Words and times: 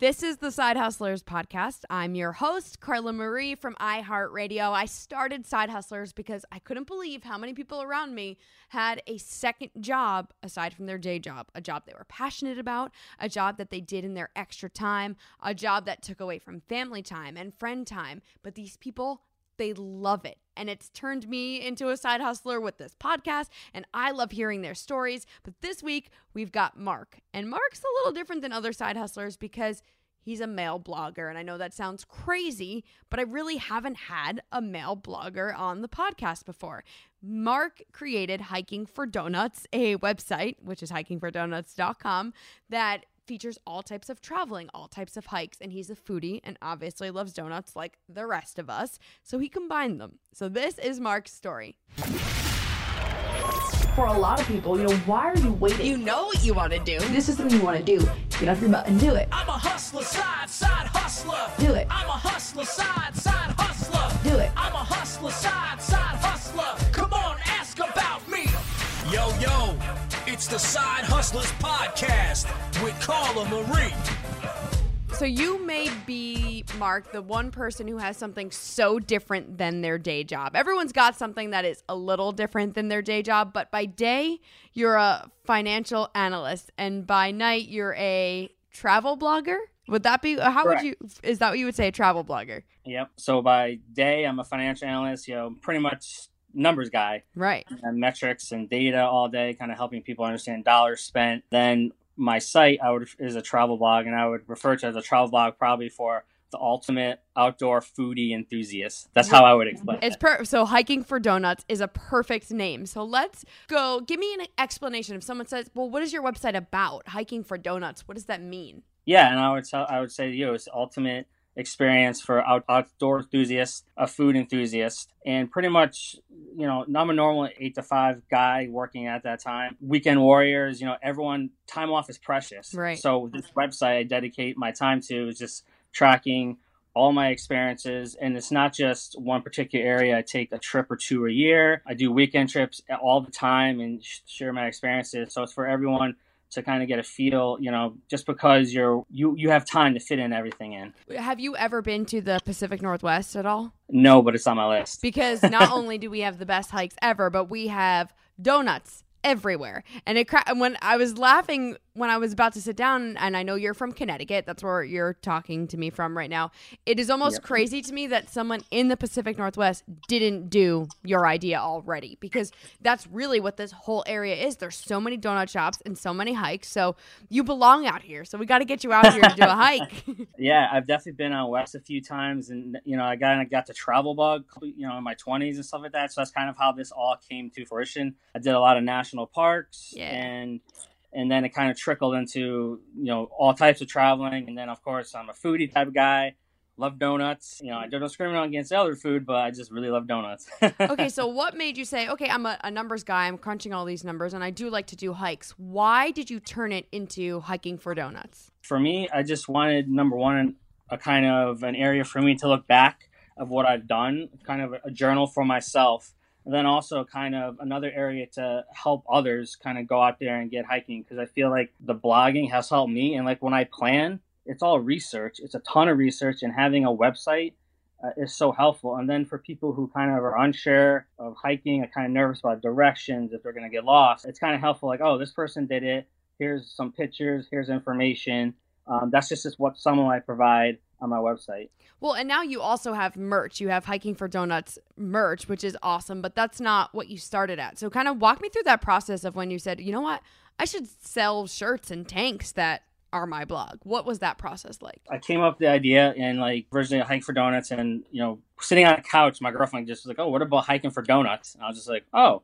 This 0.00 0.22
is 0.22 0.38
the 0.38 0.50
Side 0.50 0.78
Hustlers 0.78 1.22
podcast. 1.22 1.84
I'm 1.90 2.14
your 2.14 2.32
host, 2.32 2.80
Carla 2.80 3.12
Marie 3.12 3.54
from 3.54 3.74
iHeartRadio. 3.74 4.72
I 4.72 4.86
started 4.86 5.46
Side 5.46 5.68
Hustlers 5.68 6.14
because 6.14 6.46
I 6.50 6.58
couldn't 6.58 6.86
believe 6.86 7.22
how 7.22 7.36
many 7.36 7.52
people 7.52 7.82
around 7.82 8.14
me 8.14 8.38
had 8.70 9.02
a 9.06 9.18
second 9.18 9.72
job 9.78 10.32
aside 10.42 10.72
from 10.72 10.86
their 10.86 10.96
day 10.96 11.18
job, 11.18 11.48
a 11.54 11.60
job 11.60 11.82
they 11.84 11.92
were 11.92 12.06
passionate 12.08 12.58
about, 12.58 12.92
a 13.18 13.28
job 13.28 13.58
that 13.58 13.68
they 13.68 13.82
did 13.82 14.06
in 14.06 14.14
their 14.14 14.30
extra 14.34 14.70
time, 14.70 15.16
a 15.42 15.52
job 15.52 15.84
that 15.84 16.00
took 16.00 16.20
away 16.22 16.38
from 16.38 16.62
family 16.62 17.02
time 17.02 17.36
and 17.36 17.52
friend 17.52 17.86
time. 17.86 18.22
But 18.42 18.54
these 18.54 18.78
people, 18.78 19.20
they 19.60 19.74
love 19.74 20.24
it. 20.24 20.38
And 20.56 20.70
it's 20.70 20.88
turned 20.88 21.28
me 21.28 21.60
into 21.64 21.90
a 21.90 21.96
side 21.96 22.22
hustler 22.22 22.60
with 22.60 22.78
this 22.78 22.94
podcast. 22.98 23.48
And 23.74 23.86
I 23.92 24.10
love 24.10 24.32
hearing 24.32 24.62
their 24.62 24.74
stories. 24.74 25.26
But 25.42 25.60
this 25.60 25.82
week, 25.82 26.10
we've 26.32 26.50
got 26.50 26.78
Mark. 26.78 27.18
And 27.34 27.48
Mark's 27.48 27.82
a 27.82 27.98
little 27.98 28.12
different 28.12 28.40
than 28.40 28.52
other 28.52 28.72
side 28.72 28.96
hustlers 28.96 29.36
because 29.36 29.82
he's 30.18 30.40
a 30.40 30.46
male 30.46 30.80
blogger. 30.80 31.28
And 31.28 31.36
I 31.36 31.42
know 31.42 31.58
that 31.58 31.74
sounds 31.74 32.06
crazy, 32.06 32.84
but 33.10 33.20
I 33.20 33.24
really 33.24 33.58
haven't 33.58 33.96
had 33.96 34.40
a 34.50 34.62
male 34.62 34.96
blogger 34.96 35.56
on 35.56 35.82
the 35.82 35.88
podcast 35.88 36.46
before. 36.46 36.82
Mark 37.22 37.82
created 37.92 38.40
Hiking 38.40 38.86
for 38.86 39.04
Donuts, 39.04 39.66
a 39.74 39.96
website, 39.96 40.56
which 40.62 40.82
is 40.82 40.90
hikingfordonuts.com, 40.90 42.32
that 42.70 43.04
features 43.30 43.60
all 43.64 43.80
types 43.80 44.10
of 44.10 44.20
traveling, 44.20 44.68
all 44.74 44.88
types 44.88 45.16
of 45.16 45.26
hikes, 45.26 45.58
and 45.60 45.70
he's 45.70 45.88
a 45.88 45.94
foodie 45.94 46.40
and 46.42 46.58
obviously 46.60 47.12
loves 47.12 47.32
donuts 47.32 47.76
like 47.76 47.96
the 48.08 48.26
rest 48.26 48.58
of 48.58 48.68
us. 48.68 48.98
So 49.22 49.38
he 49.38 49.48
combined 49.48 50.00
them. 50.00 50.18
So 50.34 50.48
this 50.48 50.78
is 50.78 50.98
Mark's 50.98 51.32
story. 51.32 51.76
For 53.94 54.06
a 54.06 54.12
lot 54.12 54.40
of 54.40 54.48
people, 54.48 54.76
you 54.76 54.84
know, 54.84 54.96
why 55.06 55.26
are 55.26 55.36
you 55.36 55.52
waiting? 55.52 55.86
You 55.86 55.96
know 55.96 56.24
what 56.24 56.42
you 56.44 56.54
want 56.54 56.72
to 56.72 56.80
do. 56.80 56.98
This 57.10 57.28
is 57.28 57.36
something 57.36 57.56
you 57.56 57.64
want 57.64 57.78
to 57.78 57.84
do. 57.84 58.04
Get 58.40 58.48
off 58.48 58.60
your 58.60 58.70
butt 58.70 58.88
and 58.88 58.98
do 58.98 59.14
it. 59.14 59.28
I'm 59.30 59.48
a 59.48 59.52
hustler, 59.52 60.02
side, 60.02 60.50
side 60.50 60.88
hustler. 60.88 61.38
Do 61.64 61.74
it. 61.74 61.86
I'm 61.88 62.08
a 62.08 62.18
hustler, 62.28 62.64
side, 62.64 63.14
side 63.14 63.54
hustler. 63.56 64.28
Do 64.28 64.38
it. 64.40 64.50
I'm 64.56 64.72
a 64.72 64.78
hustler, 64.78 65.30
side, 65.30 65.80
side 65.80 66.16
hustler. 66.16 66.90
Come 66.90 67.12
on, 67.12 67.36
ask 67.46 67.78
about 67.78 68.28
me. 68.28 68.46
Yo, 69.12 69.28
yo, 69.38 69.76
it's 70.40 70.48
the 70.48 70.58
Side 70.58 71.04
Hustlers 71.04 71.52
Podcast 71.58 72.46
with 72.82 72.98
Carla 72.98 73.46
Marie. 73.50 73.92
So 75.12 75.26
you 75.26 75.62
may 75.66 75.90
be, 76.06 76.64
Mark, 76.78 77.12
the 77.12 77.20
one 77.20 77.50
person 77.50 77.86
who 77.86 77.98
has 77.98 78.16
something 78.16 78.50
so 78.50 78.98
different 78.98 79.58
than 79.58 79.82
their 79.82 79.98
day 79.98 80.24
job. 80.24 80.56
Everyone's 80.56 80.92
got 80.92 81.14
something 81.14 81.50
that 81.50 81.66
is 81.66 81.82
a 81.90 81.94
little 81.94 82.32
different 82.32 82.72
than 82.74 82.88
their 82.88 83.02
day 83.02 83.20
job, 83.20 83.52
but 83.52 83.70
by 83.70 83.84
day, 83.84 84.40
you're 84.72 84.96
a 84.96 85.30
financial 85.44 86.08
analyst, 86.14 86.70
and 86.78 87.06
by 87.06 87.32
night, 87.32 87.68
you're 87.68 87.94
a 87.98 88.48
travel 88.72 89.18
blogger. 89.18 89.58
Would 89.88 90.04
that 90.04 90.22
be, 90.22 90.38
how 90.38 90.62
Correct. 90.62 90.82
would 90.82 90.88
you, 90.88 90.96
is 91.22 91.40
that 91.40 91.50
what 91.50 91.58
you 91.58 91.66
would 91.66 91.76
say, 91.76 91.88
a 91.88 91.92
travel 91.92 92.24
blogger? 92.24 92.62
Yep. 92.86 93.10
So 93.18 93.42
by 93.42 93.80
day, 93.92 94.24
I'm 94.24 94.38
a 94.38 94.44
financial 94.44 94.88
analyst. 94.88 95.28
You 95.28 95.34
know, 95.34 95.54
pretty 95.60 95.80
much 95.80 96.29
numbers 96.54 96.90
guy. 96.90 97.22
Right. 97.34 97.66
And 97.82 97.98
metrics 97.98 98.52
and 98.52 98.68
data 98.68 99.02
all 99.04 99.28
day, 99.28 99.54
kind 99.54 99.70
of 99.70 99.76
helping 99.76 100.02
people 100.02 100.24
understand 100.24 100.64
dollars 100.64 101.00
spent. 101.00 101.44
Then 101.50 101.92
my 102.16 102.38
site, 102.38 102.78
I 102.82 102.90
would 102.90 103.08
is 103.18 103.36
a 103.36 103.42
travel 103.42 103.76
blog, 103.76 104.06
and 104.06 104.14
I 104.14 104.26
would 104.26 104.48
refer 104.48 104.76
to 104.76 104.86
it 104.86 104.90
as 104.90 104.96
a 104.96 105.02
travel 105.02 105.28
blog 105.28 105.58
probably 105.58 105.88
for 105.88 106.24
the 106.52 106.58
ultimate 106.58 107.20
outdoor 107.36 107.80
foodie 107.80 108.32
enthusiast. 108.34 109.08
That's 109.14 109.28
how 109.28 109.44
I 109.44 109.54
would 109.54 109.68
explain 109.68 110.00
It's 110.02 110.16
it. 110.16 110.20
per- 110.20 110.44
so 110.44 110.64
hiking 110.64 111.04
for 111.04 111.20
donuts 111.20 111.64
is 111.68 111.80
a 111.80 111.86
perfect 111.86 112.50
name. 112.50 112.86
So 112.86 113.04
let's 113.04 113.44
go. 113.68 114.00
Give 114.00 114.18
me 114.18 114.34
an 114.34 114.46
explanation. 114.58 115.14
If 115.14 115.22
someone 115.22 115.46
says, 115.46 115.70
"Well, 115.74 115.88
what 115.88 116.02
is 116.02 116.12
your 116.12 116.24
website 116.24 116.56
about?" 116.56 117.08
Hiking 117.08 117.44
for 117.44 117.56
donuts. 117.56 118.08
What 118.08 118.14
does 118.14 118.24
that 118.24 118.42
mean? 118.42 118.82
Yeah, 119.06 119.30
and 119.30 119.38
I 119.38 119.52
would 119.52 119.64
tell, 119.64 119.86
I 119.88 120.00
would 120.00 120.10
say 120.12 120.28
to 120.30 120.36
you, 120.36 120.52
it's 120.52 120.68
ultimate 120.74 121.26
experience 121.60 122.20
for 122.20 122.44
out, 122.46 122.64
outdoor 122.68 123.20
enthusiasts, 123.20 123.84
a 123.96 124.06
food 124.06 124.34
enthusiast, 124.34 125.10
and 125.24 125.50
pretty 125.50 125.68
much, 125.68 126.16
you 126.56 126.66
know, 126.66 126.84
I'm 126.94 127.10
a 127.10 127.12
normal 127.12 127.48
eight 127.58 127.74
to 127.76 127.82
five 127.82 128.22
guy 128.30 128.68
working 128.70 129.06
at 129.06 129.22
that 129.22 129.40
time. 129.40 129.76
Weekend 129.80 130.20
warriors, 130.20 130.80
you 130.80 130.86
know, 130.86 130.96
everyone 131.02 131.50
time 131.66 131.90
off 131.92 132.10
is 132.10 132.18
precious. 132.18 132.74
Right. 132.74 132.98
So 132.98 133.30
this 133.32 133.46
website 133.56 133.98
I 133.98 134.02
dedicate 134.02 134.56
my 134.56 134.72
time 134.72 135.00
to 135.02 135.28
is 135.28 135.38
just 135.38 135.64
tracking 135.92 136.58
all 136.94 137.12
my 137.12 137.28
experiences 137.28 138.16
and 138.20 138.36
it's 138.36 138.50
not 138.50 138.72
just 138.72 139.18
one 139.20 139.42
particular 139.42 139.86
area 139.86 140.18
i 140.18 140.22
take 140.22 140.50
a 140.50 140.58
trip 140.58 140.90
or 140.90 140.96
two 140.96 141.24
a 141.24 141.30
year 141.30 141.82
i 141.86 141.94
do 141.94 142.10
weekend 142.10 142.48
trips 142.48 142.82
all 143.00 143.20
the 143.20 143.30
time 143.30 143.78
and 143.78 144.04
sh- 144.04 144.18
share 144.26 144.52
my 144.52 144.66
experiences 144.66 145.32
so 145.32 145.44
it's 145.44 145.52
for 145.52 145.68
everyone 145.68 146.16
to 146.52 146.62
kind 146.62 146.82
of 146.82 146.88
get 146.88 146.98
a 146.98 147.02
feel, 147.02 147.56
you 147.60 147.70
know, 147.70 147.94
just 148.08 148.26
because 148.26 148.72
you're 148.72 149.04
you 149.10 149.34
you 149.36 149.50
have 149.50 149.64
time 149.64 149.94
to 149.94 150.00
fit 150.00 150.18
in 150.18 150.32
everything 150.32 150.72
in. 150.72 150.92
Have 151.16 151.40
you 151.40 151.56
ever 151.56 151.82
been 151.82 152.04
to 152.06 152.20
the 152.20 152.40
Pacific 152.44 152.82
Northwest 152.82 153.36
at 153.36 153.46
all? 153.46 153.72
No, 153.88 154.22
but 154.22 154.34
it's 154.34 154.46
on 154.46 154.56
my 154.56 154.68
list. 154.78 155.02
Because 155.02 155.42
not 155.42 155.70
only 155.72 155.98
do 155.98 156.10
we 156.10 156.20
have 156.20 156.38
the 156.38 156.46
best 156.46 156.70
hikes 156.70 156.96
ever, 157.02 157.30
but 157.30 157.44
we 157.44 157.68
have 157.68 158.12
donuts 158.40 159.04
everywhere. 159.22 159.84
And 160.06 160.18
it 160.18 160.28
cra- 160.28 160.44
when 160.54 160.76
I 160.82 160.96
was 160.96 161.18
laughing 161.18 161.76
when 161.94 162.08
I 162.08 162.18
was 162.18 162.32
about 162.32 162.52
to 162.54 162.62
sit 162.62 162.76
down, 162.76 163.16
and 163.16 163.36
I 163.36 163.42
know 163.42 163.56
you're 163.56 163.74
from 163.74 163.92
Connecticut, 163.92 164.46
that's 164.46 164.62
where 164.62 164.84
you're 164.84 165.14
talking 165.14 165.66
to 165.68 165.76
me 165.76 165.90
from 165.90 166.16
right 166.16 166.30
now. 166.30 166.52
It 166.86 167.00
is 167.00 167.10
almost 167.10 167.36
yep. 167.36 167.42
crazy 167.42 167.82
to 167.82 167.92
me 167.92 168.06
that 168.08 168.30
someone 168.30 168.62
in 168.70 168.88
the 168.88 168.96
Pacific 168.96 169.36
Northwest 169.36 169.84
didn't 170.08 170.50
do 170.50 170.86
your 171.02 171.26
idea 171.26 171.58
already 171.58 172.16
because 172.20 172.52
that's 172.80 173.06
really 173.08 173.40
what 173.40 173.56
this 173.56 173.72
whole 173.72 174.04
area 174.06 174.36
is. 174.36 174.56
There's 174.56 174.76
so 174.76 175.00
many 175.00 175.18
donut 175.18 175.48
shops 175.48 175.82
and 175.84 175.98
so 175.98 176.14
many 176.14 176.32
hikes. 176.32 176.68
So 176.68 176.94
you 177.28 177.42
belong 177.42 177.86
out 177.86 178.02
here. 178.02 178.24
So 178.24 178.38
we 178.38 178.46
got 178.46 178.58
to 178.58 178.64
get 178.64 178.84
you 178.84 178.92
out 178.92 179.12
here 179.12 179.22
to 179.22 179.34
do 179.34 179.42
a 179.42 179.48
hike. 179.48 180.04
yeah, 180.38 180.68
I've 180.72 180.86
definitely 180.86 181.12
been 181.12 181.32
out 181.32 181.50
west 181.50 181.74
a 181.74 181.80
few 181.80 182.00
times, 182.00 182.50
and 182.50 182.78
you 182.84 182.96
know, 182.96 183.04
I 183.04 183.16
got 183.16 183.38
I 183.38 183.44
got 183.44 183.66
the 183.66 183.74
travel 183.74 184.14
bug, 184.14 184.44
you 184.62 184.86
know, 184.86 184.96
in 184.96 185.04
my 185.04 185.14
20s 185.14 185.56
and 185.56 185.64
stuff 185.64 185.82
like 185.82 185.92
that. 185.92 186.12
So 186.12 186.20
that's 186.20 186.30
kind 186.30 186.48
of 186.48 186.56
how 186.56 186.72
this 186.72 186.92
all 186.92 187.16
came 187.28 187.50
to 187.50 187.64
fruition. 187.66 188.14
I 188.34 188.38
did 188.38 188.54
a 188.54 188.60
lot 188.60 188.76
of 188.76 188.84
national 188.84 189.26
parks 189.26 189.92
yeah. 189.96 190.04
and 190.04 190.60
and 191.12 191.30
then 191.30 191.44
it 191.44 191.50
kind 191.50 191.70
of 191.70 191.76
trickled 191.76 192.14
into 192.14 192.80
you 192.96 193.04
know 193.04 193.24
all 193.36 193.54
types 193.54 193.80
of 193.80 193.88
traveling. 193.88 194.48
And 194.48 194.56
then 194.56 194.68
of 194.68 194.82
course 194.82 195.14
i'm 195.14 195.28
a 195.28 195.32
foodie 195.32 195.72
type 195.72 195.88
of 195.88 195.94
guy. 195.94 196.34
Love 196.76 196.98
donuts. 196.98 197.60
You 197.62 197.70
know 197.70 197.78
i 197.78 197.86
don't 197.86 198.00
discriminate 198.00 198.46
against 198.46 198.72
other 198.72 198.94
food 198.94 199.26
but 199.26 199.36
i 199.36 199.50
just 199.50 199.70
really 199.70 199.90
love 199.90 200.06
donuts. 200.06 200.48
Okay 200.80 201.08
so 201.08 201.26
what 201.26 201.56
made 201.56 201.76
you 201.76 201.84
say 201.84 202.08
okay 202.08 202.28
i'm 202.28 202.46
a, 202.46 202.58
a, 202.62 202.70
numbers 202.70 203.04
guy. 203.04 203.26
I'm 203.26 203.38
crunching 203.38 203.72
all 203.72 203.84
these 203.84 204.04
numbers 204.04 204.34
and 204.34 204.42
i 204.42 204.50
do 204.50 204.70
like 204.70 204.86
to 204.88 204.96
do 204.96 205.12
hikes. 205.12 205.52
Why 205.52 206.10
did 206.10 206.30
you 206.30 206.40
turn 206.40 206.72
it 206.72 206.86
into 206.92 207.40
hiking 207.40 207.78
for 207.78 207.94
donuts? 207.94 208.50
For 208.62 208.78
me 208.78 209.08
i 209.12 209.22
just 209.22 209.48
wanted 209.48 209.88
number 209.88 210.16
one 210.16 210.56
a 210.88 210.98
kind 210.98 211.26
of 211.26 211.62
an 211.62 211.76
area 211.76 212.04
for 212.04 212.20
me 212.20 212.34
to 212.36 212.48
look 212.48 212.66
back 212.66 213.08
of 213.36 213.48
what 213.48 213.66
i've 213.66 213.86
done 213.86 214.28
kind 214.44 214.60
of 214.60 214.74
a 214.84 214.90
journal 214.90 215.26
for 215.26 215.44
myself 215.44 216.14
and 216.44 216.54
then 216.54 216.66
also 216.66 217.04
kind 217.04 217.34
of 217.34 217.56
another 217.60 217.90
area 217.94 218.26
to 218.34 218.64
help 218.72 219.04
others 219.10 219.56
kind 219.56 219.78
of 219.78 219.86
go 219.86 220.02
out 220.02 220.18
there 220.18 220.40
and 220.40 220.50
get 220.50 220.64
hiking 220.64 221.02
because 221.02 221.18
I 221.18 221.26
feel 221.26 221.50
like 221.50 221.72
the 221.80 221.94
blogging 221.94 222.50
has 222.50 222.70
helped 222.70 222.92
me. 222.92 223.14
And 223.14 223.26
like 223.26 223.42
when 223.42 223.54
I 223.54 223.64
plan, 223.64 224.20
it's 224.46 224.62
all 224.62 224.80
research. 224.80 225.38
It's 225.38 225.54
a 225.54 225.60
ton 225.60 225.88
of 225.88 225.98
research, 225.98 226.42
and 226.42 226.52
having 226.52 226.84
a 226.84 226.90
website 226.90 227.52
uh, 228.02 228.10
is 228.16 228.34
so 228.34 228.52
helpful. 228.52 228.96
And 228.96 229.08
then 229.08 229.26
for 229.26 229.38
people 229.38 229.72
who 229.72 229.88
kind 229.94 230.10
of 230.10 230.16
are 230.16 230.38
unsure 230.38 231.06
of 231.18 231.36
hiking, 231.40 231.82
are 231.82 231.88
kind 231.88 232.06
of 232.06 232.12
nervous 232.12 232.40
about 232.40 232.62
directions, 232.62 233.32
if 233.32 233.42
they're 233.42 233.52
going 233.52 233.68
to 233.68 233.70
get 233.70 233.84
lost, 233.84 234.24
it's 234.24 234.38
kind 234.38 234.54
of 234.54 234.60
helpful. 234.60 234.88
Like, 234.88 235.02
oh, 235.02 235.18
this 235.18 235.32
person 235.32 235.66
did 235.66 235.84
it. 235.84 236.08
Here's 236.38 236.72
some 236.74 236.92
pictures. 236.92 237.46
Here's 237.50 237.68
information. 237.68 238.54
Um, 238.86 239.10
that's 239.12 239.28
just, 239.28 239.46
what 239.58 239.78
someone 239.78 240.12
I 240.12 240.20
provide 240.20 240.78
on 241.00 241.10
my 241.10 241.18
website. 241.18 241.70
Well, 242.00 242.14
and 242.14 242.28
now 242.28 242.42
you 242.42 242.60
also 242.60 242.92
have 242.92 243.16
merch. 243.16 243.60
You 243.60 243.68
have 243.68 243.84
Hiking 243.84 244.14
for 244.14 244.28
Donuts 244.28 244.78
merch, 244.96 245.48
which 245.48 245.64
is 245.64 245.76
awesome, 245.82 246.22
but 246.22 246.34
that's 246.34 246.60
not 246.60 246.94
what 246.94 247.08
you 247.08 247.18
started 247.18 247.58
at. 247.58 247.78
So, 247.78 247.90
kind 247.90 248.08
of 248.08 248.20
walk 248.20 248.40
me 248.40 248.48
through 248.48 248.64
that 248.64 248.80
process 248.80 249.24
of 249.24 249.36
when 249.36 249.50
you 249.50 249.58
said, 249.58 249.80
you 249.80 249.92
know 249.92 250.00
what, 250.00 250.22
I 250.58 250.64
should 250.64 250.86
sell 250.86 251.46
shirts 251.46 251.90
and 251.90 252.06
tanks 252.06 252.52
that 252.52 252.82
are 253.12 253.26
my 253.26 253.44
blog. 253.44 253.78
What 253.82 254.06
was 254.06 254.20
that 254.20 254.38
process 254.38 254.80
like? 254.82 255.00
I 255.10 255.18
came 255.18 255.40
up 255.40 255.54
with 255.54 255.60
the 255.60 255.68
idea 255.68 256.14
and 256.16 256.38
like 256.38 256.66
originally 256.72 257.04
Hiking 257.04 257.22
for 257.22 257.32
Donuts, 257.32 257.70
and 257.70 258.04
you 258.10 258.20
know, 258.22 258.38
sitting 258.60 258.86
on 258.86 258.94
a 258.94 259.02
couch, 259.02 259.40
my 259.40 259.50
girlfriend 259.50 259.86
just 259.86 260.04
was 260.04 260.08
like, 260.08 260.18
"Oh, 260.18 260.28
what 260.28 260.42
about 260.42 260.64
hiking 260.66 260.90
for 260.90 261.02
donuts?" 261.02 261.54
And 261.54 261.64
I 261.64 261.68
was 261.68 261.76
just 261.76 261.88
like, 261.88 262.04
"Oh, 262.12 262.42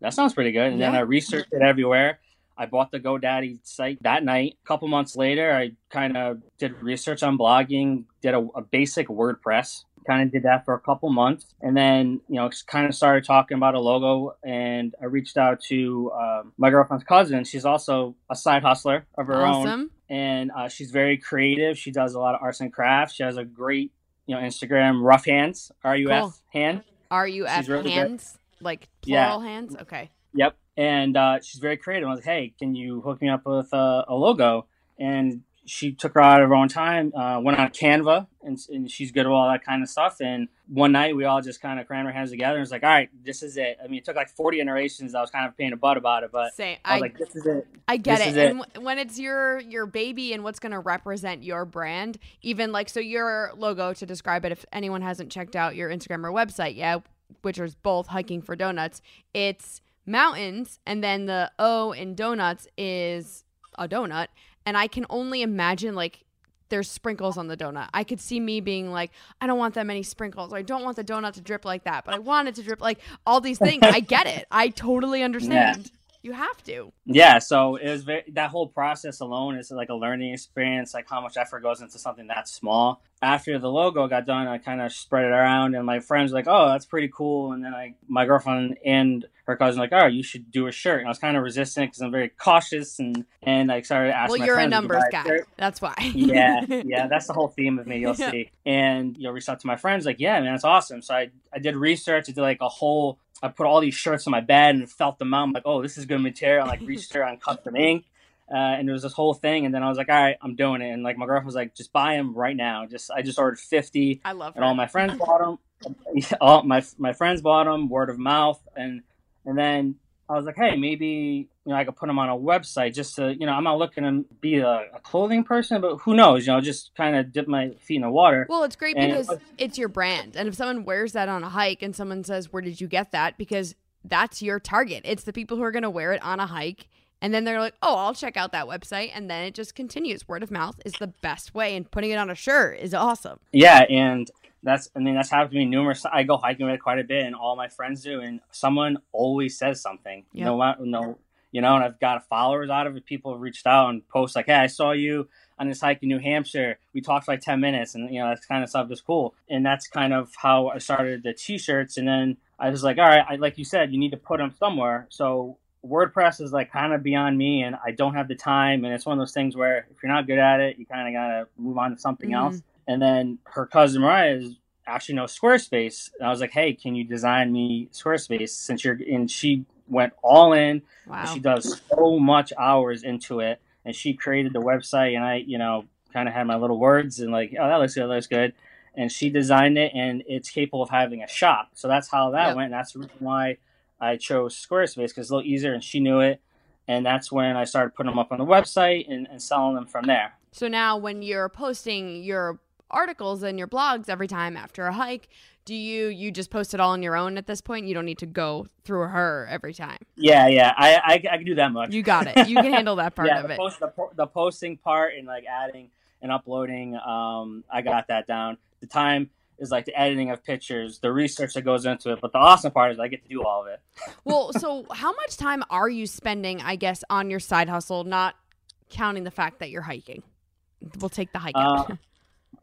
that 0.00 0.14
sounds 0.14 0.34
pretty 0.34 0.52
good." 0.52 0.68
And 0.68 0.78
yeah. 0.78 0.90
then 0.90 0.96
I 0.96 1.00
researched 1.00 1.52
it 1.52 1.62
everywhere. 1.62 2.20
I 2.60 2.66
bought 2.66 2.90
the 2.90 3.00
GoDaddy 3.00 3.60
site 3.62 4.02
that 4.02 4.22
night. 4.22 4.58
A 4.62 4.68
couple 4.68 4.86
months 4.86 5.16
later, 5.16 5.50
I 5.50 5.72
kind 5.88 6.14
of 6.14 6.42
did 6.58 6.74
research 6.82 7.22
on 7.22 7.38
blogging, 7.38 8.04
did 8.20 8.34
a, 8.34 8.46
a 8.54 8.60
basic 8.60 9.08
WordPress, 9.08 9.84
kind 10.06 10.22
of 10.22 10.30
did 10.30 10.42
that 10.42 10.66
for 10.66 10.74
a 10.74 10.78
couple 10.78 11.08
months. 11.08 11.46
And 11.62 11.74
then 11.74 12.20
you 12.28 12.36
know 12.36 12.50
kind 12.66 12.86
of 12.86 12.94
started 12.94 13.24
talking 13.24 13.56
about 13.56 13.74
a 13.74 13.80
logo 13.80 14.36
and 14.44 14.94
i 15.00 15.06
reached 15.06 15.38
out 15.38 15.62
to 15.68 16.12
um, 16.12 16.52
my 16.58 16.68
girlfriend's 16.68 17.04
cousin. 17.04 17.44
She's 17.44 17.64
also 17.64 18.14
a 18.30 18.36
side 18.36 18.62
hustler 18.62 19.06
of 19.16 19.28
her 19.28 19.46
awesome. 19.46 19.70
own 19.70 19.90
and 20.10 20.50
uh, 20.54 20.68
she's 20.68 20.90
very 20.90 21.16
creative. 21.16 21.78
She 21.78 21.92
does 21.92 22.12
a 22.12 22.18
lot 22.18 22.34
of 22.34 22.42
arts 22.42 22.60
and 22.60 22.70
crafts. 22.70 23.14
She 23.14 23.22
has 23.22 23.38
a 23.38 23.44
great 23.44 23.90
you 24.26 24.34
know 24.34 24.42
instagram 24.42 25.02
rough 25.02 25.24
hands. 25.24 25.72
R-u-f 25.82 26.22
cool. 26.22 26.34
hand. 26.52 26.82
R-u-f 27.10 27.68
really 27.68 27.90
hands? 27.92 28.36
Good. 28.58 28.64
like 28.66 28.88
plural 29.00 29.42
yeah. 29.42 29.48
hands? 29.48 29.76
Okay. 29.80 30.10
Yep 30.34 30.56
and 30.76 31.16
uh, 31.16 31.40
she's 31.40 31.60
very 31.60 31.76
creative. 31.76 32.08
I 32.08 32.12
was 32.12 32.18
like, 32.18 32.26
"Hey, 32.26 32.54
can 32.58 32.74
you 32.74 33.00
hook 33.00 33.20
me 33.20 33.28
up 33.28 33.46
with 33.46 33.72
a, 33.72 34.04
a 34.08 34.14
logo?" 34.14 34.66
And 34.98 35.42
she 35.70 35.92
took 35.92 36.14
her 36.14 36.20
out 36.20 36.42
of 36.42 36.48
her 36.48 36.54
own 36.54 36.68
time, 36.68 37.12
uh, 37.14 37.40
went 37.40 37.58
on 37.58 37.68
Canva, 37.68 38.26
and, 38.42 38.58
and, 38.70 38.90
she's 38.90 39.12
good 39.12 39.20
at 39.20 39.26
all 39.26 39.48
that 39.48 39.64
kind 39.64 39.82
of 39.82 39.88
stuff. 39.88 40.16
And 40.20 40.48
one 40.66 40.90
night, 40.90 41.14
we 41.14 41.24
all 41.24 41.40
just 41.40 41.60
kind 41.60 41.78
of 41.78 41.86
crammed 41.86 42.06
our 42.06 42.12
hands 42.12 42.30
together 42.30 42.54
and 42.54 42.62
was 42.62 42.70
like, 42.70 42.82
"All 42.82 42.90
right, 42.90 43.08
this 43.24 43.42
is 43.42 43.56
it." 43.56 43.78
I 43.82 43.86
mean, 43.86 43.98
it 43.98 44.04
took 44.04 44.16
like 44.16 44.30
forty 44.30 44.60
iterations. 44.60 45.14
I 45.14 45.20
was 45.20 45.30
kind 45.30 45.46
of 45.46 45.56
paying 45.56 45.72
a 45.72 45.76
butt 45.76 45.96
about 45.96 46.24
it, 46.24 46.32
but 46.32 46.54
Same. 46.54 46.78
I 46.84 46.94
was 46.94 46.98
I, 46.98 47.04
like, 47.04 47.18
"This 47.18 47.36
is 47.36 47.46
it." 47.46 47.66
I 47.86 47.96
get 47.98 48.18
this 48.18 48.36
it. 48.36 48.50
And 48.50 48.64
it. 48.74 48.82
when 48.82 48.98
it's 48.98 49.18
your 49.18 49.60
your 49.60 49.86
baby 49.86 50.32
and 50.32 50.42
what's 50.42 50.58
going 50.58 50.72
to 50.72 50.80
represent 50.80 51.44
your 51.44 51.64
brand, 51.64 52.18
even 52.42 52.72
like 52.72 52.88
so, 52.88 53.00
your 53.00 53.52
logo 53.56 53.92
to 53.92 54.06
describe 54.06 54.44
it. 54.44 54.52
If 54.52 54.64
anyone 54.72 55.02
hasn't 55.02 55.30
checked 55.30 55.54
out 55.54 55.76
your 55.76 55.90
Instagram 55.90 56.24
or 56.24 56.32
website 56.32 56.74
yet, 56.74 57.02
which 57.42 57.58
is 57.58 57.74
both 57.74 58.08
hiking 58.08 58.42
for 58.42 58.56
donuts, 58.56 59.02
it's 59.34 59.82
mountains, 60.10 60.78
and 60.86 61.02
then 61.02 61.26
the 61.26 61.50
O 61.58 61.92
in 61.92 62.14
donuts 62.14 62.66
is 62.76 63.44
a 63.78 63.88
donut. 63.88 64.28
And 64.66 64.76
I 64.76 64.86
can 64.86 65.06
only 65.08 65.42
imagine 65.42 65.94
like 65.94 66.24
there's 66.68 66.90
sprinkles 66.90 67.36
on 67.36 67.48
the 67.48 67.56
donut. 67.56 67.88
I 67.92 68.04
could 68.04 68.20
see 68.20 68.40
me 68.40 68.60
being 68.60 68.90
like, 68.90 69.10
I 69.40 69.46
don't 69.46 69.58
want 69.58 69.74
that 69.74 69.86
many 69.86 70.02
sprinkles. 70.02 70.52
Or 70.52 70.56
I 70.56 70.62
don't 70.62 70.82
want 70.82 70.96
the 70.96 71.04
donut 71.04 71.34
to 71.34 71.40
drip 71.40 71.64
like 71.64 71.84
that, 71.84 72.04
but 72.04 72.14
I 72.14 72.18
want 72.18 72.48
it 72.48 72.54
to 72.56 72.62
drip 72.62 72.80
like 72.80 72.98
all 73.26 73.40
these 73.40 73.58
things. 73.58 73.82
I 73.82 74.00
get 74.00 74.26
it. 74.26 74.46
I 74.50 74.68
totally 74.68 75.22
understand. 75.30 75.90
Yeah. 75.92 75.99
You 76.22 76.32
have 76.32 76.62
to. 76.64 76.92
Yeah. 77.06 77.38
So 77.38 77.76
it 77.76 77.90
was 77.90 78.02
very, 78.04 78.24
that 78.32 78.50
whole 78.50 78.66
process 78.68 79.20
alone 79.20 79.56
is 79.56 79.70
like 79.70 79.88
a 79.88 79.94
learning 79.94 80.34
experience, 80.34 80.92
like 80.92 81.08
how 81.08 81.20
much 81.20 81.36
effort 81.36 81.62
goes 81.62 81.80
into 81.80 81.98
something 81.98 82.26
that 82.26 82.46
small. 82.46 83.02
After 83.22 83.58
the 83.58 83.70
logo 83.70 84.06
got 84.06 84.26
done, 84.26 84.46
I 84.46 84.58
kind 84.58 84.80
of 84.80 84.92
spread 84.92 85.26
it 85.26 85.30
around, 85.30 85.74
and 85.74 85.84
my 85.84 86.00
friends 86.00 86.32
were 86.32 86.38
like, 86.38 86.46
"Oh, 86.48 86.68
that's 86.68 86.86
pretty 86.86 87.10
cool." 87.14 87.52
And 87.52 87.62
then 87.62 87.74
I, 87.74 87.94
my 88.08 88.24
girlfriend 88.24 88.78
and 88.82 89.26
her 89.44 89.56
cousin 89.56 89.78
were 89.78 89.84
like, 89.84 89.92
"Oh, 89.92 90.06
you 90.06 90.22
should 90.22 90.50
do 90.50 90.68
a 90.68 90.72
shirt." 90.72 91.00
And 91.00 91.06
I 91.06 91.10
was 91.10 91.18
kind 91.18 91.36
of 91.36 91.42
resistant 91.42 91.90
because 91.90 92.00
I'm 92.00 92.10
very 92.10 92.30
cautious, 92.30 92.98
and 92.98 93.26
and 93.42 93.70
I 93.70 93.82
started 93.82 94.14
asking. 94.14 94.38
Well, 94.38 94.46
you're 94.46 94.58
a 94.58 94.66
numbers 94.66 95.02
guy. 95.12 95.24
Shirt. 95.24 95.48
That's 95.58 95.82
why. 95.82 95.94
yeah, 96.14 96.64
yeah, 96.86 97.08
that's 97.08 97.26
the 97.26 97.34
whole 97.34 97.48
theme 97.48 97.78
of 97.78 97.86
me. 97.86 97.98
You'll 97.98 98.16
yeah. 98.16 98.30
see. 98.30 98.50
And 98.64 99.14
you'll 99.18 99.34
reach 99.34 99.50
out 99.50 99.60
to 99.60 99.66
my 99.66 99.76
friends, 99.76 100.06
like, 100.06 100.18
"Yeah, 100.18 100.40
man, 100.40 100.54
that's 100.54 100.64
awesome." 100.64 101.02
So 101.02 101.14
I 101.14 101.30
I 101.52 101.58
did 101.58 101.76
research. 101.76 102.24
I 102.30 102.32
did 102.32 102.40
like 102.40 102.62
a 102.62 102.70
whole 102.70 103.18
I 103.42 103.48
put 103.48 103.66
all 103.66 103.80
these 103.80 103.94
shirts 103.94 104.26
on 104.26 104.32
my 104.32 104.40
bed 104.40 104.74
and 104.74 104.90
felt 104.90 105.18
them 105.18 105.32
out. 105.32 105.44
I'm 105.44 105.52
like, 105.52 105.62
oh, 105.66 105.82
this 105.82 105.96
is 105.96 106.04
good 106.06 106.20
material. 106.20 106.66
I 106.66 106.68
like 106.68 106.80
reached 106.84 107.12
there 107.12 107.24
on 107.24 107.38
custom 107.38 107.76
ink. 107.76 108.04
Uh, 108.52 108.56
and 108.56 108.88
it 108.88 108.92
was 108.92 109.02
this 109.02 109.12
whole 109.12 109.32
thing, 109.32 109.64
and 109.64 109.72
then 109.72 109.84
I 109.84 109.88
was 109.88 109.96
like, 109.96 110.08
"All 110.08 110.20
right, 110.20 110.36
I'm 110.42 110.56
doing 110.56 110.82
it." 110.82 110.90
And 110.90 111.04
like 111.04 111.16
my 111.16 111.24
girlfriend 111.24 111.46
was 111.46 111.54
like, 111.54 111.76
"Just 111.76 111.92
buy 111.92 112.16
them 112.16 112.34
right 112.34 112.56
now." 112.56 112.84
Just 112.84 113.08
I 113.12 113.22
just 113.22 113.38
ordered 113.38 113.60
fifty. 113.60 114.20
I 114.24 114.32
love. 114.32 114.56
And 114.56 114.64
all 114.64 114.74
my 114.74 114.88
friends 114.88 115.16
bought 115.18 115.38
them. 115.38 115.94
all 116.40 116.64
my 116.64 116.82
my 116.98 117.12
friends 117.12 117.42
bought 117.42 117.66
them, 117.66 117.88
word 117.88 118.10
of 118.10 118.18
mouth, 118.18 118.60
and 118.74 119.02
and 119.44 119.56
then 119.56 119.94
I 120.30 120.34
was 120.34 120.44
like, 120.44 120.56
"Hey, 120.56 120.76
maybe 120.76 121.48
you 121.64 121.72
know 121.72 121.74
I 121.74 121.84
could 121.84 121.96
put 121.96 122.06
them 122.06 122.18
on 122.18 122.28
a 122.28 122.36
website 122.36 122.94
just 122.94 123.16
to 123.16 123.34
you 123.34 123.46
know 123.46 123.52
I'm 123.52 123.64
not 123.64 123.78
looking 123.78 124.04
to 124.04 124.24
be 124.40 124.58
a, 124.58 124.86
a 124.94 125.00
clothing 125.02 125.42
person, 125.42 125.80
but 125.80 125.96
who 125.96 126.14
knows? 126.14 126.46
You 126.46 126.52
know, 126.52 126.60
just 126.60 126.94
kind 126.94 127.16
of 127.16 127.32
dip 127.32 127.48
my 127.48 127.70
feet 127.80 127.96
in 127.96 128.02
the 128.02 128.10
water." 128.10 128.46
Well, 128.48 128.62
it's 128.62 128.76
great 128.76 128.96
and 128.96 129.10
because 129.10 129.28
it 129.28 129.32
was, 129.32 129.40
it's 129.58 129.78
your 129.78 129.88
brand, 129.88 130.36
and 130.36 130.48
if 130.48 130.54
someone 130.54 130.84
wears 130.84 131.12
that 131.12 131.28
on 131.28 131.42
a 131.42 131.48
hike 131.48 131.82
and 131.82 131.94
someone 131.96 132.22
says, 132.22 132.52
"Where 132.52 132.62
did 132.62 132.80
you 132.80 132.86
get 132.86 133.10
that?" 133.12 133.36
because 133.36 133.74
that's 134.04 134.42
your 134.42 134.60
target. 134.60 135.02
It's 135.04 135.24
the 135.24 135.32
people 135.32 135.56
who 135.56 135.62
are 135.62 135.72
going 135.72 135.82
to 135.82 135.90
wear 135.90 136.12
it 136.12 136.22
on 136.22 136.40
a 136.40 136.46
hike. 136.46 136.88
And 137.22 137.34
then 137.34 137.44
they're 137.44 137.60
like, 137.60 137.74
oh, 137.82 137.96
I'll 137.96 138.14
check 138.14 138.36
out 138.36 138.52
that 138.52 138.66
website. 138.66 139.10
And 139.14 139.28
then 139.28 139.44
it 139.44 139.54
just 139.54 139.74
continues. 139.74 140.26
Word 140.26 140.42
of 140.42 140.50
mouth 140.50 140.80
is 140.86 140.94
the 140.94 141.08
best 141.08 141.54
way. 141.54 141.76
And 141.76 141.90
putting 141.90 142.10
it 142.10 142.16
on 142.16 142.30
a 142.30 142.34
shirt 142.34 142.78
is 142.78 142.94
awesome. 142.94 143.40
Yeah. 143.52 143.80
And 143.90 144.30
that's, 144.62 144.88
I 144.94 144.98
mean, 144.98 145.14
that's 145.14 145.30
happened 145.30 145.52
to 145.52 145.58
me 145.58 145.64
numerous. 145.64 146.04
I 146.04 146.22
go 146.22 146.36
hiking 146.36 146.66
with 146.66 146.80
quite 146.80 146.98
a 146.98 147.04
bit, 147.04 147.24
and 147.24 147.34
all 147.34 147.56
my 147.56 147.68
friends 147.68 148.02
do. 148.02 148.20
And 148.20 148.40
someone 148.50 148.98
always 149.12 149.56
says 149.58 149.80
something. 149.80 150.24
Yep. 150.32 150.44
No, 150.44 150.74
no, 150.80 151.18
you 151.52 151.60
know, 151.60 151.74
and 151.74 151.84
I've 151.84 151.98
got 151.98 152.28
followers 152.28 152.70
out 152.70 152.86
of 152.86 152.96
it. 152.96 153.06
People 153.06 153.32
have 153.32 153.40
reached 153.40 153.66
out 153.66 153.90
and 153.90 154.06
post 154.08 154.36
like, 154.36 154.46
hey, 154.46 154.54
I 154.54 154.66
saw 154.66 154.92
you 154.92 155.28
on 155.58 155.68
this 155.68 155.80
hike 155.80 156.02
in 156.02 156.08
New 156.08 156.18
Hampshire. 156.18 156.78
We 156.92 157.00
talked 157.00 157.24
for 157.24 157.32
like 157.32 157.40
10 157.40 157.60
minutes, 157.60 157.94
and, 157.94 158.12
you 158.12 158.20
know, 158.20 158.28
that 158.28 158.46
kind 158.46 158.62
of 158.62 158.70
stuff 158.70 158.90
is 158.90 159.00
cool. 159.00 159.34
And 159.48 159.64
that's 159.64 159.88
kind 159.88 160.12
of 160.12 160.32
how 160.36 160.68
I 160.68 160.78
started 160.78 161.22
the 161.22 161.32
t 161.32 161.58
shirts. 161.58 161.96
And 161.96 162.06
then, 162.06 162.36
I 162.60 162.68
was 162.68 162.84
like, 162.84 162.98
all 162.98 163.08
right, 163.08 163.24
I, 163.26 163.36
like 163.36 163.56
you 163.56 163.64
said, 163.64 163.90
you 163.90 163.98
need 163.98 164.10
to 164.10 164.18
put 164.18 164.38
them 164.38 164.54
somewhere. 164.58 165.06
So 165.08 165.56
WordPress 165.84 166.42
is 166.42 166.52
like 166.52 166.70
kind 166.70 166.92
of 166.92 167.02
beyond 167.02 167.38
me, 167.38 167.62
and 167.62 167.74
I 167.84 167.92
don't 167.92 168.14
have 168.14 168.28
the 168.28 168.34
time. 168.34 168.84
And 168.84 168.92
it's 168.92 169.06
one 169.06 169.18
of 169.18 169.22
those 169.22 169.32
things 169.32 169.56
where 169.56 169.86
if 169.90 170.02
you're 170.02 170.12
not 170.12 170.26
good 170.26 170.38
at 170.38 170.60
it, 170.60 170.78
you 170.78 170.84
kind 170.84 171.08
of 171.08 171.14
gotta 171.14 171.48
move 171.56 171.78
on 171.78 171.92
to 171.92 171.98
something 171.98 172.30
mm-hmm. 172.30 172.54
else. 172.54 172.62
And 172.90 173.00
then 173.00 173.38
her 173.44 173.66
cousin 173.66 174.02
Mariah 174.02 174.34
is 174.34 174.56
actually 174.84 175.14
knows 175.14 175.38
Squarespace, 175.38 176.10
and 176.18 176.26
I 176.26 176.30
was 176.30 176.40
like, 176.40 176.50
hey, 176.50 176.72
can 176.74 176.96
you 176.96 177.04
design 177.04 177.52
me 177.52 177.88
Squarespace 177.92 178.48
since 178.48 178.84
you're 178.84 178.98
and 179.08 179.30
she 179.30 179.64
went 179.86 180.12
all 180.24 180.52
in. 180.54 180.82
Wow. 181.06 181.24
She 181.32 181.38
does 181.38 181.80
so 181.88 182.18
much 182.18 182.52
hours 182.58 183.04
into 183.04 183.38
it, 183.38 183.60
and 183.84 183.94
she 183.94 184.14
created 184.14 184.52
the 184.52 184.60
website, 184.60 185.14
and 185.14 185.24
I, 185.24 185.36
you 185.36 185.56
know, 185.56 185.84
kind 186.12 186.28
of 186.28 186.34
had 186.34 186.48
my 186.48 186.56
little 186.56 186.80
words 186.80 187.20
and 187.20 187.30
like, 187.30 187.54
oh, 187.60 187.68
that 187.68 187.76
looks 187.76 187.94
good, 187.94 188.02
that 188.02 188.08
looks 188.08 188.26
good. 188.26 188.54
And 188.96 189.12
she 189.12 189.30
designed 189.30 189.78
it, 189.78 189.92
and 189.94 190.24
it's 190.26 190.50
capable 190.50 190.82
of 190.82 190.90
having 190.90 191.22
a 191.22 191.28
shop. 191.28 191.70
So 191.74 191.86
that's 191.86 192.08
how 192.08 192.32
that 192.32 192.48
Yep. 192.48 192.56
went. 192.56 192.64
And 192.66 192.74
that's 192.74 192.92
the 192.94 193.00
reason 193.00 193.16
why 193.20 193.58
I 194.00 194.16
chose 194.16 194.56
Squarespace 194.56 195.10
because 195.10 195.26
it's 195.26 195.30
a 195.30 195.36
little 195.36 195.48
easier, 195.48 195.74
and 195.74 195.84
she 195.84 196.00
knew 196.00 196.18
it. 196.18 196.40
And 196.88 197.06
that's 197.06 197.30
when 197.30 197.56
I 197.56 197.62
started 197.62 197.94
putting 197.94 198.10
them 198.10 198.18
up 198.18 198.32
on 198.32 198.38
the 198.38 198.44
website 198.44 199.08
and, 199.08 199.28
and 199.30 199.40
selling 199.40 199.76
them 199.76 199.86
from 199.86 200.06
there. 200.06 200.32
So 200.50 200.66
now 200.66 200.96
when 200.96 201.22
you're 201.22 201.48
posting 201.48 202.24
your 202.24 202.58
articles 202.90 203.42
and 203.42 203.58
your 203.58 203.68
blogs 203.68 204.08
every 204.08 204.28
time 204.28 204.56
after 204.56 204.86
a 204.86 204.92
hike, 204.92 205.28
do 205.64 205.74
you 205.74 206.08
you 206.08 206.30
just 206.30 206.50
post 206.50 206.74
it 206.74 206.80
all 206.80 206.90
on 206.90 207.02
your 207.02 207.16
own 207.16 207.38
at 207.38 207.46
this 207.46 207.60
point? 207.60 207.86
You 207.86 207.94
don't 207.94 208.04
need 208.04 208.18
to 208.18 208.26
go 208.26 208.66
through 208.84 209.08
her 209.08 209.46
every 209.50 209.74
time. 209.74 209.98
Yeah, 210.16 210.48
yeah, 210.48 210.72
I, 210.76 210.96
I, 210.96 211.12
I 211.32 211.36
can 211.36 211.44
do 211.44 211.54
that 211.56 211.72
much. 211.72 211.92
You 211.92 212.02
got 212.02 212.26
it. 212.26 212.48
You 212.48 212.56
can 212.56 212.72
handle 212.72 212.96
that 212.96 213.14
part 213.16 213.28
yeah, 213.28 213.40
of 213.40 213.48
the 213.48 213.54
it. 213.54 213.58
Post, 213.58 213.80
the, 213.80 213.92
the 214.16 214.26
posting 214.26 214.76
part 214.76 215.14
and 215.16 215.26
like 215.26 215.44
adding 215.44 215.90
and 216.22 216.32
uploading, 216.32 216.96
um, 216.96 217.64
I 217.70 217.82
got 217.82 218.08
that 218.08 218.26
down. 218.26 218.58
The 218.80 218.86
time 218.86 219.30
is 219.60 219.70
like 219.70 219.84
the 219.84 219.98
editing 219.98 220.30
of 220.30 220.42
pictures, 220.42 220.98
the 220.98 221.12
research 221.12 221.54
that 221.54 221.62
goes 221.62 221.86
into 221.86 222.12
it. 222.12 222.18
But 222.20 222.32
the 222.32 222.38
awesome 222.38 222.72
part 222.72 222.92
is 222.92 222.98
I 222.98 223.08
get 223.08 223.22
to 223.22 223.28
do 223.28 223.44
all 223.44 223.62
of 223.62 223.68
it. 223.68 223.80
well, 224.24 224.52
so 224.54 224.86
how 224.92 225.12
much 225.12 225.36
time 225.36 225.62
are 225.70 225.88
you 225.88 226.06
spending, 226.06 226.60
I 226.60 226.76
guess, 226.76 227.04
on 227.10 227.30
your 227.30 227.40
side 227.40 227.68
hustle, 227.68 228.04
not 228.04 228.34
counting 228.88 229.24
the 229.24 229.30
fact 229.30 229.60
that 229.60 229.70
you're 229.70 229.82
hiking? 229.82 230.22
We'll 230.98 231.10
take 231.10 231.32
the 231.32 231.38
hike 231.38 231.56
out. 231.56 231.96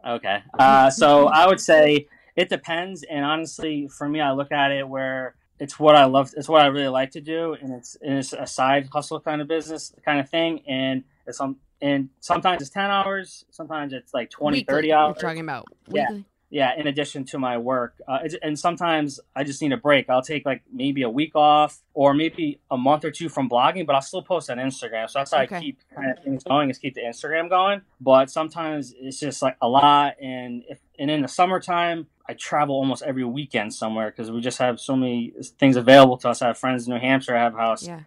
Okay. 0.06 0.42
Uh, 0.58 0.90
so 0.90 1.28
I 1.28 1.48
would 1.48 1.60
say 1.60 2.08
it 2.36 2.50
depends. 2.50 3.04
And 3.04 3.24
honestly, 3.26 3.88
for 3.88 4.08
me, 4.08 4.22
I 4.22 4.32
look 4.32 4.52
at 4.52 4.72
it 4.72 4.88
where 4.88 5.36
it's 5.60 5.80
what 5.80 5.96
I 5.96 6.06
love. 6.06 6.34
It's 6.38 6.48
what 6.50 6.62
I 6.62 6.68
really 6.68 6.88
like 6.88 7.12
to 7.12 7.22
do. 7.22 7.54
And 7.60 7.74
it's, 7.74 7.96
and 8.02 8.18
it's 8.18 8.34
a 8.34 8.46
side 8.46 8.90
hustle 8.94 9.20
kind 9.20 9.42
of 9.42 9.48
business 9.48 9.94
kind 10.06 10.20
of 10.20 10.30
thing. 10.30 10.62
And 10.68 11.04
it's 11.26 11.38
some, 11.38 11.58
and 11.82 12.10
sometimes 12.20 12.62
it's 12.62 12.72
10 12.72 12.90
hours. 12.90 13.46
Sometimes 13.52 13.94
it's 13.94 14.14
like 14.14 14.30
20, 14.30 14.60
Weekly, 14.60 14.74
30 14.74 14.88
you're 14.88 14.98
hours. 14.98 15.18
talking 15.20 15.40
about 15.42 15.66
weekly? 15.88 16.02
Yeah. 16.02 16.22
Yeah, 16.50 16.72
in 16.78 16.88
addition 16.88 17.26
to 17.26 17.40
my 17.40 17.58
work. 17.58 17.96
Uh, 18.08 18.20
and 18.42 18.58
sometimes 18.58 19.20
I 19.36 19.44
just 19.44 19.62
need 19.62 19.74
a 19.74 19.78
break. 19.78 20.10
I'll 20.10 20.22
take 20.22 20.46
like 20.46 20.62
maybe 20.72 21.02
a 21.02 21.10
week 21.10 21.36
off 21.36 21.82
or 21.94 22.14
maybe 22.14 22.62
a 22.72 22.78
month 22.78 23.04
or 23.04 23.12
two 23.12 23.28
from 23.28 23.50
blogging, 23.50 23.86
but 23.86 23.96
I'll 23.96 24.02
still 24.02 24.22
post 24.22 24.50
on 24.50 24.58
Instagram. 24.58 25.10
So 25.10 25.20
that's 25.20 25.34
how 25.34 25.42
Okay. 25.42 25.58
I 25.58 25.60
keep 25.62 25.80
kind 25.94 26.10
of 26.18 26.24
things 26.24 26.44
going 26.46 26.70
is 26.70 26.78
keep 26.78 26.96
the 26.96 27.02
Instagram 27.02 27.50
going. 27.50 27.82
But 28.00 28.30
sometimes 28.30 28.94
it's 28.98 29.20
just 29.20 29.42
like 29.42 29.58
a 29.62 29.68
lot. 29.68 30.16
And 30.22 30.64
if, 30.70 30.80
and 30.98 31.12
in 31.12 31.22
the 31.22 31.28
summertime, 31.28 32.08
I 32.30 32.34
travel 32.34 32.76
almost 32.76 33.04
every 33.04 33.26
weekend 33.26 33.74
somewhere 33.74 34.10
because 34.10 34.32
we 34.32 34.40
just 34.40 34.60
have 34.60 34.80
so 34.80 34.96
many 34.96 35.34
things 35.60 35.76
available 35.76 36.18
to 36.20 36.30
us. 36.30 36.42
I 36.42 36.48
have 36.48 36.58
friends 36.58 36.88
in 36.88 36.94
New 36.94 37.00
Hampshire. 37.02 37.36
I 37.36 37.44
have 37.44 37.56
a 37.56 37.58
house, 37.58 37.86
Yeah. 37.86 38.00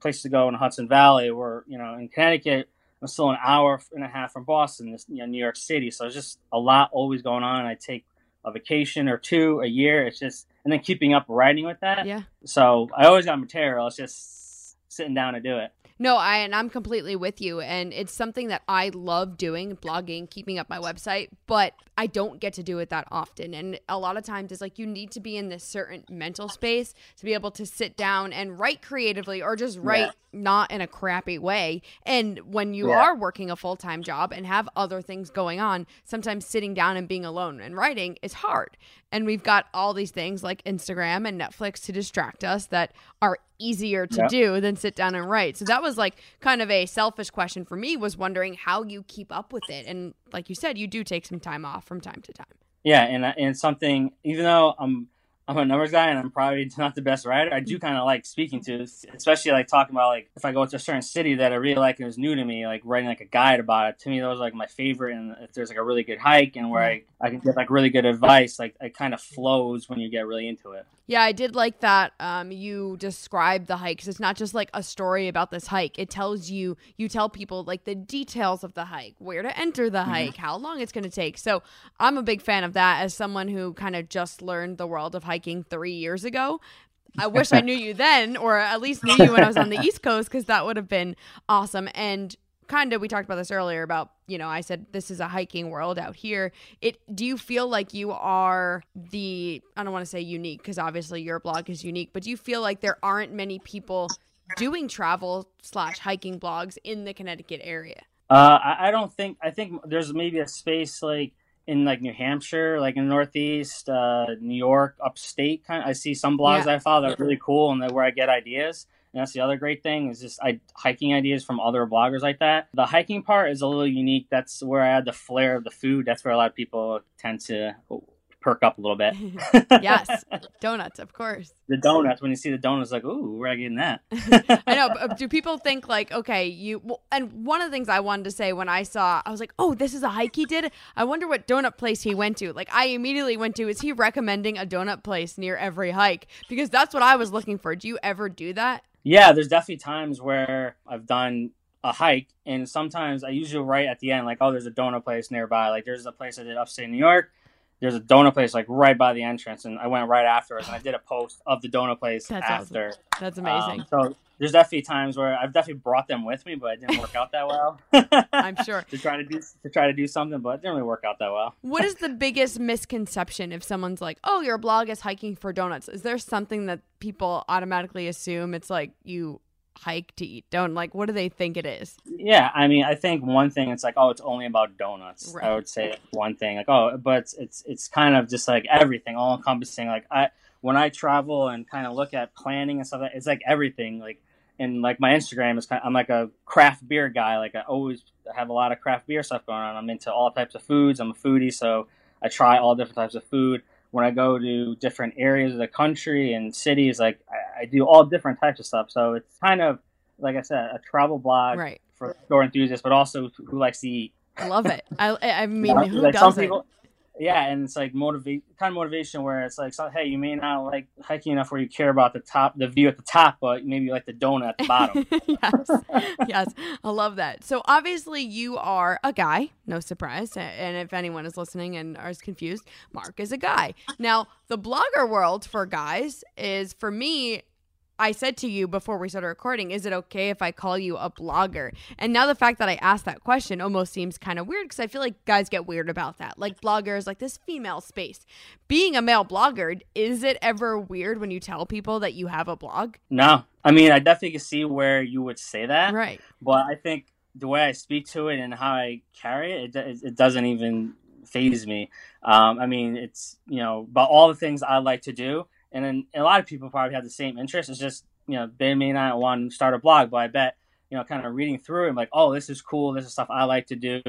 place 0.00 0.20
to 0.20 0.28
go 0.28 0.48
in 0.48 0.54
Hudson 0.54 0.86
Valley. 0.86 1.30
Or 1.30 1.64
you 1.66 1.78
know, 1.78 1.94
in 1.94 2.08
Connecticut, 2.08 2.68
I'm 3.00 3.08
still 3.08 3.30
an 3.30 3.38
hour 3.44 3.80
and 3.92 4.04
a 4.04 4.08
half 4.08 4.32
from 4.32 4.44
Boston, 4.44 4.92
this, 4.92 5.04
you 5.08 5.18
know, 5.18 5.26
New 5.26 5.38
York 5.38 5.56
City. 5.56 5.90
So 5.90 6.06
it's 6.06 6.14
just 6.14 6.38
a 6.52 6.58
lot 6.58 6.90
always 6.92 7.22
going 7.22 7.44
on. 7.44 7.66
I 7.66 7.74
take 7.74 8.04
a 8.44 8.52
vacation 8.52 9.08
or 9.08 9.18
two 9.18 9.60
a 9.60 9.66
year. 9.66 10.06
It's 10.06 10.18
just 10.18 10.46
and 10.64 10.72
then 10.72 10.80
keeping 10.80 11.12
up 11.12 11.26
writing 11.28 11.66
with 11.66 11.80
that. 11.80 12.06
Yeah. 12.06 12.22
So 12.44 12.88
I 12.96 13.06
always 13.06 13.26
got 13.26 13.38
material. 13.38 13.86
It's 13.86 13.96
just 13.96 14.45
sitting 14.88 15.14
down 15.14 15.34
to 15.34 15.40
do 15.40 15.56
it. 15.58 15.72
No, 15.98 16.16
I 16.16 16.38
and 16.38 16.54
I'm 16.54 16.68
completely 16.68 17.16
with 17.16 17.40
you 17.40 17.60
and 17.62 17.90
it's 17.90 18.12
something 18.12 18.48
that 18.48 18.60
I 18.68 18.90
love 18.92 19.38
doing, 19.38 19.76
blogging, 19.76 20.28
keeping 20.28 20.58
up 20.58 20.68
my 20.68 20.76
website, 20.78 21.28
but 21.46 21.72
I 21.96 22.06
don't 22.06 22.38
get 22.38 22.52
to 22.54 22.62
do 22.62 22.78
it 22.80 22.90
that 22.90 23.08
often. 23.10 23.54
And 23.54 23.80
a 23.88 23.98
lot 23.98 24.18
of 24.18 24.24
times 24.24 24.52
it's 24.52 24.60
like 24.60 24.78
you 24.78 24.86
need 24.86 25.10
to 25.12 25.20
be 25.20 25.38
in 25.38 25.48
this 25.48 25.64
certain 25.64 26.04
mental 26.10 26.50
space 26.50 26.92
to 27.16 27.24
be 27.24 27.32
able 27.32 27.50
to 27.52 27.64
sit 27.64 27.96
down 27.96 28.34
and 28.34 28.60
write 28.60 28.82
creatively 28.82 29.40
or 29.40 29.56
just 29.56 29.78
write 29.78 30.00
Yeah. 30.00 30.10
not 30.34 30.70
in 30.70 30.82
a 30.82 30.86
crappy 30.86 31.38
way. 31.38 31.80
And 32.04 32.40
when 32.52 32.74
you 32.74 32.90
Yeah. 32.90 33.00
are 33.00 33.16
working 33.16 33.50
a 33.50 33.56
full-time 33.56 34.02
job 34.02 34.34
and 34.34 34.46
have 34.46 34.68
other 34.76 35.00
things 35.00 35.30
going 35.30 35.60
on, 35.60 35.86
sometimes 36.04 36.44
sitting 36.46 36.74
down 36.74 36.98
and 36.98 37.08
being 37.08 37.24
alone 37.24 37.58
and 37.58 37.74
writing 37.74 38.18
is 38.20 38.34
hard. 38.34 38.76
And 39.10 39.24
we've 39.24 39.42
got 39.42 39.64
all 39.72 39.94
these 39.94 40.10
things 40.10 40.44
like 40.44 40.62
Instagram 40.64 41.26
and 41.26 41.40
Netflix 41.40 41.82
to 41.86 41.92
distract 41.92 42.44
us 42.44 42.66
that 42.66 42.92
are 43.22 43.38
easier 43.58 44.06
to 44.06 44.16
Yep. 44.22 44.28
do 44.28 44.60
than 44.60 44.76
sit 44.76 44.94
down 44.94 45.14
and 45.14 45.28
write. 45.28 45.56
So 45.56 45.64
that 45.66 45.82
was 45.82 45.96
like 45.96 46.16
kind 46.40 46.62
of 46.62 46.70
a 46.70 46.86
selfish 46.86 47.30
question 47.30 47.64
for 47.64 47.76
me 47.76 47.96
was 47.96 48.16
wondering 48.16 48.54
how 48.54 48.82
you 48.82 49.02
keep 49.04 49.30
up 49.30 49.52
with 49.52 49.68
it. 49.70 49.86
And 49.86 50.14
like 50.32 50.48
you 50.48 50.54
said, 50.54 50.76
you 50.78 50.86
do 50.86 51.04
take 51.04 51.26
some 51.26 51.40
time 51.40 51.64
off 51.64 51.84
from 51.84 52.00
time 52.00 52.20
to 52.22 52.32
time. 52.32 52.46
Yeah, 52.84 53.02
and 53.04 53.24
uh, 53.24 53.32
and 53.36 53.56
something 53.56 54.12
even 54.24 54.44
though 54.44 54.74
I'm 54.78 55.08
I'm 55.48 55.56
a 55.58 55.64
numbers 55.64 55.92
guy 55.92 56.08
and 56.08 56.18
I'm 56.18 56.30
probably 56.30 56.70
not 56.78 56.94
the 56.94 57.02
best 57.02 57.24
writer, 57.24 57.54
I 57.54 57.60
do 57.60 57.78
kind 57.78 57.96
of 57.96 58.04
like 58.04 58.26
speaking 58.26 58.60
to, 58.64 58.82
especially 59.14 59.52
like 59.52 59.68
talking 59.68 59.94
about 59.94 60.08
like 60.08 60.28
if 60.36 60.44
I 60.44 60.52
go 60.52 60.66
to 60.66 60.76
a 60.76 60.78
certain 60.78 61.02
city 61.02 61.36
that 61.36 61.52
I 61.52 61.56
really 61.56 61.76
like 61.78 62.00
and 62.00 62.08
is 62.08 62.18
new 62.18 62.34
to 62.34 62.44
me, 62.44 62.66
like 62.66 62.82
writing 62.84 63.08
like 63.08 63.20
a 63.20 63.26
guide 63.26 63.60
about 63.60 63.90
it. 63.90 63.98
To 64.00 64.08
me, 64.08 64.20
those 64.20 64.38
are 64.38 64.40
like 64.40 64.54
my 64.54 64.66
favorite. 64.66 65.14
And 65.14 65.36
if 65.40 65.52
there's 65.52 65.68
like 65.68 65.78
a 65.78 65.84
really 65.84 66.02
good 66.02 66.18
hike 66.18 66.56
and 66.56 66.68
where 66.70 66.82
I, 66.82 67.02
I 67.20 67.30
can 67.30 67.38
get 67.38 67.56
like 67.56 67.70
really 67.70 67.90
good 67.90 68.04
advice, 68.06 68.58
like 68.58 68.74
it 68.80 68.96
kind 68.96 69.14
of 69.14 69.20
flows 69.20 69.88
when 69.88 70.00
you 70.00 70.08
get 70.10 70.26
really 70.26 70.48
into 70.48 70.72
it. 70.72 70.84
Yeah, 71.08 71.22
I 71.22 71.30
did 71.30 71.54
like 71.54 71.78
that. 71.80 72.14
Um, 72.18 72.50
you 72.50 72.96
describe 72.98 73.66
the 73.66 73.76
hikes. 73.76 74.08
It's 74.08 74.18
not 74.18 74.34
just 74.34 74.54
like 74.54 74.70
a 74.74 74.82
story 74.82 75.28
about 75.28 75.52
this 75.52 75.68
hike. 75.68 76.00
It 76.00 76.10
tells 76.10 76.50
you, 76.50 76.76
you 76.96 77.08
tell 77.08 77.28
people 77.28 77.62
like 77.62 77.84
the 77.84 77.94
details 77.94 78.64
of 78.64 78.74
the 78.74 78.86
hike, 78.86 79.14
where 79.20 79.40
to 79.42 79.56
enter 79.56 79.88
the 79.88 80.00
Mhm. 80.00 80.04
hike, 80.06 80.36
how 80.36 80.56
long 80.56 80.80
it's 80.80 80.90
going 80.90 81.04
to 81.04 81.10
take. 81.10 81.38
So 81.38 81.62
I'm 82.00 82.18
a 82.18 82.24
big 82.24 82.42
fan 82.42 82.64
of 82.64 82.72
that 82.72 83.02
as 83.02 83.14
someone 83.14 83.46
who 83.46 83.72
kind 83.74 83.94
of 83.94 84.08
just 84.08 84.42
learned 84.42 84.78
the 84.78 84.86
world 84.88 85.14
of 85.14 85.22
hiking 85.22 85.35
three 85.68 85.94
years 85.94 86.24
ago. 86.24 86.60
I 87.18 87.28
wish 87.28 87.52
I 87.52 87.60
knew 87.60 87.74
you 87.74 87.94
then, 87.94 88.36
or 88.36 88.58
at 88.58 88.80
least 88.80 89.02
knew 89.02 89.16
you 89.16 89.32
when 89.32 89.42
I 89.42 89.46
was 89.46 89.56
on 89.56 89.70
the 89.70 89.78
East 89.78 90.02
Coast, 90.02 90.28
because 90.28 90.46
that 90.46 90.66
would 90.66 90.76
have 90.76 90.88
been 90.88 91.16
awesome. 91.48 91.88
And 91.94 92.36
kind 92.66 92.92
of, 92.92 93.00
we 93.00 93.08
talked 93.08 93.24
about 93.24 93.36
this 93.36 93.50
earlier 93.50 93.82
about, 93.82 94.10
you 94.26 94.36
know, 94.36 94.48
I 94.48 94.60
said 94.60 94.86
this 94.92 95.10
is 95.10 95.20
a 95.20 95.28
hiking 95.28 95.70
world 95.70 95.98
out 95.98 96.14
here. 96.16 96.52
It. 96.82 96.98
Do 97.14 97.24
you 97.24 97.38
feel 97.38 97.68
like 97.68 97.94
you 97.94 98.10
are 98.10 98.82
the? 98.94 99.62
I 99.76 99.84
don't 99.84 99.92
want 99.92 100.04
to 100.04 100.10
say 100.10 100.20
unique, 100.20 100.60
because 100.60 100.78
obviously 100.78 101.22
your 101.22 101.40
blog 101.40 101.70
is 101.70 101.84
unique, 101.84 102.10
but 102.12 102.24
do 102.24 102.30
you 102.30 102.36
feel 102.36 102.60
like 102.60 102.80
there 102.80 102.98
aren't 103.02 103.32
many 103.32 103.60
people 103.60 104.08
doing 104.56 104.86
travel 104.86 105.48
slash 105.62 105.98
hiking 105.98 106.38
blogs 106.38 106.76
in 106.84 107.04
the 107.04 107.14
Connecticut 107.14 107.60
area? 107.62 108.02
Uh, 108.28 108.58
I, 108.62 108.88
I 108.88 108.90
don't 108.90 109.12
think. 109.12 109.38
I 109.40 109.52
think 109.52 109.80
there's 109.86 110.12
maybe 110.12 110.40
a 110.40 110.48
space 110.48 111.02
like 111.02 111.32
in 111.66 111.84
like 111.84 112.00
New 112.00 112.12
Hampshire, 112.12 112.80
like 112.80 112.96
in 112.96 113.04
the 113.04 113.10
Northeast, 113.10 113.88
uh, 113.88 114.26
New 114.40 114.56
York, 114.56 114.96
upstate. 115.04 115.64
Kind. 115.64 115.84
I 115.84 115.92
see 115.92 116.14
some 116.14 116.38
blogs 116.38 116.66
Yeah. 116.66 116.74
I 116.74 116.78
follow 116.78 117.08
that 117.08 117.18
are 117.18 117.22
really 117.22 117.38
cool 117.40 117.72
and 117.72 117.82
that 117.82 117.92
where 117.92 118.04
I 118.04 118.10
get 118.10 118.28
ideas. 118.28 118.86
And 119.12 119.20
that's 119.20 119.32
the 119.32 119.40
other 119.40 119.56
great 119.56 119.82
thing 119.82 120.10
is 120.10 120.20
just 120.20 120.38
I 120.42 120.60
hiking 120.74 121.14
ideas 121.14 121.42
from 121.44 121.58
other 121.58 121.86
bloggers 121.86 122.20
like 122.20 122.40
that. 122.40 122.68
The 122.74 122.86
hiking 122.86 123.22
part 123.22 123.50
is 123.50 123.62
a 123.62 123.66
little 123.66 123.86
unique. 123.86 124.26
That's 124.30 124.62
where 124.62 124.82
I 124.82 124.88
add 124.88 125.06
the 125.06 125.12
flair 125.12 125.56
of 125.56 125.64
the 125.64 125.70
food. 125.70 126.04
That's 126.06 126.24
where 126.24 126.34
a 126.34 126.36
lot 126.36 126.50
of 126.50 126.54
people 126.54 127.00
tend 127.18 127.40
to 127.46 127.76
perk 128.46 128.62
up 128.62 128.78
a 128.78 128.80
little 128.80 128.96
bit. 128.96 129.16
yes, 129.82 130.24
donuts, 130.60 131.00
of 131.00 131.12
course. 131.12 131.52
the 131.66 131.76
donuts 131.76 132.22
when 132.22 132.30
you 132.30 132.36
see 132.36 132.52
the 132.52 132.58
donuts, 132.58 132.92
like 132.92 133.04
ooh, 133.04 133.38
where 133.38 133.50
are 133.50 133.54
I 133.54 133.56
getting 133.56 133.76
that? 133.76 134.02
I 134.68 134.76
know. 134.76 134.88
But 134.88 135.02
uh, 135.02 135.14
do 135.14 135.26
people 135.26 135.58
think 135.58 135.88
like, 135.88 136.12
okay, 136.12 136.46
you? 136.46 136.80
Well, 136.84 137.02
and 137.10 137.44
one 137.44 137.60
of 137.60 137.68
the 137.68 137.74
things 137.74 137.88
I 137.88 137.98
wanted 137.98 138.22
to 138.24 138.30
say 138.30 138.52
when 138.52 138.68
I 138.68 138.84
saw, 138.84 139.20
I 139.26 139.32
was 139.32 139.40
like, 139.40 139.52
oh, 139.58 139.74
this 139.74 139.94
is 139.94 140.04
a 140.04 140.10
hike 140.10 140.36
he 140.36 140.44
did. 140.44 140.70
I 140.94 141.02
wonder 141.02 141.26
what 141.26 141.48
donut 141.48 141.76
place 141.76 142.02
he 142.02 142.14
went 142.14 142.36
to. 142.36 142.52
Like, 142.52 142.72
I 142.72 142.86
immediately 142.86 143.36
went 143.36 143.56
to, 143.56 143.68
is 143.68 143.80
he 143.80 143.90
recommending 143.90 144.56
a 144.58 144.64
donut 144.64 145.02
place 145.02 145.36
near 145.36 145.56
every 145.56 145.90
hike? 145.90 146.28
Because 146.48 146.70
that's 146.70 146.94
what 146.94 147.02
I 147.02 147.16
was 147.16 147.32
looking 147.32 147.58
for. 147.58 147.74
Do 147.74 147.88
you 147.88 147.98
ever 148.00 148.28
do 148.28 148.52
that? 148.52 148.84
Yeah, 149.02 149.32
there's 149.32 149.48
definitely 149.48 149.78
times 149.78 150.22
where 150.22 150.76
I've 150.86 151.06
done 151.06 151.50
a 151.82 151.90
hike, 151.92 152.28
and 152.44 152.68
sometimes 152.68 153.24
I 153.24 153.30
usually 153.30 153.64
write 153.64 153.86
at 153.86 153.98
the 153.98 154.12
end, 154.12 154.24
like, 154.24 154.38
oh, 154.40 154.52
there's 154.52 154.66
a 154.66 154.70
donut 154.70 155.02
place 155.02 155.32
nearby. 155.32 155.68
Like, 155.70 155.84
there's 155.84 156.06
a 156.06 156.12
place 156.12 156.38
I 156.38 156.44
did 156.44 156.56
upstate 156.56 156.88
New 156.90 156.96
York. 156.96 157.30
There's 157.80 157.94
a 157.94 158.00
donut 158.00 158.34
place 158.34 158.54
like 158.54 158.66
right 158.68 158.96
by 158.96 159.12
the 159.12 159.22
entrance, 159.22 159.64
and 159.64 159.78
I 159.78 159.86
went 159.86 160.08
right 160.08 160.24
afterwards, 160.24 160.66
and 160.66 160.76
I 160.76 160.78
did 160.78 160.94
a 160.94 160.98
post 160.98 161.42
of 161.46 161.60
the 161.60 161.68
donut 161.68 161.98
place 161.98 162.26
That's 162.26 162.44
awesome. 162.48 162.76
after. 162.76 162.92
That's 163.20 163.38
amazing. 163.38 163.80
Um, 163.80 163.86
so 163.90 164.16
there's 164.38 164.52
definitely 164.52 164.82
times 164.82 165.16
where 165.16 165.36
I've 165.36 165.52
definitely 165.52 165.80
brought 165.80 166.08
them 166.08 166.24
with 166.24 166.44
me, 166.44 166.54
but 166.54 166.74
it 166.74 166.80
didn't 166.80 166.98
work 166.98 167.14
out 167.14 167.32
that 167.32 167.46
well. 167.46 167.80
I'm 168.32 168.56
sure 168.64 168.82
to 168.90 168.98
try 168.98 169.16
to 169.16 169.24
do 169.24 169.40
to 169.62 169.70
try 169.70 169.86
to 169.86 169.92
do 169.92 170.06
something, 170.06 170.40
but 170.40 170.50
it 170.50 170.62
didn't 170.62 170.76
really 170.76 170.86
work 170.86 171.04
out 171.06 171.18
that 171.18 171.32
well. 171.32 171.54
What 171.62 171.84
is 171.84 171.96
the 171.96 172.08
biggest 172.08 172.58
misconception 172.58 173.52
if 173.52 173.62
someone's 173.62 174.00
like, 174.00 174.18
oh, 174.24 174.40
your 174.40 174.58
blog 174.58 174.88
is 174.88 175.00
hiking 175.00 175.36
for 175.36 175.52
donuts? 175.52 175.88
Is 175.88 176.02
there 176.02 176.18
something 176.18 176.66
that 176.66 176.80
people 177.00 177.44
automatically 177.48 178.08
assume 178.08 178.54
it's 178.54 178.70
like 178.70 178.92
you 179.04 179.40
hike 179.78 180.14
to 180.16 180.26
eat 180.26 180.44
don't 180.50 180.74
Like, 180.74 180.94
what 180.94 181.06
do 181.06 181.12
they 181.12 181.28
think 181.28 181.56
it 181.56 181.66
is? 181.66 181.96
Yeah, 182.04 182.50
I 182.54 182.66
mean, 182.68 182.84
I 182.84 182.94
think 182.94 183.24
one 183.24 183.50
thing 183.50 183.70
it's 183.70 183.84
like, 183.84 183.94
oh, 183.96 184.10
it's 184.10 184.20
only 184.20 184.46
about 184.46 184.76
donuts. 184.76 185.32
Right. 185.34 185.44
I 185.44 185.54
would 185.54 185.68
say 185.68 185.96
one 186.10 186.36
thing, 186.36 186.56
like, 186.56 186.68
oh, 186.68 186.96
but 186.96 187.18
it's 187.18 187.34
it's, 187.34 187.64
it's 187.66 187.88
kind 187.88 188.16
of 188.16 188.28
just 188.28 188.48
like 188.48 188.66
everything, 188.70 189.16
all 189.16 189.36
encompassing. 189.36 189.88
Like 189.88 190.06
I 190.10 190.30
when 190.60 190.76
I 190.76 190.88
travel 190.88 191.48
and 191.48 191.68
kind 191.68 191.86
of 191.86 191.94
look 191.94 192.14
at 192.14 192.34
planning 192.34 192.78
and 192.78 192.86
stuff, 192.86 193.02
like- 193.02 193.12
it's 193.14 193.26
like 193.26 193.42
everything. 193.46 193.98
Like 193.98 194.20
and 194.58 194.80
like 194.80 194.98
my 194.98 195.12
Instagram 195.12 195.58
is 195.58 195.66
kind 195.66 195.80
of, 195.82 195.86
I'm 195.86 195.92
like 195.92 196.08
a 196.08 196.30
craft 196.46 196.86
beer 196.88 197.08
guy. 197.08 197.38
Like 197.38 197.54
I 197.54 197.60
always 197.60 198.02
have 198.34 198.48
a 198.48 198.52
lot 198.52 198.72
of 198.72 198.80
craft 198.80 199.06
beer 199.06 199.22
stuff 199.22 199.44
going 199.46 199.58
on. 199.58 199.76
I'm 199.76 199.90
into 199.90 200.12
all 200.12 200.30
types 200.30 200.54
of 200.54 200.62
foods. 200.62 200.98
I'm 200.98 201.10
a 201.10 201.14
foodie, 201.14 201.52
so 201.52 201.88
I 202.22 202.28
try 202.28 202.58
all 202.58 202.74
different 202.74 202.96
types 202.96 203.14
of 203.14 203.24
food. 203.24 203.62
When 203.90 204.04
I 204.04 204.10
go 204.10 204.38
to 204.38 204.76
different 204.76 205.14
areas 205.16 205.52
of 205.52 205.58
the 205.58 205.68
country 205.68 206.32
and 206.34 206.54
cities, 206.54 206.98
like 206.98 207.18
I, 207.30 207.62
I 207.62 207.64
do 207.66 207.84
all 207.86 208.04
different 208.04 208.40
types 208.40 208.60
of 208.60 208.66
stuff. 208.66 208.90
So 208.90 209.14
it's 209.14 209.36
kind 209.38 209.60
of 209.62 209.78
like 210.18 210.36
I 210.36 210.42
said, 210.42 210.58
a 210.58 210.80
travel 210.90 211.18
blog 211.18 211.58
Right. 211.58 211.80
for 211.94 212.16
store 212.26 212.42
enthusiasts, 212.42 212.82
but 212.82 212.92
also 212.92 213.30
who 213.46 213.58
likes 213.58 213.80
to 213.80 213.88
eat. 213.88 214.12
I 214.38 214.48
love 214.48 214.66
it. 214.66 214.84
I 214.98 215.16
I 215.22 215.46
mean, 215.46 215.76
who 215.88 216.00
like 216.00 216.14
doesn't? 216.14 216.42
people, 216.42 216.66
yeah, 217.18 217.46
and 217.46 217.64
it's 217.64 217.76
like 217.76 217.94
motivate 217.94 218.44
kind 218.58 218.70
of 218.70 218.74
motivation 218.74 219.22
where 219.22 219.44
it's 219.44 219.58
like, 219.58 219.72
so, 219.72 219.88
hey, 219.88 220.04
you 220.06 220.18
may 220.18 220.34
not 220.34 220.64
like 220.64 220.86
hiking 221.02 221.32
enough 221.32 221.50
where 221.50 221.60
you 221.60 221.68
care 221.68 221.88
about 221.88 222.12
the 222.12 222.20
top, 222.20 222.58
the 222.58 222.68
view 222.68 222.88
at 222.88 222.96
the 222.96 223.02
top, 223.02 223.38
but 223.40 223.64
maybe 223.64 223.90
like 223.90 224.04
the 224.06 224.12
donut 224.12 224.50
at 224.50 224.58
the 224.58 224.66
bottom. 224.66 225.06
yes, 225.26 225.70
yes, 226.28 226.54
I 226.84 226.90
love 226.90 227.16
that. 227.16 227.44
So 227.44 227.62
obviously 227.64 228.22
you 228.22 228.56
are 228.58 229.00
a 229.02 229.12
guy, 229.12 229.50
no 229.66 229.80
surprise. 229.80 230.36
And 230.36 230.76
if 230.76 230.92
anyone 230.92 231.24
is 231.26 231.36
listening 231.36 231.76
and 231.76 231.98
is 232.08 232.20
confused, 232.20 232.64
Mark 232.92 233.18
is 233.18 233.32
a 233.32 233.38
guy. 233.38 233.74
Now 233.98 234.28
the 234.48 234.58
blogger 234.58 235.08
world 235.08 235.44
for 235.44 235.64
guys 235.66 236.22
is 236.36 236.72
for 236.72 236.90
me. 236.90 237.42
I 237.98 238.12
said 238.12 238.36
to 238.38 238.48
you 238.48 238.68
before 238.68 238.98
we 238.98 239.08
started 239.08 239.28
recording, 239.28 239.70
is 239.70 239.86
it 239.86 239.92
okay 239.92 240.28
if 240.30 240.42
I 240.42 240.52
call 240.52 240.78
you 240.78 240.96
a 240.96 241.10
blogger? 241.10 241.72
And 241.98 242.12
now 242.12 242.26
the 242.26 242.34
fact 242.34 242.58
that 242.58 242.68
I 242.68 242.74
asked 242.76 243.06
that 243.06 243.24
question 243.24 243.60
almost 243.60 243.92
seems 243.92 244.18
kind 244.18 244.38
of 244.38 244.46
weird 244.46 244.64
because 244.66 244.80
I 244.80 244.86
feel 244.86 245.00
like 245.00 245.24
guys 245.24 245.48
get 245.48 245.66
weird 245.66 245.88
about 245.88 246.18
that. 246.18 246.38
Like 246.38 246.60
bloggers, 246.60 247.06
like 247.06 247.18
this 247.18 247.38
female 247.38 247.80
space. 247.80 248.26
Being 248.68 248.96
a 248.96 249.02
male 249.02 249.24
blogger, 249.24 249.80
is 249.94 250.22
it 250.22 250.36
ever 250.42 250.78
weird 250.78 251.20
when 251.20 251.30
you 251.30 251.40
tell 251.40 251.64
people 251.64 252.00
that 252.00 252.14
you 252.14 252.26
have 252.26 252.48
a 252.48 252.56
blog? 252.56 252.96
No, 253.08 253.44
I 253.64 253.70
mean, 253.70 253.90
I 253.90 253.98
definitely 253.98 254.32
can 254.32 254.40
see 254.40 254.64
where 254.64 255.02
you 255.02 255.22
would 255.22 255.38
say 255.38 255.66
that, 255.66 255.94
Right. 255.94 256.20
but 256.42 256.66
I 256.66 256.74
think 256.74 257.06
the 257.34 257.48
way 257.48 257.62
I 257.64 257.72
speak 257.72 258.06
to 258.08 258.28
it 258.28 258.38
and 258.38 258.52
how 258.52 258.72
I 258.72 259.02
carry 259.14 259.52
it, 259.52 259.74
it, 259.74 259.86
it, 259.86 260.02
it 260.02 260.14
doesn't 260.16 260.44
even 260.44 260.94
phase 261.24 261.66
me. 261.66 261.90
Um, 262.22 262.58
I 262.58 262.66
mean, 262.66 262.96
it's 262.96 263.38
you 263.46 263.58
know, 263.58 263.80
about 263.90 264.10
all 264.10 264.28
the 264.28 264.34
things 264.34 264.62
I 264.62 264.78
like 264.78 265.02
to 265.02 265.12
do, 265.12 265.46
and 265.76 265.84
then 265.84 266.06
a 266.14 266.22
lot 266.22 266.40
of 266.40 266.46
people 266.46 266.70
probably 266.70 266.94
have 266.94 267.04
the 267.04 267.10
same 267.10 267.36
interest. 267.38 267.68
It's 267.68 267.78
just 267.78 268.04
you 268.26 268.34
know, 268.34 268.50
they 268.58 268.74
may 268.74 268.92
not 268.92 269.20
want 269.20 269.50
to 269.50 269.54
start 269.54 269.74
a 269.74 269.78
blog, 269.78 270.10
but 270.10 270.16
I 270.16 270.26
bet 270.26 270.56
you 270.90 270.96
know, 270.96 271.04
kind 271.04 271.26
of 271.26 271.34
reading 271.34 271.58
through 271.58 271.88
and 271.88 271.96
like, 271.96 272.08
oh, 272.12 272.32
this 272.32 272.48
is 272.48 272.62
cool. 272.62 272.92
This 272.92 273.04
is 273.06 273.12
stuff 273.12 273.28
I 273.28 273.44
like 273.44 273.66
to 273.68 273.76
do. 273.76 274.00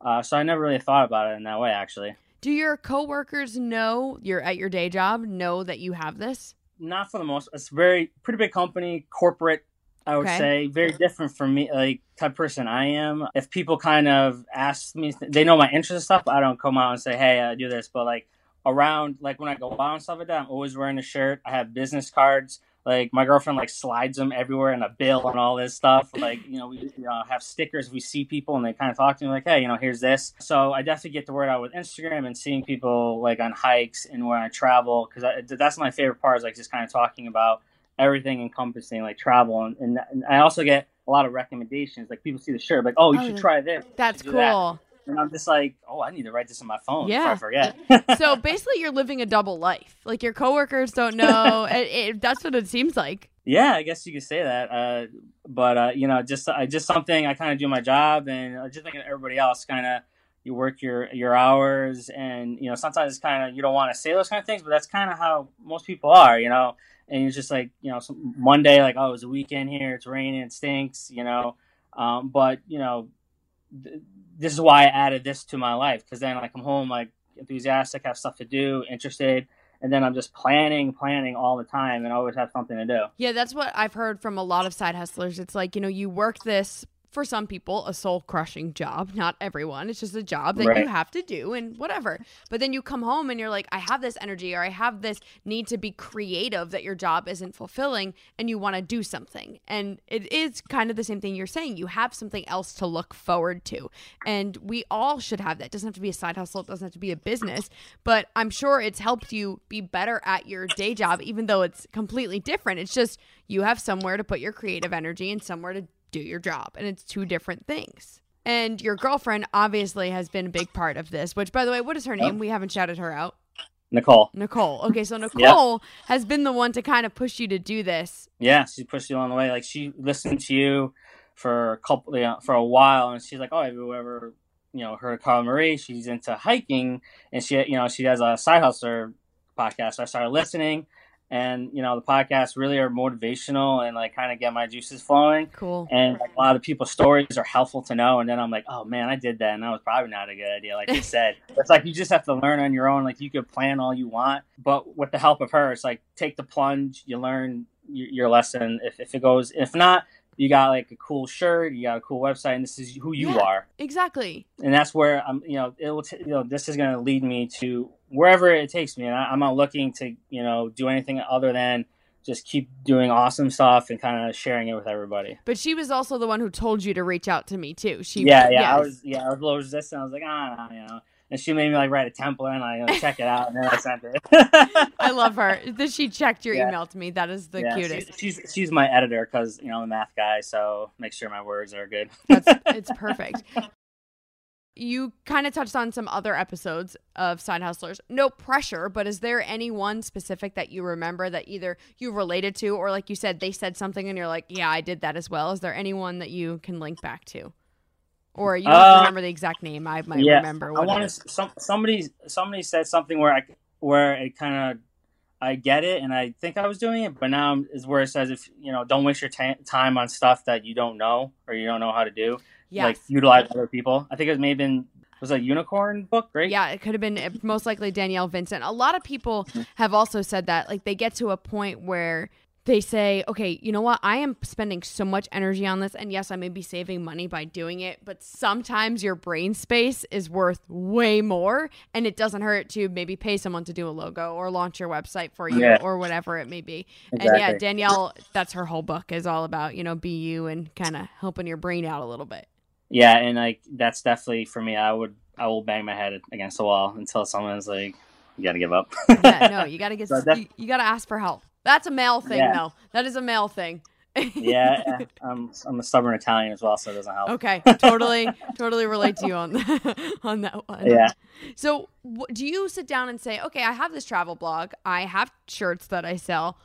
Uh, 0.00 0.22
so 0.22 0.36
I 0.36 0.42
never 0.44 0.60
really 0.60 0.78
thought 0.78 1.04
about 1.04 1.30
it 1.32 1.36
in 1.36 1.42
that 1.42 1.58
way, 1.60 1.70
actually. 1.70 2.14
Do 2.40 2.50
your 2.52 2.76
coworkers 2.76 3.58
know 3.58 4.18
you're 4.22 4.40
at 4.40 4.56
your 4.56 4.68
day 4.68 4.88
job, 4.88 5.22
know 5.22 5.62
that 5.64 5.78
you 5.80 5.92
have 5.92 6.18
this? 6.18 6.54
not 6.82 7.10
for 7.10 7.18
the 7.18 7.24
most. 7.24 7.48
It's 7.52 7.68
very 7.68 8.10
pretty 8.22 8.38
big 8.38 8.52
company, 8.52 9.06
corporate. 9.10 9.64
I 10.06 10.16
would 10.16 10.26
Okay. 10.26 10.38
say 10.38 10.66
very 10.68 10.92
different 10.92 11.36
from 11.36 11.52
me, 11.54 11.70
like 11.70 12.00
type 12.16 12.30
of 12.30 12.36
person 12.36 12.66
I 12.66 12.86
am. 12.86 13.26
If 13.34 13.50
people 13.50 13.76
kind 13.76 14.08
of 14.08 14.46
ask 14.52 14.96
me, 14.96 15.12
they 15.20 15.44
know 15.44 15.56
my 15.58 15.68
interest 15.68 15.90
and 15.90 16.02
stuff. 16.02 16.22
I 16.26 16.40
don't 16.40 16.58
come 16.58 16.78
out 16.78 16.92
and 16.92 17.00
say, 17.00 17.16
"Hey, 17.16 17.38
I 17.40 17.54
do 17.54 17.68
this," 17.68 17.88
but 17.92 18.04
like 18.06 18.26
around, 18.66 19.16
like 19.20 19.40
when 19.40 19.48
I 19.48 19.54
go 19.54 19.72
out 19.72 19.94
and 19.94 20.02
stuff 20.02 20.18
like 20.18 20.28
that, 20.28 20.42
I'm 20.42 20.50
always 20.50 20.76
wearing 20.76 20.98
a 20.98 21.02
shirt. 21.02 21.40
I 21.44 21.50
have 21.50 21.72
business 21.74 22.10
cards. 22.10 22.60
Like 22.86 23.12
my 23.12 23.26
girlfriend 23.26 23.58
like 23.58 23.68
slides 23.68 24.16
them 24.16 24.32
everywhere 24.32 24.72
in 24.72 24.82
a 24.82 24.88
bill 24.88 25.28
and 25.28 25.38
all 25.38 25.54
this 25.56 25.74
stuff. 25.74 26.10
Like 26.16 26.40
you 26.48 26.58
know, 26.58 26.68
we 26.68 26.78
you 26.96 27.08
uh, 27.08 27.18
know, 27.18 27.22
have 27.28 27.42
stickers. 27.42 27.90
We 27.90 28.00
see 28.00 28.24
people 28.24 28.56
and 28.56 28.64
they 28.64 28.72
kind 28.72 28.90
of 28.90 28.96
talk 28.96 29.18
to 29.18 29.24
me 29.26 29.30
like, 29.30 29.44
"Hey, 29.44 29.60
you 29.60 29.68
know, 29.68 29.76
here's 29.76 30.00
this." 30.00 30.32
So 30.38 30.72
I 30.72 30.80
definitely 30.80 31.10
get 31.10 31.26
the 31.26 31.34
word 31.34 31.50
out 31.50 31.60
with 31.60 31.74
Instagram 31.74 32.26
and 32.26 32.36
seeing 32.36 32.64
people 32.64 33.20
like 33.20 33.38
on 33.38 33.52
hikes 33.52 34.06
and 34.06 34.26
where 34.26 34.38
I 34.38 34.48
travel 34.48 35.08
because 35.12 35.30
that's 35.58 35.76
my 35.76 35.90
favorite 35.90 36.22
part 36.22 36.38
is 36.38 36.42
like 36.42 36.54
just 36.56 36.70
kind 36.70 36.82
of 36.82 36.90
talking 36.90 37.26
about 37.26 37.60
everything 37.98 38.40
encompassing 38.40 39.02
like 39.02 39.18
travel 39.18 39.62
and, 39.64 39.76
and, 39.78 39.98
and 40.10 40.24
I 40.24 40.38
also 40.38 40.64
get 40.64 40.88
a 41.06 41.10
lot 41.10 41.26
of 41.26 41.32
recommendations. 41.34 42.08
Like 42.08 42.22
people 42.22 42.40
see 42.40 42.52
the 42.52 42.58
shirt, 42.58 42.84
like, 42.84 42.94
"Oh, 42.96 43.12
you 43.12 43.20
Oh, 43.20 43.26
should 43.26 43.36
try 43.36 43.60
this." 43.60 43.84
That's 43.96 44.22
cool. 44.22 44.32
that." 44.32 44.78
And 45.10 45.20
I'm 45.20 45.30
just 45.30 45.46
like, 45.46 45.74
"Oh, 45.88 46.00
I 46.02 46.10
need 46.10 46.22
to 46.24 46.32
write 46.32 46.48
this 46.48 46.60
on 46.60 46.66
my 46.66 46.78
phone 46.86 47.08
Yeah. 47.08 47.32
before 47.34 47.48
I 47.50 47.64
forget." 47.96 48.18
so 48.18 48.36
basically, 48.36 48.80
you're 48.80 48.92
living 48.92 49.20
a 49.20 49.26
double 49.26 49.58
life. 49.58 49.96
Like 50.04 50.22
your 50.22 50.32
coworkers 50.32 50.92
don't 50.92 51.16
know. 51.16 51.64
it, 51.70 51.88
it, 51.88 52.20
that's 52.20 52.42
what 52.44 52.54
it 52.54 52.68
seems 52.68 52.96
like. 52.96 53.28
Yeah, 53.44 53.72
I 53.72 53.82
guess 53.82 54.06
you 54.06 54.12
could 54.12 54.22
say 54.22 54.42
that. 54.42 54.70
Uh, 54.70 55.06
but 55.48 55.78
uh, 55.78 55.90
you 55.94 56.06
know, 56.06 56.22
just 56.22 56.48
uh, 56.48 56.66
just 56.66 56.86
something 56.86 57.26
I 57.26 57.34
kind 57.34 57.52
of 57.52 57.58
do 57.58 57.68
my 57.68 57.80
job, 57.80 58.28
and 58.28 58.56
uh, 58.58 58.68
just 58.68 58.84
like 58.84 58.94
everybody 58.94 59.38
else, 59.38 59.64
kind 59.64 59.84
of 59.86 60.02
you 60.44 60.54
work 60.54 60.80
your 60.82 61.12
your 61.12 61.34
hours, 61.34 62.08
and 62.10 62.58
you 62.60 62.68
know, 62.68 62.74
sometimes 62.74 63.12
it's 63.12 63.20
kind 63.20 63.48
of 63.48 63.56
you 63.56 63.62
don't 63.62 63.74
want 63.74 63.92
to 63.92 63.98
say 63.98 64.12
those 64.12 64.28
kind 64.28 64.40
of 64.40 64.46
things, 64.46 64.62
but 64.62 64.70
that's 64.70 64.86
kind 64.86 65.10
of 65.10 65.18
how 65.18 65.48
most 65.62 65.86
people 65.86 66.10
are, 66.10 66.38
you 66.38 66.48
know. 66.48 66.76
And 67.08 67.22
you're 67.22 67.32
just 67.32 67.50
like, 67.50 67.70
you 67.80 67.90
know, 67.90 67.98
some, 67.98 68.34
one 68.40 68.62
day 68.62 68.80
like, 68.82 68.94
oh, 68.96 69.12
it's 69.14 69.24
a 69.24 69.28
weekend 69.28 69.68
here, 69.68 69.96
it's 69.96 70.06
raining, 70.06 70.42
it 70.42 70.52
stinks, 70.52 71.10
you 71.10 71.24
know. 71.24 71.56
Um, 71.96 72.28
but 72.28 72.60
you 72.68 72.78
know, 72.78 73.08
th- 73.82 73.96
this 74.40 74.54
is 74.54 74.60
why 74.60 74.84
I 74.84 74.86
added 74.86 75.22
this 75.22 75.44
to 75.46 75.58
my 75.58 75.74
life 75.74 76.02
because 76.04 76.18
then 76.18 76.36
I 76.36 76.48
come 76.48 76.62
home 76.62 76.88
like 76.88 77.10
enthusiastic, 77.36 78.02
have 78.04 78.16
stuff 78.16 78.36
to 78.36 78.44
do, 78.44 78.84
interested, 78.90 79.46
and 79.82 79.92
then 79.92 80.02
I'm 80.02 80.14
just 80.14 80.32
planning, 80.32 80.92
planning 80.92 81.36
all 81.36 81.56
the 81.56 81.64
time, 81.64 82.04
and 82.04 82.12
always 82.12 82.36
have 82.36 82.50
something 82.50 82.76
to 82.76 82.86
do. 82.86 83.00
Yeah, 83.18 83.32
that's 83.32 83.54
what 83.54 83.70
I've 83.74 83.94
heard 83.94 84.20
from 84.20 84.38
a 84.38 84.42
lot 84.42 84.66
of 84.66 84.74
side 84.74 84.94
hustlers. 84.94 85.38
It's 85.38 85.54
like, 85.54 85.76
you 85.76 85.82
know, 85.82 85.88
you 85.88 86.08
work 86.08 86.38
this 86.44 86.86
for 87.10 87.24
some 87.24 87.46
people 87.46 87.86
a 87.86 87.94
soul 87.94 88.22
crushing 88.22 88.72
job 88.72 89.14
not 89.14 89.36
everyone. 89.40 89.90
It's 89.90 90.00
just 90.00 90.14
a 90.14 90.22
job 90.22 90.56
that 90.56 90.76
you 90.78 90.86
have 90.86 91.10
to 91.12 91.22
do 91.22 91.52
and 91.52 91.76
whatever. 91.76 92.20
But 92.48 92.60
then 92.60 92.72
you 92.72 92.82
come 92.82 93.02
home 93.02 93.30
and 93.30 93.38
you're 93.38 93.50
like 93.50 93.66
i 93.72 93.78
have 93.78 94.00
this 94.00 94.16
energy 94.20 94.54
or 94.54 94.62
i 94.62 94.68
have 94.68 95.02
this 95.02 95.20
need 95.44 95.66
to 95.68 95.78
be 95.78 95.90
creative 95.90 96.70
that 96.70 96.82
your 96.82 96.94
job 96.94 97.28
isn't 97.28 97.54
fulfilling 97.54 98.14
and 98.38 98.48
you 98.48 98.58
want 98.58 98.76
to 98.76 98.82
do 98.82 99.02
something. 99.02 99.58
And 99.66 100.00
it 100.06 100.32
is 100.32 100.60
kind 100.60 100.90
of 100.90 100.96
the 100.96 101.04
same 101.04 101.20
thing 101.20 101.34
you're 101.34 101.46
saying. 101.46 101.76
You 101.76 101.86
have 101.86 102.14
something 102.14 102.48
else 102.48 102.72
to 102.74 102.86
look 102.86 103.14
forward 103.14 103.64
to. 103.66 103.90
And 104.24 104.56
we 104.58 104.84
all 104.90 105.18
should 105.18 105.40
have 105.40 105.58
that. 105.58 105.66
It 105.66 105.70
doesn't 105.72 105.88
have 105.88 105.94
to 105.94 106.00
be 106.00 106.08
a 106.08 106.14
side 106.14 106.36
hustle. 106.36 106.62
It 106.62 106.66
doesn't 106.66 106.86
have 106.86 106.92
to 106.92 106.98
be 106.98 107.10
a 107.10 107.16
business. 107.16 107.68
But 108.04 108.28
i'm 108.36 108.50
sure 108.50 108.80
it's 108.80 108.98
helped 108.98 109.32
you 109.32 109.60
be 109.68 109.80
better 109.80 110.20
at 110.24 110.46
your 110.46 110.66
day 110.66 110.94
job 110.94 111.20
even 111.22 111.46
though 111.46 111.62
it's 111.62 111.86
completely 111.92 112.38
different. 112.38 112.80
It's 112.80 112.94
just 112.94 113.18
you 113.46 113.62
have 113.62 113.80
somewhere 113.80 114.16
to 114.16 114.24
put 114.24 114.40
your 114.40 114.52
creative 114.52 114.92
energy 114.92 115.30
and 115.32 115.42
somewhere 115.42 115.72
to 115.72 115.86
do 116.10 116.20
your 116.20 116.38
job 116.40 116.72
and 116.76 116.86
it's 116.86 117.02
two 117.02 117.24
different 117.24 117.66
things 117.66 118.20
and 118.44 118.80
your 118.80 118.96
girlfriend 118.96 119.46
obviously 119.52 120.10
has 120.10 120.28
been 120.28 120.46
a 120.46 120.50
big 120.50 120.72
part 120.72 120.96
of 120.96 121.10
this 121.10 121.36
which 121.36 121.52
by 121.52 121.64
the 121.64 121.70
way 121.70 121.80
what 121.80 121.96
is 121.96 122.04
her 122.06 122.16
name 122.16 122.38
we 122.38 122.48
haven't 122.48 122.72
shouted 122.72 122.98
her 122.98 123.12
out 123.12 123.36
Nicole. 123.90 124.30
nicole 124.34 124.80
okay 124.84 125.04
so 125.04 125.16
nicole 125.34 125.82
has 126.06 126.24
been 126.24 126.44
the 126.44 126.52
one 126.52 126.72
to 126.72 126.82
kind 126.82 127.04
of 127.04 127.14
push 127.14 127.40
you 127.40 127.48
to 127.48 127.58
do 127.58 127.82
this 127.82 128.28
Yeah, 128.38 128.64
she 128.64 128.84
pushed 128.84 129.10
you 129.10 129.16
along 129.16 129.30
the 129.30 129.34
way. 129.36 129.50
Like 129.50 129.64
she 129.64 129.92
listened 129.98 130.40
to 130.42 130.54
you 130.54 130.94
for 131.34 131.72
a 131.72 131.76
couple, 131.78 132.14
you 132.16 132.22
know, 132.22 132.38
for 132.42 132.54
a 132.54 132.64
while, 132.64 133.10
and 133.10 133.22
she's 133.22 133.38
like, 133.38 133.50
"Oh, 133.52 133.62
have 133.62 133.72
you 133.72 133.94
ever, 133.94 134.34
you 134.72 134.84
know, 134.84 134.96
heard 134.96 135.14
of 135.14 135.22
Carla 135.22 135.42
Marie? 135.42 135.76
She's 135.76 136.06
into 136.06 136.34
hiking, 136.34 137.00
and 137.32 137.42
she, 137.42 137.56
you 137.56 137.76
know, 137.76 137.88
she 137.88 138.04
has 138.04 138.20
a 138.20 138.36
side 138.36 138.62
hustler 138.62 139.12
podcast." 139.58 139.94
So 139.94 140.02
I 140.02 140.06
started 140.06 140.30
listening, 140.30 140.86
and 141.30 141.70
you 141.72 141.80
know, 141.80 141.94
the 141.94 142.02
podcasts 142.02 142.56
really 142.56 142.78
are 142.78 142.90
motivational 142.90 143.86
and 143.86 143.94
like 143.94 144.16
kind 144.16 144.32
of 144.32 144.40
get 144.40 144.52
my 144.52 144.66
juices 144.66 145.00
flowing. 145.00 145.46
Cool. 145.46 145.86
And 145.90 146.18
like, 146.18 146.32
a 146.36 146.40
lot 146.40 146.56
of 146.56 146.62
people's 146.62 146.90
stories 146.90 147.38
are 147.38 147.44
helpful 147.44 147.82
to 147.82 147.94
know. 147.94 148.18
And 148.18 148.28
then 148.28 148.40
I'm 148.40 148.50
like, 148.50 148.64
"Oh 148.68 148.84
man, 148.84 149.08
I 149.08 149.16
did 149.16 149.38
that, 149.38 149.54
and 149.54 149.62
that 149.62 149.70
was 149.70 149.80
probably 149.84 150.10
not 150.10 150.28
a 150.28 150.34
good 150.34 150.50
idea." 150.50 150.74
Like 150.74 150.90
you 150.90 151.02
said, 151.02 151.36
it's 151.56 151.70
like 151.70 151.84
you 151.84 151.92
just 151.92 152.10
have 152.10 152.24
to 152.24 152.34
learn 152.34 152.58
on 152.58 152.72
your 152.72 152.88
own. 152.88 153.04
Like 153.04 153.20
you 153.20 153.30
could 153.30 153.48
plan 153.48 153.78
all 153.78 153.94
you 153.94 154.08
want, 154.08 154.44
but 154.58 154.96
with 154.96 155.12
the 155.12 155.18
help 155.18 155.40
of 155.40 155.52
her, 155.52 155.70
it's 155.70 155.84
like 155.84 156.02
take 156.16 156.36
the 156.36 156.42
plunge. 156.42 157.04
You 157.06 157.18
learn 157.18 157.66
your, 157.88 158.08
your 158.08 158.28
lesson. 158.28 158.80
If, 158.82 158.98
if 158.98 159.14
it 159.14 159.22
goes, 159.22 159.52
if 159.52 159.74
not, 159.74 160.04
you 160.36 160.48
got 160.48 160.68
like 160.68 160.90
a 160.90 160.96
cool 160.96 161.26
shirt, 161.26 161.72
you 161.74 161.82
got 161.82 161.98
a 161.98 162.00
cool 162.00 162.20
website, 162.20 162.54
and 162.56 162.64
this 162.64 162.78
is 162.78 162.96
who 162.96 163.12
you 163.12 163.30
Yeah. 163.30 163.40
are. 163.40 163.66
exactly 163.78 164.46
And 164.62 164.72
that's 164.72 164.94
where 164.94 165.22
I'm. 165.26 165.42
You 165.46 165.56
know, 165.56 165.74
it 165.78 165.90
will. 165.90 166.02
T- 166.02 166.18
you 166.20 166.26
know, 166.26 166.42
this 166.42 166.68
is 166.68 166.76
going 166.76 166.92
to 166.92 167.00
lead 167.00 167.22
me 167.22 167.48
to 167.60 167.90
wherever 168.08 168.48
it 168.48 168.70
takes 168.70 168.96
me. 168.98 169.06
And 169.06 169.14
I, 169.14 169.24
I'm 169.30 169.38
not 169.40 169.56
looking 169.56 169.92
to 169.94 170.14
you 170.28 170.42
know 170.42 170.68
do 170.68 170.88
anything 170.88 171.20
other 171.20 171.52
than 171.52 171.84
just 172.24 172.46
keep 172.46 172.68
doing 172.84 173.10
awesome 173.10 173.50
stuff 173.50 173.88
and 173.88 173.98
kind 173.98 174.28
of 174.28 174.36
sharing 174.36 174.68
it 174.68 174.74
with 174.74 174.86
everybody. 174.86 175.38
but 175.46 175.56
she 175.56 175.74
was 175.74 175.90
also 175.90 176.18
the 176.18 176.26
one 176.26 176.38
who 176.38 176.50
told 176.50 176.84
you 176.84 176.92
to 176.92 177.02
reach 177.02 177.28
out 177.28 177.46
to 177.46 177.56
me 177.56 177.72
too 177.72 178.02
she 178.02 178.20
yeah, 178.24 178.50
yeah, 178.50 178.76
I 178.76 178.78
was, 178.78 179.00
yeah, 179.02 179.24
I 179.24 179.30
was 179.30 179.38
a 179.38 179.42
little 179.42 179.56
resistant. 179.56 180.00
I 180.02 180.04
was 180.04 180.12
like, 180.12 180.22
ah, 180.26 180.68
you 180.70 180.80
know, 180.80 181.00
and 181.30 181.38
she 181.40 181.52
made 181.52 181.68
me 181.70 181.76
like 181.76 181.90
write 181.90 182.06
a 182.06 182.22
template 182.22 182.54
and 182.54 182.64
I 182.64 182.78
know, 182.78 182.86
check 182.98 183.20
it 183.20 183.26
out, 183.26 183.48
and 183.48 183.56
then 183.56 183.64
I 183.70 183.76
sent 183.76 184.02
it. 184.04 184.90
I 185.00 185.10
love 185.12 185.36
her. 185.36 185.60
That 185.72 185.92
she 185.92 186.08
checked 186.08 186.44
your 186.44 186.54
Yeah. 186.54 186.68
email 186.68 186.86
to 186.86 186.98
me. 186.98 187.10
That 187.10 187.30
is 187.30 187.48
the 187.48 187.62
Yeah, 187.62 187.74
cutest. 187.76 188.18
She's, 188.18 188.36
she's 188.36 188.52
she's 188.52 188.72
my 188.72 188.88
editor 188.90 189.28
because 189.30 189.58
you 189.62 189.68
know 189.68 189.78
I'm 189.78 189.84
a 189.84 189.86
math 189.86 190.12
guy, 190.16 190.40
so 190.40 190.90
make 190.98 191.12
sure 191.12 191.28
my 191.30 191.42
words 191.42 191.72
are 191.74 191.86
good. 191.86 192.10
That's 192.28 192.46
it's 192.66 192.90
perfect. 192.96 193.42
You 194.76 195.12
kind 195.26 195.46
of 195.46 195.52
touched 195.52 195.76
on 195.76 195.92
some 195.92 196.08
other 196.08 196.34
episodes 196.34 196.96
of 197.16 197.40
Side 197.40 197.60
Hustlers. 197.60 198.00
No 198.08 198.30
pressure, 198.30 198.88
but 198.88 199.06
is 199.06 199.20
there 199.20 199.42
any 199.42 199.70
one 199.70 200.00
specific 200.00 200.54
that 200.54 200.70
you 200.70 200.82
remember 200.82 201.28
that 201.28 201.48
either 201.48 201.76
you 201.98 202.12
related 202.12 202.54
to 202.56 202.68
or 202.76 202.90
like 202.90 203.10
you 203.10 203.16
said 203.16 203.40
they 203.40 203.52
said 203.52 203.76
something 203.76 204.08
and 204.08 204.16
you're 204.16 204.28
like, 204.28 204.46
"Yeah, 204.48 204.70
I 204.70 204.80
did 204.80 205.00
that 205.02 205.16
as 205.16 205.28
well." 205.28 205.50
Is 205.50 205.60
there 205.60 205.74
anyone 205.74 206.20
that 206.20 206.30
you 206.30 206.60
can 206.62 206.80
link 206.80 207.02
back 207.02 207.24
to? 207.26 207.52
Or 208.34 208.56
you 208.56 208.64
don't 208.64 208.74
Uh, 208.74 208.96
remember 208.98 209.20
the 209.20 209.28
exact 209.28 209.62
name. 209.62 209.86
I 209.86 210.02
might 210.02 210.20
yeah, 210.20 210.36
remember 210.36 210.68
I 210.78 210.84
want 210.84 211.08
to. 211.08 211.28
Some 211.28 211.50
somebody 211.58 212.08
somebody 212.26 212.62
said 212.62 212.86
something 212.86 213.18
where 213.18 213.32
I 213.34 213.42
where 213.80 214.14
it 214.14 214.36
kind 214.36 214.72
of 214.72 214.78
I 215.42 215.54
get 215.56 215.84
it 215.84 216.02
and 216.02 216.12
I 216.12 216.34
think 216.40 216.56
I 216.58 216.66
was 216.66 216.78
doing 216.78 217.02
it, 217.04 217.18
but 217.18 217.28
now 217.28 217.62
is 217.72 217.86
where 217.86 218.02
it 218.02 218.08
says 218.08 218.30
if 218.30 218.48
you 218.60 218.72
know 218.72 218.84
don't 218.84 219.04
waste 219.04 219.20
your 219.22 219.30
ta 219.30 219.54
time 219.66 219.98
on 219.98 220.08
stuff 220.08 220.44
that 220.44 220.64
you 220.64 220.74
don't 220.74 220.96
know 220.96 221.32
or 221.46 221.54
you 221.54 221.66
don't 221.66 221.80
know 221.80 221.92
how 221.92 222.04
to 222.04 222.10
do. 222.10 222.38
Yes. 222.70 222.84
Like 222.84 222.98
utilize 223.08 223.48
other 223.50 223.66
people. 223.66 224.06
I 224.10 224.16
think 224.16 224.30
it 224.30 224.38
may 224.38 224.50
have 224.50 224.58
been 224.58 224.86
was 225.20 225.30
a 225.32 225.38
unicorn 225.40 226.04
book, 226.04 226.30
right? 226.32 226.48
Yeah, 226.48 226.68
it 226.68 226.80
could 226.80 226.94
have 226.94 227.00
been 227.00 227.40
most 227.42 227.66
likely 227.66 227.90
Danielle 227.90 228.28
Vincent. 228.28 228.62
A 228.64 228.70
lot 228.72 228.94
of 228.94 229.02
people 229.02 229.44
Mm-hmm. 229.50 229.62
have 229.74 229.92
also 229.92 230.22
said 230.22 230.46
that 230.46 230.68
like 230.68 230.84
they 230.84 230.94
get 230.94 231.14
to 231.16 231.30
a 231.30 231.36
point 231.36 231.80
where 231.80 232.30
they 232.66 232.80
say, 232.80 233.24
okay, 233.26 233.58
you 233.62 233.72
know 233.72 233.80
what? 233.80 233.98
I 234.02 234.16
am 234.18 234.36
spending 234.42 234.82
so 234.82 235.04
much 235.04 235.26
energy 235.32 235.66
on 235.66 235.80
this. 235.80 235.94
And 235.94 236.12
yes, 236.12 236.30
I 236.30 236.36
may 236.36 236.50
be 236.50 236.60
saving 236.62 237.02
money 237.02 237.26
by 237.26 237.44
doing 237.44 237.80
it, 237.80 238.04
but 238.04 238.22
sometimes 238.22 239.02
your 239.02 239.14
brain 239.14 239.54
space 239.54 240.04
is 240.10 240.28
worth 240.28 240.60
way 240.68 241.22
more. 241.22 241.70
And 241.94 242.06
it 242.06 242.16
doesn't 242.16 242.42
hurt 242.42 242.68
to 242.70 242.88
maybe 242.90 243.16
pay 243.16 243.38
someone 243.38 243.64
to 243.64 243.72
do 243.72 243.88
a 243.88 243.90
logo 243.90 244.34
or 244.34 244.50
launch 244.50 244.78
your 244.78 244.90
website 244.90 245.32
for 245.32 245.48
you 245.48 245.60
Yeah. 245.60 245.78
or 245.80 245.96
whatever 245.98 246.38
it 246.38 246.48
may 246.48 246.60
be. 246.60 246.86
And 247.12 247.22
yeah, 247.22 247.56
Danielle, 247.56 248.12
that's 248.34 248.52
her 248.52 248.66
whole 248.66 248.82
book 248.82 249.10
is 249.10 249.26
all 249.26 249.44
about, 249.44 249.74
you 249.74 249.82
know, 249.82 249.94
be 249.94 250.18
you 250.18 250.46
and 250.46 250.72
kind 250.74 250.96
of 250.96 251.06
helping 251.18 251.46
your 251.46 251.56
brain 251.56 251.86
out 251.86 252.02
a 252.02 252.06
little 252.06 252.26
bit. 252.26 252.46
Yeah, 252.90 253.16
and 253.16 253.36
like 253.36 253.60
that's 253.72 254.02
definitely 254.02 254.44
for 254.44 254.60
me. 254.60 254.76
I 254.76 254.92
would 254.92 255.14
I 255.38 255.46
will 255.46 255.62
bang 255.62 255.84
my 255.84 255.94
head 255.94 256.20
against 256.32 256.58
the 256.58 256.64
wall 256.64 256.92
until 256.98 257.24
someone's 257.24 257.68
like, 257.68 257.94
"You 258.36 258.42
got 258.44 258.52
to 258.54 258.58
give 258.58 258.72
up." 258.72 258.92
yeah, 259.08 259.46
no, 259.48 259.64
you 259.68 259.78
got 259.78 259.90
to 259.90 259.96
get, 259.96 260.08
So 260.08 260.20
that- 260.20 260.36
you, 260.36 260.46
you 260.56 260.66
got 260.66 260.78
to 260.78 260.82
ask 260.82 261.06
for 261.06 261.18
help. 261.20 261.42
That's 261.64 261.86
a 261.86 261.90
male 261.90 262.20
thing, 262.20 262.38
Yeah. 262.38 262.52
though. 262.54 262.72
That 262.92 263.04
is 263.06 263.16
a 263.16 263.20
male 263.20 263.48
thing. 263.48 263.82
yeah, 264.34 264.98
I'm 265.22 265.52
I'm 265.66 265.78
a 265.78 265.82
stubborn 265.84 266.14
Italian 266.14 266.52
as 266.52 266.60
well, 266.62 266.76
so 266.76 266.90
it 266.90 266.94
doesn't 266.94 267.14
help. 267.14 267.30
Okay, 267.30 267.62
totally, 267.78 268.28
totally 268.58 268.86
relate 268.86 269.16
to 269.18 269.26
you 269.28 269.34
on 269.34 269.52
that, 269.52 270.12
on 270.24 270.40
that 270.40 270.68
one. 270.68 270.84
Yeah. 270.86 271.08
So, 271.54 271.88
wh- 272.04 272.24
do 272.32 272.44
you 272.44 272.68
sit 272.68 272.88
down 272.88 273.08
and 273.08 273.20
say, 273.20 273.40
"Okay, 273.40 273.62
I 273.62 273.70
have 273.72 273.92
this 273.92 274.04
travel 274.04 274.34
blog. 274.34 274.72
I 274.84 275.02
have 275.02 275.30
shirts 275.46 275.86
that 275.88 276.04
I 276.04 276.16
sell." 276.16 276.58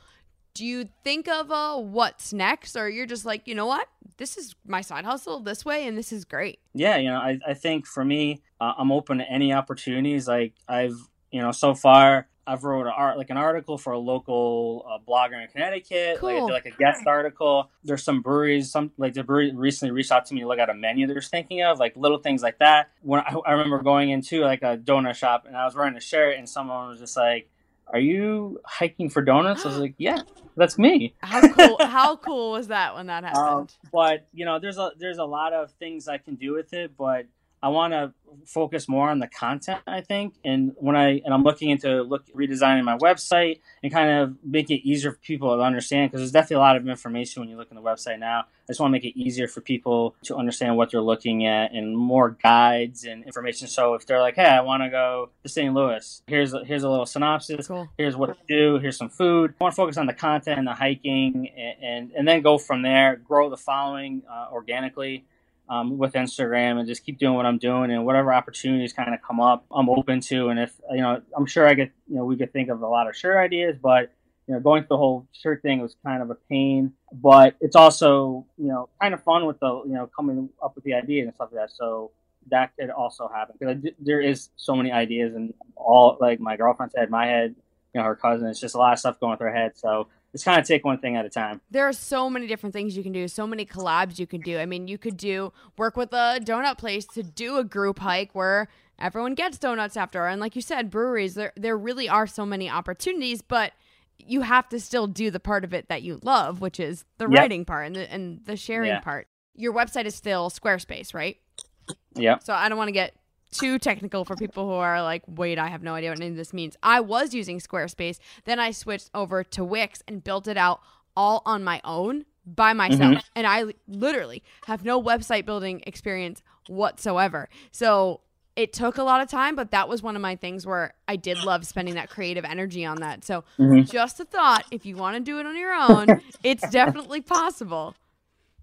Do 0.54 0.64
you 0.66 0.88
think 1.04 1.28
of 1.28 1.52
uh, 1.52 1.76
what's 1.76 2.32
next, 2.32 2.76
or 2.76 2.88
you're 2.88 3.04
just 3.06 3.26
like, 3.26 3.46
you 3.46 3.54
know 3.54 3.66
what, 3.66 3.88
this 4.16 4.38
is 4.38 4.54
my 4.66 4.80
side 4.80 5.04
hustle 5.04 5.38
this 5.38 5.64
way, 5.66 5.86
and 5.86 5.96
this 5.98 6.12
is 6.12 6.24
great. 6.24 6.58
Yeah, 6.74 6.96
you 6.96 7.10
know, 7.10 7.18
I, 7.18 7.38
I 7.46 7.52
think 7.54 7.86
for 7.86 8.02
me, 8.04 8.40
uh, 8.58 8.72
I'm 8.78 8.90
open 8.90 9.18
to 9.18 9.30
any 9.30 9.52
opportunities. 9.52 10.26
Like 10.26 10.54
I've, 10.66 10.96
you 11.30 11.42
know, 11.42 11.52
so 11.52 11.74
far 11.74 12.26
I've 12.46 12.64
wrote 12.64 12.86
a 12.86 12.90
art 12.92 13.18
like 13.18 13.30
an 13.30 13.36
article 13.36 13.76
for 13.78 13.92
a 13.92 13.98
local 13.98 14.86
uh, 14.88 14.98
blogger 15.06 15.42
in 15.42 15.48
Connecticut. 15.48 16.22
Like 16.22 16.36
I 16.36 16.38
Cool. 16.38 16.46
did 16.48 16.52
like 16.52 16.66
a 16.66 16.70
guest 16.70 17.06
article. 17.06 17.70
There's 17.84 18.04
some 18.04 18.22
breweries, 18.22 18.70
some 18.70 18.92
like 18.98 19.14
the 19.14 19.24
brewery 19.24 19.52
recently 19.54 19.92
reached 19.92 20.12
out 20.12 20.26
to 20.26 20.34
me 20.34 20.40
to 20.42 20.46
look 20.48 20.58
at 20.58 20.70
a 20.70 20.74
menu 20.74 21.06
they're 21.06 21.20
thinking 21.20 21.62
of, 21.62 21.78
like 21.78 21.96
little 21.96 22.18
things 22.18 22.42
like 22.42 22.58
that. 22.58 22.90
When 23.02 23.20
I, 23.20 23.34
I 23.46 23.52
remember 23.52 23.82
going 23.82 24.10
into 24.10 24.42
like 24.42 24.62
a 24.62 24.76
donut 24.76 25.14
shop 25.16 25.44
and 25.46 25.56
I 25.56 25.64
was 25.64 25.74
wearing 25.74 25.96
a 25.96 26.00
shirt 26.00 26.36
and 26.38 26.48
someone 26.48 26.88
was 26.88 26.98
just 27.00 27.16
like, 27.16 27.50
"Are 27.88 27.98
you 27.98 28.60
hiking 28.64 29.10
for 29.10 29.22
donuts?" 29.22 29.64
I 29.64 29.68
was 29.68 29.78
like, 29.78 29.94
"Yeah, 29.98 30.22
that's 30.56 30.78
me." 30.78 31.14
How 31.22 31.46
cool! 31.48 31.76
how 31.80 32.16
cool 32.16 32.52
was 32.52 32.68
that 32.68 32.94
when 32.94 33.06
that 33.08 33.24
happened? 33.24 33.70
Um, 33.84 33.90
but 33.92 34.28
you 34.32 34.44
know, 34.44 34.58
there's 34.58 34.78
a 34.78 34.92
there's 34.98 35.18
a 35.18 35.24
lot 35.24 35.52
of 35.52 35.72
things 35.72 36.06
I 36.08 36.18
can 36.18 36.36
do 36.36 36.52
with 36.52 36.72
it, 36.72 36.96
but 36.96 37.26
I 37.62 37.68
want 37.68 37.92
to 37.92 38.12
focus 38.44 38.88
more 38.88 39.10
on 39.10 39.18
the 39.18 39.26
content. 39.26 39.80
I 39.86 40.00
think, 40.00 40.34
and 40.44 40.72
when 40.76 40.96
I 40.96 41.20
and 41.24 41.32
I'm 41.32 41.42
looking 41.42 41.70
into 41.70 42.02
look 42.02 42.26
redesigning 42.34 42.84
my 42.84 42.96
website 42.98 43.60
and 43.82 43.92
kind 43.92 44.10
of 44.10 44.36
make 44.44 44.70
it 44.70 44.86
easier 44.86 45.12
for 45.12 45.18
people 45.18 45.56
to 45.56 45.62
understand 45.62 46.10
because 46.10 46.20
there's 46.20 46.32
definitely 46.32 46.56
a 46.56 46.60
lot 46.60 46.76
of 46.76 46.88
information 46.88 47.42
when 47.42 47.48
you 47.48 47.56
look 47.56 47.70
in 47.70 47.76
the 47.76 47.82
website 47.82 48.18
now. 48.18 48.40
I 48.40 48.72
just 48.72 48.80
want 48.80 48.90
to 48.90 48.92
make 48.92 49.04
it 49.04 49.18
easier 49.18 49.46
for 49.46 49.60
people 49.60 50.16
to 50.24 50.36
understand 50.36 50.76
what 50.76 50.90
they're 50.90 51.00
looking 51.00 51.46
at 51.46 51.72
and 51.72 51.96
more 51.96 52.30
guides 52.30 53.04
and 53.04 53.24
information. 53.24 53.68
So 53.68 53.94
if 53.94 54.06
they're 54.06 54.20
like, 54.20 54.34
"Hey, 54.34 54.44
I 54.44 54.60
want 54.60 54.82
to 54.82 54.90
go 54.90 55.30
to 55.42 55.48
St. 55.48 55.72
Louis," 55.72 56.22
here's 56.26 56.52
a, 56.52 56.64
here's 56.64 56.82
a 56.82 56.88
little 56.88 57.06
synopsis. 57.06 57.68
Cool. 57.68 57.88
Here's 57.96 58.16
what 58.16 58.28
to 58.28 58.36
do. 58.48 58.78
Here's 58.78 58.96
some 58.96 59.08
food. 59.08 59.54
I 59.60 59.64
want 59.64 59.72
to 59.72 59.76
focus 59.76 59.96
on 59.96 60.06
the 60.06 60.14
content 60.14 60.58
and 60.58 60.66
the 60.66 60.74
hiking, 60.74 61.48
and 61.56 61.76
and, 61.82 62.12
and 62.12 62.28
then 62.28 62.42
go 62.42 62.58
from 62.58 62.82
there. 62.82 63.16
Grow 63.16 63.48
the 63.50 63.56
following 63.56 64.22
uh, 64.30 64.48
organically 64.52 65.24
um, 65.68 65.98
with 65.98 66.12
Instagram, 66.12 66.78
and 66.78 66.86
just 66.86 67.04
keep 67.04 67.18
doing 67.18 67.34
what 67.34 67.46
I'm 67.46 67.58
doing. 67.58 67.90
And 67.90 68.04
whatever 68.04 68.32
opportunities 68.32 68.92
kind 68.92 69.14
of 69.14 69.20
come 69.22 69.40
up, 69.40 69.64
I'm 69.70 69.88
open 69.88 70.20
to. 70.20 70.48
And 70.48 70.58
if 70.60 70.72
you 70.90 71.00
know, 71.00 71.20
I'm 71.36 71.46
sure 71.46 71.66
I 71.68 71.74
get 71.74 71.90
you 72.08 72.16
know 72.16 72.24
we 72.24 72.36
could 72.36 72.52
think 72.52 72.68
of 72.68 72.82
a 72.82 72.86
lot 72.86 73.08
of 73.08 73.16
shirt 73.16 73.36
ideas, 73.36 73.76
but 73.80 74.12
you 74.46 74.54
know, 74.54 74.60
going 74.60 74.82
through 74.82 74.88
the 74.88 74.98
whole 74.98 75.26
shirt 75.32 75.62
thing 75.62 75.80
was 75.80 75.96
kind 76.04 76.22
of 76.22 76.30
a 76.30 76.36
pain. 76.48 76.92
But 77.12 77.56
it's 77.60 77.76
also 77.76 78.46
you 78.56 78.68
know 78.68 78.88
kind 79.00 79.14
of 79.14 79.22
fun 79.22 79.46
with 79.46 79.58
the 79.60 79.82
you 79.86 79.94
know 79.94 80.08
coming 80.14 80.50
up 80.62 80.74
with 80.74 80.84
the 80.84 80.94
ideas 80.94 81.26
and 81.26 81.34
stuff 81.34 81.48
like 81.52 81.68
that. 81.68 81.74
So 81.74 82.12
that 82.50 82.72
could 82.78 82.90
also 82.90 83.28
happen 83.28 83.56
because 83.58 83.92
there 83.98 84.20
is 84.20 84.50
so 84.56 84.76
many 84.76 84.92
ideas 84.92 85.34
and 85.34 85.52
all 85.74 86.16
like 86.20 86.40
my 86.40 86.56
girlfriend's 86.56 86.94
head, 86.96 87.10
my 87.10 87.26
head, 87.26 87.54
you 87.92 88.00
know, 88.00 88.04
her 88.04 88.16
cousin. 88.16 88.46
It's 88.48 88.60
just 88.60 88.74
a 88.74 88.78
lot 88.78 88.92
of 88.92 88.98
stuff 88.98 89.18
going 89.18 89.36
through 89.36 89.48
her 89.48 89.56
head. 89.56 89.72
So 89.76 90.08
it's 90.36 90.44
kind 90.44 90.60
of 90.60 90.66
take 90.66 90.84
one 90.84 90.98
thing 90.98 91.16
at 91.16 91.24
a 91.24 91.30
time. 91.30 91.62
there 91.70 91.88
are 91.88 91.92
so 91.94 92.28
many 92.28 92.46
different 92.46 92.74
things 92.74 92.94
you 92.94 93.02
can 93.02 93.10
do 93.12 93.26
so 93.26 93.46
many 93.46 93.64
collabs 93.64 94.18
you 94.18 94.26
can 94.26 94.42
do 94.42 94.58
i 94.58 94.66
mean 94.66 94.86
you 94.86 94.98
could 94.98 95.16
do 95.16 95.50
work 95.78 95.96
with 95.96 96.12
a 96.12 96.38
donut 96.44 96.76
place 96.76 97.06
to 97.06 97.22
do 97.22 97.56
a 97.56 97.64
group 97.64 97.98
hike 98.00 98.34
where 98.34 98.68
everyone 98.98 99.34
gets 99.34 99.56
donuts 99.58 99.96
after 99.96 100.26
and 100.26 100.38
like 100.40 100.54
you 100.54 100.60
said 100.62 100.90
breweries 100.90 101.32
there 101.34 101.52
there 101.56 101.76
really 101.76 102.06
are 102.08 102.26
so 102.26 102.44
many 102.44 102.68
opportunities 102.68 103.40
but 103.40 103.72
you 104.18 104.42
have 104.42 104.68
to 104.68 104.78
still 104.78 105.06
do 105.06 105.30
the 105.30 105.40
part 105.40 105.64
of 105.64 105.72
it 105.72 105.88
that 105.88 106.02
you 106.02 106.20
love 106.22 106.60
which 106.60 106.78
is 106.78 107.04
the 107.16 107.24
Yep. 107.28 107.38
writing 107.38 107.64
part 107.64 107.86
and 107.86 107.96
the, 107.96 108.12
and 108.12 108.40
the 108.44 108.56
sharing 108.56 108.88
Yeah. 108.90 109.00
part 109.00 109.26
your 109.54 109.72
website 109.72 110.04
is 110.04 110.14
still 110.14 110.50
squarespace 110.50 111.14
right 111.14 111.38
Yeah. 112.14 112.38
so 112.40 112.52
I 112.52 112.68
don't 112.68 112.76
want 112.78 112.88
to 112.88 112.92
get 112.92 113.14
too 113.50 113.78
technical 113.78 114.24
for 114.24 114.36
people 114.36 114.66
who 114.66 114.74
are 114.74 115.02
like, 115.02 115.22
wait, 115.26 115.58
I 115.58 115.68
have 115.68 115.82
no 115.82 115.94
idea 115.94 116.10
what 116.10 116.18
any 116.18 116.28
of 116.28 116.36
this 116.36 116.52
means. 116.52 116.76
I 116.82 117.00
was 117.00 117.32
using 117.34 117.58
Squarespace, 117.58 118.18
then 118.44 118.58
I 118.60 118.70
switched 118.70 119.10
over 119.14 119.44
to 119.44 119.64
Wix 119.64 120.02
and 120.08 120.22
built 120.22 120.48
it 120.48 120.56
out 120.56 120.80
all 121.16 121.42
on 121.46 121.64
my 121.64 121.80
own 121.84 122.26
by 122.44 122.72
myself. 122.72 123.14
Mhm. 123.14 123.22
And 123.34 123.46
I 123.46 123.64
literally 123.88 124.42
have 124.64 124.84
no 124.84 125.02
website 125.02 125.46
building 125.46 125.82
experience 125.86 126.42
whatsoever. 126.66 127.48
So 127.72 128.20
it 128.54 128.72
took 128.72 128.96
a 128.98 129.02
lot 129.02 129.20
of 129.20 129.28
time, 129.28 129.54
but 129.54 129.70
that 129.70 129.88
was 129.88 130.02
one 130.02 130.16
of 130.16 130.22
my 130.22 130.36
things 130.36 130.66
where 130.66 130.94
I 131.08 131.16
did 131.16 131.44
love 131.44 131.66
spending 131.66 131.94
that 131.94 132.08
creative 132.08 132.44
energy 132.44 132.84
on 132.84 133.00
that. 133.00 133.24
So 133.24 133.44
Mhm. 133.58 133.90
just 133.90 134.18
a 134.20 134.24
thought, 134.24 134.64
if 134.70 134.86
you 134.86 134.96
want 134.96 135.16
to 135.16 135.20
do 135.20 135.38
it 135.38 135.46
on 135.46 135.56
your 135.56 135.74
own, 135.74 136.20
it's 136.42 136.66
definitely 136.70 137.20
possible. 137.20 137.94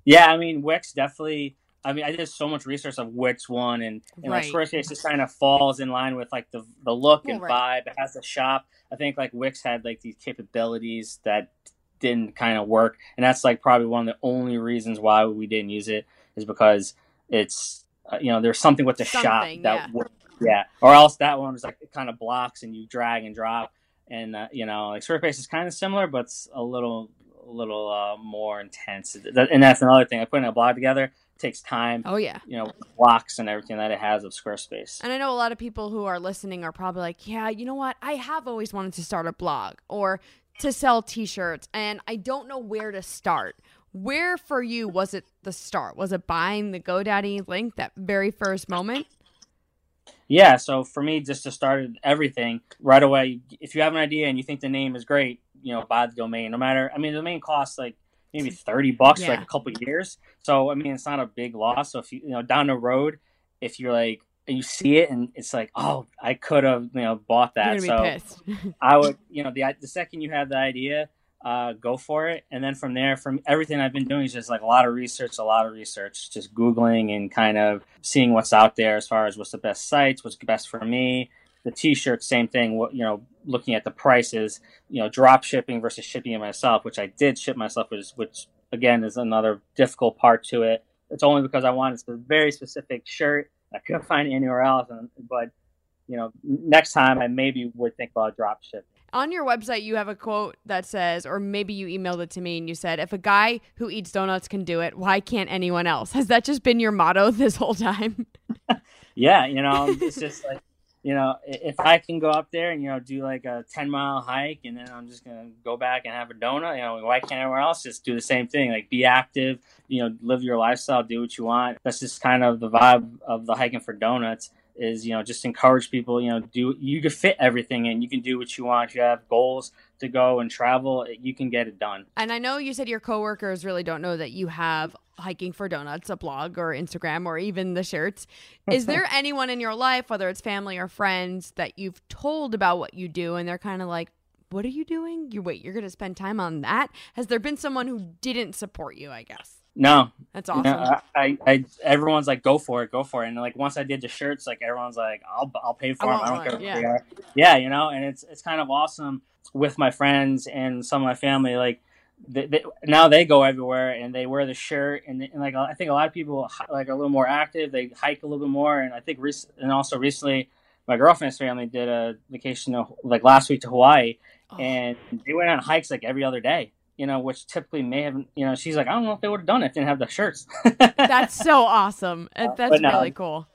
Yeah, 0.06 0.28
I 0.28 0.38
mean, 0.38 0.62
Wix 0.62 0.93
definitely. 0.93 1.58
I 1.86 1.93
mean, 1.93 2.06
I 2.06 2.15
did 2.15 2.28
so 2.30 2.48
much 2.48 2.65
research 2.65 2.98
of 2.98 3.10
which 3.10 3.50
one, 3.50 3.82
and, 3.82 4.02
and 4.22 4.32
like 4.32 4.43
Right. 4.43 4.54
Squarespace 4.54 4.89
just 4.89 5.04
kind 5.04 5.22
of 5.22 5.32
falls 5.32 5.80
in 5.80 5.89
line 5.89 6.15
with 6.15 6.32
like 6.32 6.50
the 6.52 6.65
the 6.84 6.93
look 6.93 7.28
and 7.28 7.41
right. 7.41 7.84
vibe. 7.86 7.91
It 7.91 7.96
has 7.98 8.13
the 8.13 8.24
shop. 8.24 8.65
I 8.91 8.96
think 8.96 9.17
like 9.17 9.32
Wix 9.34 9.62
had 9.63 9.84
like 9.84 10.02
these 10.02 10.15
capabilities 10.24 11.19
that 11.24 11.52
didn't 12.00 12.36
kind 12.36 12.58
of 12.58 12.67
work, 12.67 12.98
and 13.17 13.24
that's 13.24 13.43
like 13.43 13.62
probably 13.62 13.88
one 13.88 14.08
of 14.08 14.15
the 14.15 14.19
only 14.22 14.58
reasons 14.58 15.00
why 15.00 15.26
we 15.26 15.48
didn't 15.48 15.72
use 15.72 15.89
it 15.89 16.06
is 16.36 16.46
because 16.46 16.93
it's 17.30 17.86
uh, 18.10 18.17
you 18.22 18.32
know 18.32 18.41
there's 18.41 18.60
something 18.60 18.86
with 18.86 18.98
the 18.98 19.06
shop 19.06 19.43
that 19.43 19.63
yeah. 19.63 19.88
worked. 19.91 20.24
yeah, 20.41 20.63
or 20.82 20.93
else 20.93 21.17
that 21.17 21.39
one 21.39 21.54
was 21.54 21.63
like 21.63 21.78
it 21.82 21.91
kind 21.91 22.10
of 22.10 22.17
blocks 22.17 22.63
and 22.63 22.76
you 22.76 22.88
drag 22.88 23.26
and 23.26 23.36
drop, 23.36 23.74
and 24.10 24.36
uh, 24.36 24.48
you 24.54 24.65
know 24.65 24.89
like 24.89 25.02
Squarespace 25.02 25.39
is 25.39 25.48
kind 25.48 25.67
of 25.67 25.74
similar, 25.74 26.08
but 26.08 26.22
it's 26.22 26.48
a 26.54 26.63
little 26.63 27.10
a 27.46 27.52
little 27.52 27.91
uh, 27.91 28.24
more 28.24 28.62
intense. 28.62 29.15
And 29.15 29.62
that's 29.62 29.82
another 29.82 30.06
thing. 30.06 30.19
I 30.19 30.22
like, 30.22 30.32
putting 30.32 30.46
a 30.46 30.54
blog 30.54 30.76
together 30.76 31.12
takes 31.39 31.62
time. 31.62 32.04
Oh, 32.06 32.15
yeah. 32.15 32.39
You 32.46 32.58
know, 32.58 32.72
blocks 32.98 33.39
and 33.39 33.50
everything 33.50 33.78
that 33.78 33.91
it 33.91 34.00
has 34.00 34.24
of 34.24 34.32
Squarespace. 34.32 35.02
And 35.04 35.12
I 35.12 35.17
know 35.17 35.32
a 35.32 35.36
lot 35.36 35.52
of 35.52 35.58
people 35.58 35.89
who 35.89 36.06
are 36.06 36.19
listening 36.19 36.63
are 36.63 36.72
probably 36.72 37.02
like, 37.02 37.28
yeah, 37.28 37.50
you 37.50 37.65
know 37.65 37.76
what? 37.76 37.98
I 38.02 38.13
have 38.13 38.48
always 38.48 38.74
wanted 38.74 38.93
to 38.93 39.04
start 39.04 39.28
a 39.28 39.34
blog 39.34 39.76
or 39.89 40.19
to 40.60 40.72
sell 40.72 41.02
t 41.02 41.26
shirts, 41.26 41.67
and 41.74 42.00
I 42.08 42.15
don't 42.15 42.48
know 42.48 42.60
where 42.60 42.91
to 42.91 43.02
start. 43.02 43.56
Where 43.91 44.38
for 44.38 44.62
you 44.62 44.88
was 44.88 45.13
it 45.13 45.26
the 45.43 45.52
start? 45.52 45.98
Was 45.98 46.12
it 46.12 46.26
buying 46.26 46.72
the 46.72 46.80
GoDaddy 46.80 47.48
link 47.48 47.76
that 47.76 47.91
very 47.96 48.32
first 48.32 48.69
moment? 48.69 49.08
Yeah, 50.28 50.58
so 50.58 50.84
for 50.84 51.04
me, 51.04 51.19
just 51.19 51.43
to 51.43 51.52
start 51.52 51.86
everything 52.04 52.62
right 52.80 53.04
away, 53.04 53.41
if 53.60 53.76
you 53.76 53.82
have 53.82 53.93
an 53.93 54.00
idea 54.00 54.28
and 54.28 54.38
you 54.38 54.43
think 54.43 54.62
the 54.62 54.69
name 54.69 54.96
is 54.96 55.06
great, 55.06 55.41
you 55.62 55.74
know, 55.74 55.84
buy 55.88 56.08
the 56.08 56.13
domain. 56.13 56.52
No 56.52 56.58
matter, 56.58 56.91
I 56.93 56.98
mean, 56.98 57.13
the 57.13 57.19
domain 57.19 57.39
costs 57.39 57.78
like 57.78 57.96
maybe 58.34 58.50
thirty 58.50 58.91
bucks 58.91 59.24
for 59.24 59.32
like 59.32 59.41
a 59.41 59.46
couple 59.46 59.72
years. 59.80 60.17
So 60.41 60.72
I 60.72 60.76
mean, 60.76 60.93
it's 60.93 61.06
not 61.06 61.19
a 61.19 61.26
big 61.26 61.56
loss. 61.56 61.91
So 61.91 62.00
if 62.00 62.12
you 62.12 62.22
you 62.24 62.30
know 62.32 62.41
down 62.41 62.67
the 62.67 62.76
road, 62.76 63.19
if 63.62 63.80
you're 63.80 63.93
like 63.93 64.22
you 64.48 64.62
see 64.62 64.98
it 64.98 65.10
and 65.10 65.30
it's 65.36 65.54
like, 65.54 65.72
oh, 65.76 66.08
I 66.22 66.34
could 66.34 66.63
have 66.63 66.89
you 66.93 67.02
know 67.02 67.15
bought 67.15 67.56
that. 67.56 67.80
So 67.82 67.88
gonna 67.88 68.04
be 68.04 68.10
pissed. 68.10 68.41
I 68.82 68.98
would, 68.98 69.17
you 69.30 69.43
know, 69.43 69.52
the 69.54 69.63
the 69.80 69.88
second 69.88 70.22
you 70.22 70.32
have 70.32 70.50
the 70.50 70.58
idea, 70.58 71.10
uh, 71.43 71.74
go 71.74 71.98
for 71.98 72.28
it, 72.30 72.43
and 72.52 72.63
then 72.63 72.76
from 72.76 72.93
there, 72.93 73.15
from 73.15 73.39
everything 73.46 73.80
I've 73.80 73.93
been 73.93 74.08
doing 74.08 74.26
is 74.26 74.34
just 74.34 74.50
like 74.50 74.62
a 74.62 74.65
lot 74.65 74.88
of 74.88 74.93
research, 74.93 75.38
a 75.38 75.43
lot 75.43 75.65
of 75.65 75.74
research, 75.74 76.32
just 76.32 76.54
googling 76.54 77.15
and 77.15 77.32
kind 77.32 77.58
of 77.58 77.84
seeing 78.02 78.34
what's 78.34 78.54
out 78.54 78.76
there 78.76 78.98
as 78.98 79.08
far 79.08 79.28
as 79.28 79.38
what's 79.38 79.52
the 79.52 79.58
best 79.58 79.88
sites, 79.88 80.24
what's 80.24 80.36
best 80.36 80.69
for 80.69 80.84
me. 80.84 81.30
The 81.63 81.71
T-shirt, 81.71 82.23
same 82.23 82.47
thing. 82.47 82.78
What 82.78 82.93
you 82.93 83.04
know, 83.04 83.21
looking 83.45 83.73
at 83.73 83.84
the 83.84 83.91
prices, 83.91 84.60
you 84.89 85.02
know, 85.02 85.10
drop 85.10 85.43
shipping 85.43 85.82
versus 85.82 86.06
shipping 86.06 86.34
it 86.34 86.39
myself, 86.39 86.84
which 86.84 86.99
I 86.99 87.08
did 87.08 87.38
ship 87.38 87.56
myself, 87.56 87.89
which, 87.89 88.12
which 88.15 88.47
again 88.71 89.04
is 89.04 89.17
another 89.17 89.62
difficult 89.76 90.17
part 90.17 90.43
to 90.45 90.63
it. 90.63 90.84
It's 91.10 91.23
only 91.23 91.41
because 91.41 91.63
I 91.63 91.69
wanted 91.69 92.02
a 92.08 92.15
very 92.15 92.52
specific 92.52 93.04
shirt 93.06 93.49
I 93.73 93.80
couldn't 93.80 94.06
find 94.06 94.32
anywhere 94.32 94.62
else, 94.62 94.88
and, 94.89 95.10
but 95.30 95.49
you 96.08 96.17
know, 96.17 96.32
next 96.43 96.93
time 96.93 97.19
I 97.19 97.28
maybe 97.28 97.71
would 97.76 97.95
think 97.97 98.12
about 98.12 98.36
drop 98.36 98.62
shipping. 98.62 98.84
On 99.13 99.32
your 99.32 99.45
website, 99.45 99.84
you 99.84 99.95
have 99.95 100.08
a 100.08 100.15
quote 100.15 100.58
that 100.65 100.86
says, 100.86 101.26
or 101.26 101.39
maybe 101.39 101.73
you 101.73 101.88
emailed 101.88 102.19
it 102.21 102.30
to 102.32 102.41
me 102.41 102.58
and 102.58 102.67
you 102.67 102.76
said, 102.76 102.99
if 102.99 103.13
a 103.13 103.17
guy 103.17 103.62
who 103.76 103.89
eats 103.89 104.12
donuts 104.12 104.47
can 104.47 104.63
do 104.63 104.82
it, 104.82 104.97
why 104.97 105.19
can't 105.19 105.52
anyone 105.52 105.88
else? 105.88 106.12
Has 106.13 106.28
that 106.28 106.43
just 106.43 106.63
been 106.63 106.80
your 106.80 106.91
motto 106.91 107.32
this 107.32 107.56
whole 107.56 107.76
time? 107.76 108.26
yeah, 109.15 109.45
you 109.45 109.62
know, 109.62 109.88
it's 109.89 110.19
just 110.19 110.43
like, 110.45 110.60
you 111.04 111.13
know, 111.13 111.36
if 111.46 111.80
I 111.80 111.98
can 111.98 112.20
go 112.20 112.30
up 112.30 112.48
there 112.52 112.72
and, 112.72 112.82
you 112.82 112.89
know, 112.89 113.00
do 113.00 113.22
like 113.22 113.44
a 113.44 113.66
10 113.72 113.89
mile 113.89 114.22
hike 114.22 114.60
and 114.63 114.78
then 114.78 114.89
I'm 114.89 115.10
just 115.10 115.26
to 115.26 115.48
go 115.63 115.76
back 115.76 116.04
and 116.06 116.13
have 116.13 116.32
a 116.32 116.34
donut, 116.34 116.78
you 116.78 116.82
know, 116.82 117.06
why 117.06 117.20
can't 117.20 117.42
everyone 117.42 117.62
else 117.62 117.84
just 117.84 118.06
do 118.06 118.16
the 118.16 118.22
same 118.22 118.48
thing? 118.48 118.72
Like 118.72 118.89
be 118.89 119.04
active, 119.04 119.60
you 119.89 120.02
know, 120.02 120.16
live 120.22 120.44
your 120.44 120.58
lifestyle, 120.58 121.04
do 121.04 121.20
what 121.20 121.38
you 121.38 121.44
want. 121.44 121.78
That's 121.84 122.00
just 122.00 122.22
kind 122.22 122.42
of 122.42 122.62
the 122.62 122.70
vibe 122.70 123.20
of 123.28 123.46
the 123.46 123.54
hiking 123.54 123.82
for 123.82 123.92
donuts 123.92 124.52
is 124.76 125.06
you 125.06 125.14
know 125.14 125.24
just 125.24 125.46
encourage 125.46 125.92
people 125.92 126.22
you 126.22 126.30
know 126.30 126.40
do 126.40 126.76
you 126.80 127.02
can 127.02 127.12
fit 127.12 127.36
everything 127.40 127.86
in. 127.86 128.02
You 128.02 128.10
can 128.10 128.22
do 128.22 128.38
what 128.38 128.58
you 128.58 128.66
want. 128.66 128.96
You 128.96 129.02
have 129.02 129.28
goals 129.28 129.72
to 130.00 130.08
go 130.08 130.40
and 130.40 130.50
travel 130.50 131.06
you 131.22 131.34
can 131.34 131.50
get 131.50 131.68
it 131.68 131.80
done. 131.80 132.06
And 132.18 132.32
i 132.32 132.40
know 132.40 132.58
you 132.58 132.74
said 132.74 132.90
your 132.90 133.00
coworkers 133.00 133.66
really 133.66 133.84
don't 133.84 134.02
know 134.02 134.18
that 134.18 134.32
you 134.32 134.48
have 134.48 134.96
hiking 135.20 135.52
for 135.52 135.70
donuts 135.70 136.10
a 136.10 136.18
blog 136.18 136.58
or 136.58 136.70
instagram 136.70 137.26
or 137.26 137.38
even 137.38 137.74
the 137.74 137.84
shirts. 137.84 138.28
Is 138.72 138.86
there 138.86 139.08
anyone 139.12 139.50
in 139.50 139.60
your 139.60 139.76
life 139.76 140.10
whether 140.10 140.30
it's 140.30 140.42
family 140.42 140.78
or 140.78 140.88
friends 140.88 141.52
that 141.56 141.78
you've 141.78 142.06
told 142.08 142.54
about 142.54 142.80
what 142.80 142.94
you 142.94 143.08
do 143.08 143.36
and 143.36 143.48
they're 143.48 143.58
kind 143.58 143.82
of 143.82 143.88
like 143.88 144.10
what 144.50 144.66
are 144.66 144.70
you 144.70 144.86
doing? 144.86 145.32
You 145.32 145.42
wait 145.42 145.64
you're 145.64 145.74
going 145.74 145.84
to 145.84 145.90
spend 145.90 146.18
time 146.18 146.40
on 146.40 146.62
that? 146.62 146.90
Has 147.14 147.28
there 147.28 147.40
been 147.40 147.58
someone 147.58 147.88
who 147.88 148.00
didn't 148.22 148.54
support 148.54 148.98
you 148.98 149.12
i 149.12 149.24
guess 149.24 149.62
no, 149.76 150.12
that's 150.34 150.50
awesome. 150.50 151.00
I, 151.16 151.38
I, 151.46 151.66
everyone's 151.82 152.28
like, 152.28 152.44
go 152.44 152.58
for 152.58 152.84
it, 152.84 152.92
go 152.92 153.04
for 153.04 153.24
it. 153.24 153.30
And 153.30 153.38
like 153.38 153.56
once 153.56 153.76
I 153.78 153.84
did 153.84 154.02
the 154.02 154.08
shirts, 154.08 154.46
like 154.46 154.62
everyone's 154.62 154.98
like, 154.98 155.22
I'll, 155.28 155.52
I'll 155.64 155.74
pay 155.74 155.94
for 155.94 156.10
I 156.10 156.18
them. 156.18 156.22
I 156.22 156.30
don't 156.30 156.50
care. 156.50 156.62
Yeah. 156.62 156.76
They 156.76 156.86
are. 156.86 157.06
yeah, 157.36 157.58
you 157.58 157.70
know, 157.70 157.90
and 157.90 158.06
it's, 158.06 158.24
it's 158.24 158.42
kind 158.42 158.62
of 158.62 158.70
awesome 158.70 159.24
with 159.54 159.78
my 159.78 159.90
friends 159.90 160.48
and 160.48 160.86
some 160.86 161.02
of 161.02 161.06
my 161.06 161.16
family. 161.16 161.56
Like 161.56 161.82
they, 162.28 162.46
they, 162.46 162.64
now 162.86 163.08
they 163.08 163.26
go 163.26 163.44
everywhere 163.44 163.92
and 163.92 164.14
they 164.14 164.28
wear 164.28 164.46
the 164.46 164.54
shirt 164.54 165.04
and, 165.08 165.24
and, 165.24 165.42
like 165.42 165.56
I 165.56 165.74
think 165.74 165.90
a 165.90 165.94
lot 165.94 166.08
of 166.08 166.14
people 166.14 166.50
like 166.70 166.88
are 166.88 166.92
a 166.92 166.96
little 166.96 167.10
more 167.10 167.28
active. 167.28 167.72
They 167.72 167.88
hike 167.88 168.22
a 168.22 168.28
little 168.28 168.46
bit 168.46 168.52
more, 168.52 168.80
and 168.80 168.94
I 168.94 169.00
think 169.00 169.18
rec- 169.22 169.50
and 169.58 169.72
also 169.72 169.98
recently 169.98 170.50
my 170.88 170.98
girlfriend's 170.98 171.38
family 171.38 171.66
did 171.66 171.90
a 171.90 172.16
vacation 172.30 172.74
to, 172.74 172.86
like 173.04 173.24
last 173.24 173.50
week 173.50 173.62
to 173.62 173.70
Hawaii, 173.70 174.18
oh. 174.52 174.58
and 174.58 174.98
they 175.26 175.34
went 175.34 175.50
on 175.50 175.60
hikes 175.60 175.90
like 175.90 176.04
every 176.04 176.24
other 176.24 176.40
day 176.40 176.72
you 177.04 177.08
know, 177.08 177.20
which 177.20 177.48
typically 177.48 177.82
may 177.82 178.04
have, 178.04 178.16
you 178.34 178.46
know, 178.46 178.56
she's 178.56 178.78
like, 178.78 178.88
I 178.88 178.94
don't 178.94 179.04
know 179.04 179.12
if 179.12 179.20
they 179.20 179.28
would 179.28 179.42
have 179.42 179.46
done 179.46 179.62
it, 179.62 179.74
didn't 179.74 179.89
have 179.89 180.00
the 180.00 180.08
shirts. 180.08 180.48
That's 180.80 181.36
so 181.36 181.63
awesome. 181.63 182.30
That's 182.56 182.80
no, 182.80 182.92
really 182.94 183.12
cool. 183.12 183.46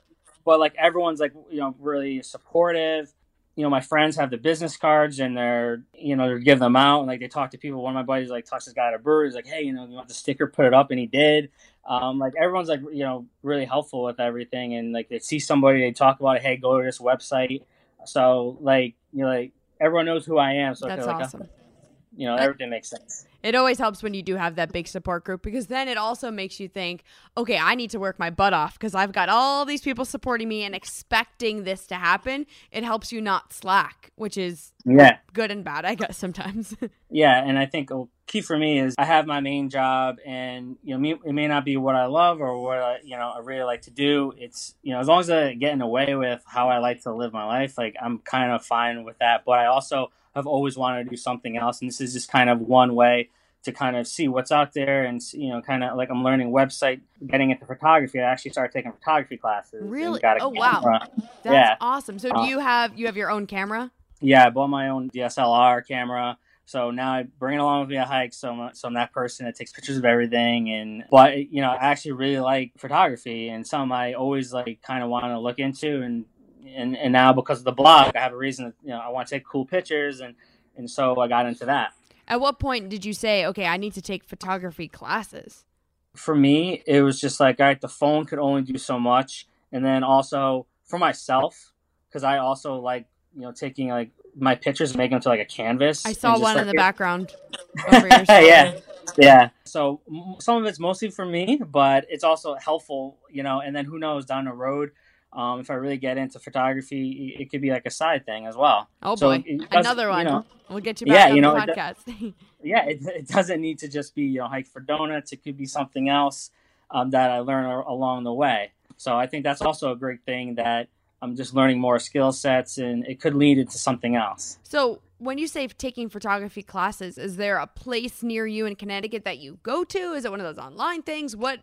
But 0.45 0.59
like 0.59 0.75
everyone's 0.77 1.19
like, 1.19 1.33
you 1.49 1.59
know, 1.59 1.75
really 1.79 2.21
supportive. 2.21 3.11
You 3.55 3.63
know, 3.63 3.71
my 3.71 3.81
friends 3.81 4.17
have 4.17 4.29
the 4.29 4.37
business 4.37 4.77
cards 4.77 5.19
and 5.19 5.35
they're, 5.35 5.81
you 5.95 6.15
know, 6.15 6.37
they 6.37 6.43
give 6.43 6.59
them 6.59 6.75
out 6.75 6.99
and 6.99 7.07
like 7.07 7.21
they 7.21 7.27
talk 7.27 7.49
to 7.51 7.57
people. 7.57 7.81
One 7.81 7.93
of 7.93 7.95
my 7.95 8.03
buddies 8.03 8.29
like 8.29 8.45
talks 8.45 8.65
to 8.65 8.69
this 8.69 8.75
guy 8.75 8.89
at 8.89 8.93
a 8.93 8.99
brewery. 8.99 9.29
He's 9.29 9.35
like, 9.35 9.47
hey, 9.47 9.63
you 9.63 9.73
know, 9.73 9.87
you 9.87 9.95
want 9.95 10.09
the 10.09 10.13
sticker? 10.13 10.45
Put 10.45 10.67
it 10.67 10.75
up, 10.75 10.91
and 10.91 10.99
he 10.99 11.07
did. 11.07 11.49
Um, 11.87 12.19
like 12.19 12.33
everyone's 12.39 12.69
like, 12.69 12.81
you 12.93 13.03
know, 13.03 13.25
really 13.41 13.65
helpful 13.65 14.03
with 14.03 14.19
everything, 14.19 14.75
and 14.75 14.93
like 14.93 15.09
they 15.09 15.17
see 15.17 15.39
somebody, 15.39 15.79
they 15.79 15.91
talk 15.91 16.19
about 16.19 16.35
it. 16.35 16.43
Hey, 16.43 16.57
go 16.57 16.77
to 16.77 16.85
this 16.85 16.99
website. 16.99 17.63
So 18.05 18.59
like, 18.61 18.93
you 19.11 19.23
know, 19.23 19.29
like 19.29 19.53
everyone 19.81 20.05
knows 20.05 20.23
who 20.23 20.37
I 20.37 20.53
am. 20.53 20.75
So 20.75 20.87
that's 20.87 21.07
like, 21.07 21.15
awesome. 21.15 21.49
You 22.15 22.27
know, 22.27 22.35
everything 22.35 22.69
makes 22.69 22.91
sense 22.91 23.25
it 23.43 23.55
always 23.55 23.77
helps 23.77 24.03
when 24.03 24.13
you 24.13 24.21
do 24.21 24.35
have 24.35 24.55
that 24.55 24.71
big 24.71 24.87
support 24.87 25.23
group 25.23 25.41
because 25.41 25.67
then 25.67 25.87
it 25.87 25.97
also 25.97 26.31
makes 26.31 26.59
you 26.59 26.67
think, 26.67 27.03
okay, 27.37 27.57
I 27.57 27.75
need 27.75 27.89
to 27.91 27.99
work 27.99 28.19
my 28.19 28.29
butt 28.29 28.53
off 28.53 28.73
because 28.73 28.95
I've 28.95 29.11
got 29.11 29.29
all 29.29 29.65
these 29.65 29.81
people 29.81 30.05
supporting 30.05 30.47
me 30.47 30.63
and 30.63 30.75
expecting 30.75 31.63
this 31.63 31.87
to 31.87 31.95
happen. 31.95 32.45
It 32.71 32.83
helps 32.83 33.11
you 33.11 33.21
not 33.21 33.53
slack, 33.53 34.11
which 34.15 34.37
is 34.37 34.73
yeah 34.85 35.17
good 35.33 35.51
and 35.51 35.63
bad, 35.63 35.85
I 35.85 35.95
guess 35.95 36.17
sometimes. 36.17 36.75
yeah, 37.09 37.43
and 37.43 37.57
I 37.57 37.65
think 37.65 37.91
a 37.91 38.05
key 38.27 38.41
for 38.41 38.57
me 38.57 38.79
is 38.79 38.95
I 38.97 39.05
have 39.05 39.25
my 39.25 39.39
main 39.39 39.69
job, 39.69 40.17
and 40.25 40.77
you 40.83 40.97
know, 40.97 41.19
it 41.25 41.33
may 41.33 41.47
not 41.47 41.65
be 41.65 41.77
what 41.77 41.95
I 41.95 42.05
love 42.05 42.41
or 42.41 42.61
what 42.61 42.77
I 42.77 42.97
you 43.03 43.17
know 43.17 43.31
I 43.35 43.39
really 43.39 43.63
like 43.63 43.83
to 43.83 43.91
do. 43.91 44.33
It's 44.37 44.75
you 44.81 44.93
know, 44.93 44.99
as 44.99 45.07
long 45.07 45.19
as 45.19 45.29
I 45.29 45.53
get 45.53 45.73
in 45.73 45.79
the 45.79 45.87
way 45.87 46.15
with 46.15 46.41
how 46.45 46.69
I 46.69 46.79
like 46.79 47.03
to 47.03 47.13
live 47.13 47.33
my 47.33 47.45
life, 47.45 47.77
like 47.77 47.95
I'm 48.01 48.19
kind 48.19 48.51
of 48.51 48.65
fine 48.65 49.03
with 49.03 49.17
that. 49.19 49.43
But 49.45 49.59
I 49.59 49.65
also 49.67 50.11
have 50.35 50.47
always 50.47 50.77
wanted 50.77 51.03
to 51.05 51.09
do 51.09 51.17
something 51.17 51.57
else, 51.57 51.81
and 51.81 51.89
this 51.89 52.01
is 52.01 52.13
just 52.13 52.31
kind 52.31 52.49
of 52.49 52.59
one 52.59 52.95
way 52.95 53.29
to 53.63 53.71
kind 53.71 53.97
of 53.97 54.07
see 54.07 54.27
what's 54.29 54.53
out 54.53 54.73
there 54.73 55.03
and 55.03 55.21
you 55.33 55.49
know 55.49 55.61
kind 55.61 55.83
of 55.83 55.97
like 55.97 56.09
i'm 56.09 56.23
learning 56.23 56.49
website 56.49 57.01
getting 57.27 57.49
into 57.51 57.65
photography 57.65 58.17
i 58.17 58.23
actually 58.23 58.51
started 58.51 58.71
taking 58.71 58.89
photography 58.93 59.35
classes 59.35 59.81
really 59.83 60.21
oh 60.39 60.47
wow 60.47 60.81
that's 61.43 61.45
yeah. 61.45 61.75
awesome 61.81 62.17
so 62.17 62.29
do 62.29 62.37
uh, 62.37 62.45
you 62.45 62.59
have 62.59 62.97
you 62.97 63.05
have 63.05 63.17
your 63.17 63.29
own 63.29 63.45
camera 63.45 63.91
yeah 64.21 64.47
i 64.47 64.49
bought 64.49 64.69
my 64.69 64.87
own 64.87 65.09
dslr 65.09 65.85
camera 65.85 66.37
so 66.69 66.91
now 66.91 67.13
I 67.13 67.23
bring 67.23 67.55
it 67.55 67.61
along 67.61 67.81
with 67.81 67.89
me 67.89 67.97
on 67.97 68.05
hikes. 68.05 68.37
So 68.37 68.51
I'm, 68.51 68.75
so 68.75 68.87
I'm 68.87 68.93
that 68.93 69.11
person 69.11 69.47
that 69.47 69.55
takes 69.55 69.71
pictures 69.71 69.97
of 69.97 70.05
everything. 70.05 70.69
And 70.69 71.03
but 71.09 71.51
you 71.51 71.61
know, 71.61 71.71
I 71.71 71.77
actually 71.77 72.11
really 72.11 72.39
like 72.39 72.73
photography 72.77 73.49
and 73.49 73.65
some 73.65 73.91
I 73.91 74.13
always 74.13 74.53
like 74.53 74.79
kind 74.83 75.03
of 75.03 75.09
want 75.09 75.25
to 75.25 75.39
look 75.39 75.57
into. 75.57 76.03
And 76.03 76.25
and 76.67 76.97
and 76.97 77.13
now 77.13 77.33
because 77.33 77.59
of 77.59 77.65
the 77.65 77.71
blog, 77.71 78.15
I 78.15 78.19
have 78.19 78.33
a 78.33 78.37
reason. 78.37 78.65
To, 78.65 78.73
you 78.83 78.89
know, 78.89 78.99
I 78.99 79.09
want 79.09 79.27
to 79.27 79.35
take 79.35 79.45
cool 79.45 79.65
pictures 79.65 80.19
and 80.19 80.35
and 80.77 80.89
so 80.89 81.19
I 81.19 81.27
got 81.27 81.45
into 81.45 81.65
that. 81.65 81.93
At 82.27 82.39
what 82.39 82.59
point 82.59 82.89
did 82.89 83.05
you 83.05 83.13
say, 83.13 83.45
okay, 83.47 83.65
I 83.65 83.77
need 83.77 83.93
to 83.93 84.01
take 84.01 84.23
photography 84.23 84.87
classes? 84.87 85.65
For 86.15 86.35
me, 86.35 86.83
it 86.85 87.01
was 87.01 87.19
just 87.19 87.39
like, 87.39 87.59
all 87.59 87.65
right, 87.65 87.79
the 87.79 87.87
phone 87.87 88.25
could 88.25 88.39
only 88.39 88.61
do 88.61 88.77
so 88.77 88.99
much. 88.99 89.47
And 89.71 89.83
then 89.83 90.03
also 90.03 90.67
for 90.85 90.99
myself, 90.99 91.73
because 92.07 92.23
I 92.23 92.37
also 92.37 92.75
like, 92.75 93.07
you 93.35 93.41
know, 93.41 93.51
taking 93.51 93.89
like 93.89 94.11
my 94.35 94.55
pictures 94.55 94.91
and 94.91 94.97
making 94.97 95.15
them 95.15 95.21
to 95.21 95.29
like 95.29 95.39
a 95.39 95.45
canvas. 95.45 96.05
I 96.05 96.13
saw 96.13 96.33
one 96.33 96.55
like, 96.55 96.61
in 96.61 96.67
the 96.67 96.73
background. 96.73 97.33
yeah. 97.91 98.79
Yeah. 99.17 99.49
So 99.63 100.01
some 100.39 100.57
of 100.57 100.65
it's 100.65 100.79
mostly 100.79 101.09
for 101.09 101.25
me, 101.25 101.59
but 101.65 102.05
it's 102.09 102.23
also 102.23 102.55
helpful, 102.55 103.17
you 103.29 103.43
know, 103.43 103.59
and 103.59 103.75
then 103.75 103.85
who 103.85 103.99
knows 103.99 104.25
down 104.25 104.45
the 104.45 104.53
road, 104.53 104.91
um, 105.31 105.59
if 105.59 105.69
I 105.69 105.75
really 105.75 105.97
get 105.97 106.17
into 106.17 106.39
photography, 106.39 107.35
it 107.39 107.51
could 107.51 107.61
be 107.61 107.69
like 107.69 107.85
a 107.85 107.91
side 107.91 108.25
thing 108.25 108.47
as 108.47 108.55
well. 108.55 108.89
Oh 109.03 109.15
so 109.15 109.29
boy, 109.29 109.43
another 109.71 110.09
one. 110.09 110.25
You 110.25 110.31
know, 110.31 110.45
we'll 110.69 110.79
get 110.79 111.01
you 111.01 111.07
back 111.07 111.15
yeah, 111.15 111.29
on 111.29 111.35
you 111.35 111.41
know, 111.41 111.53
the 111.53 111.59
podcast. 111.59 111.97
It, 112.07 112.33
yeah, 112.63 112.85
it, 112.85 112.99
it, 113.05 113.27
doesn't 113.27 113.61
need 113.61 113.79
to 113.79 113.87
just 113.87 114.15
be 114.15 114.23
you 114.23 114.39
know 114.39 114.47
hike 114.47 114.67
for 114.67 114.79
donuts. 114.79 115.31
It 115.31 115.43
could 115.43 115.57
be 115.57 115.65
something 115.65 116.09
else 116.09 116.51
um, 116.89 117.11
that 117.11 117.29
I 117.29 117.39
learn 117.39 117.65
along 117.65 118.23
the 118.23 118.33
way. 118.33 118.71
So 118.97 119.17
I 119.17 119.27
think 119.27 119.43
that's 119.43 119.61
also 119.61 119.91
a 119.91 119.95
great 119.95 120.23
thing 120.23 120.55
that 120.55 120.87
I'm 121.21 121.35
just 121.35 121.53
learning 121.53 121.79
more 121.79 121.99
skill 121.99 122.31
sets, 122.31 122.79
and 122.79 123.05
it 123.05 123.19
could 123.19 123.35
lead 123.35 123.59
into 123.59 123.77
something 123.77 124.15
else. 124.15 124.57
So 124.63 125.01
when 125.19 125.37
you 125.37 125.47
say 125.47 125.67
taking 125.67 126.09
photography 126.09 126.63
classes, 126.63 127.17
is 127.19 127.37
there 127.37 127.57
a 127.57 127.67
place 127.67 128.23
near 128.23 128.47
you 128.47 128.65
in 128.65 128.75
Connecticut 128.75 129.25
that 129.25 129.37
you 129.37 129.59
go 129.61 129.83
to? 129.83 129.99
Is 130.13 130.25
it 130.25 130.31
one 130.31 130.39
of 130.39 130.45
those 130.45 130.63
online 130.63 131.03
things? 131.03 131.35
What 131.35 131.59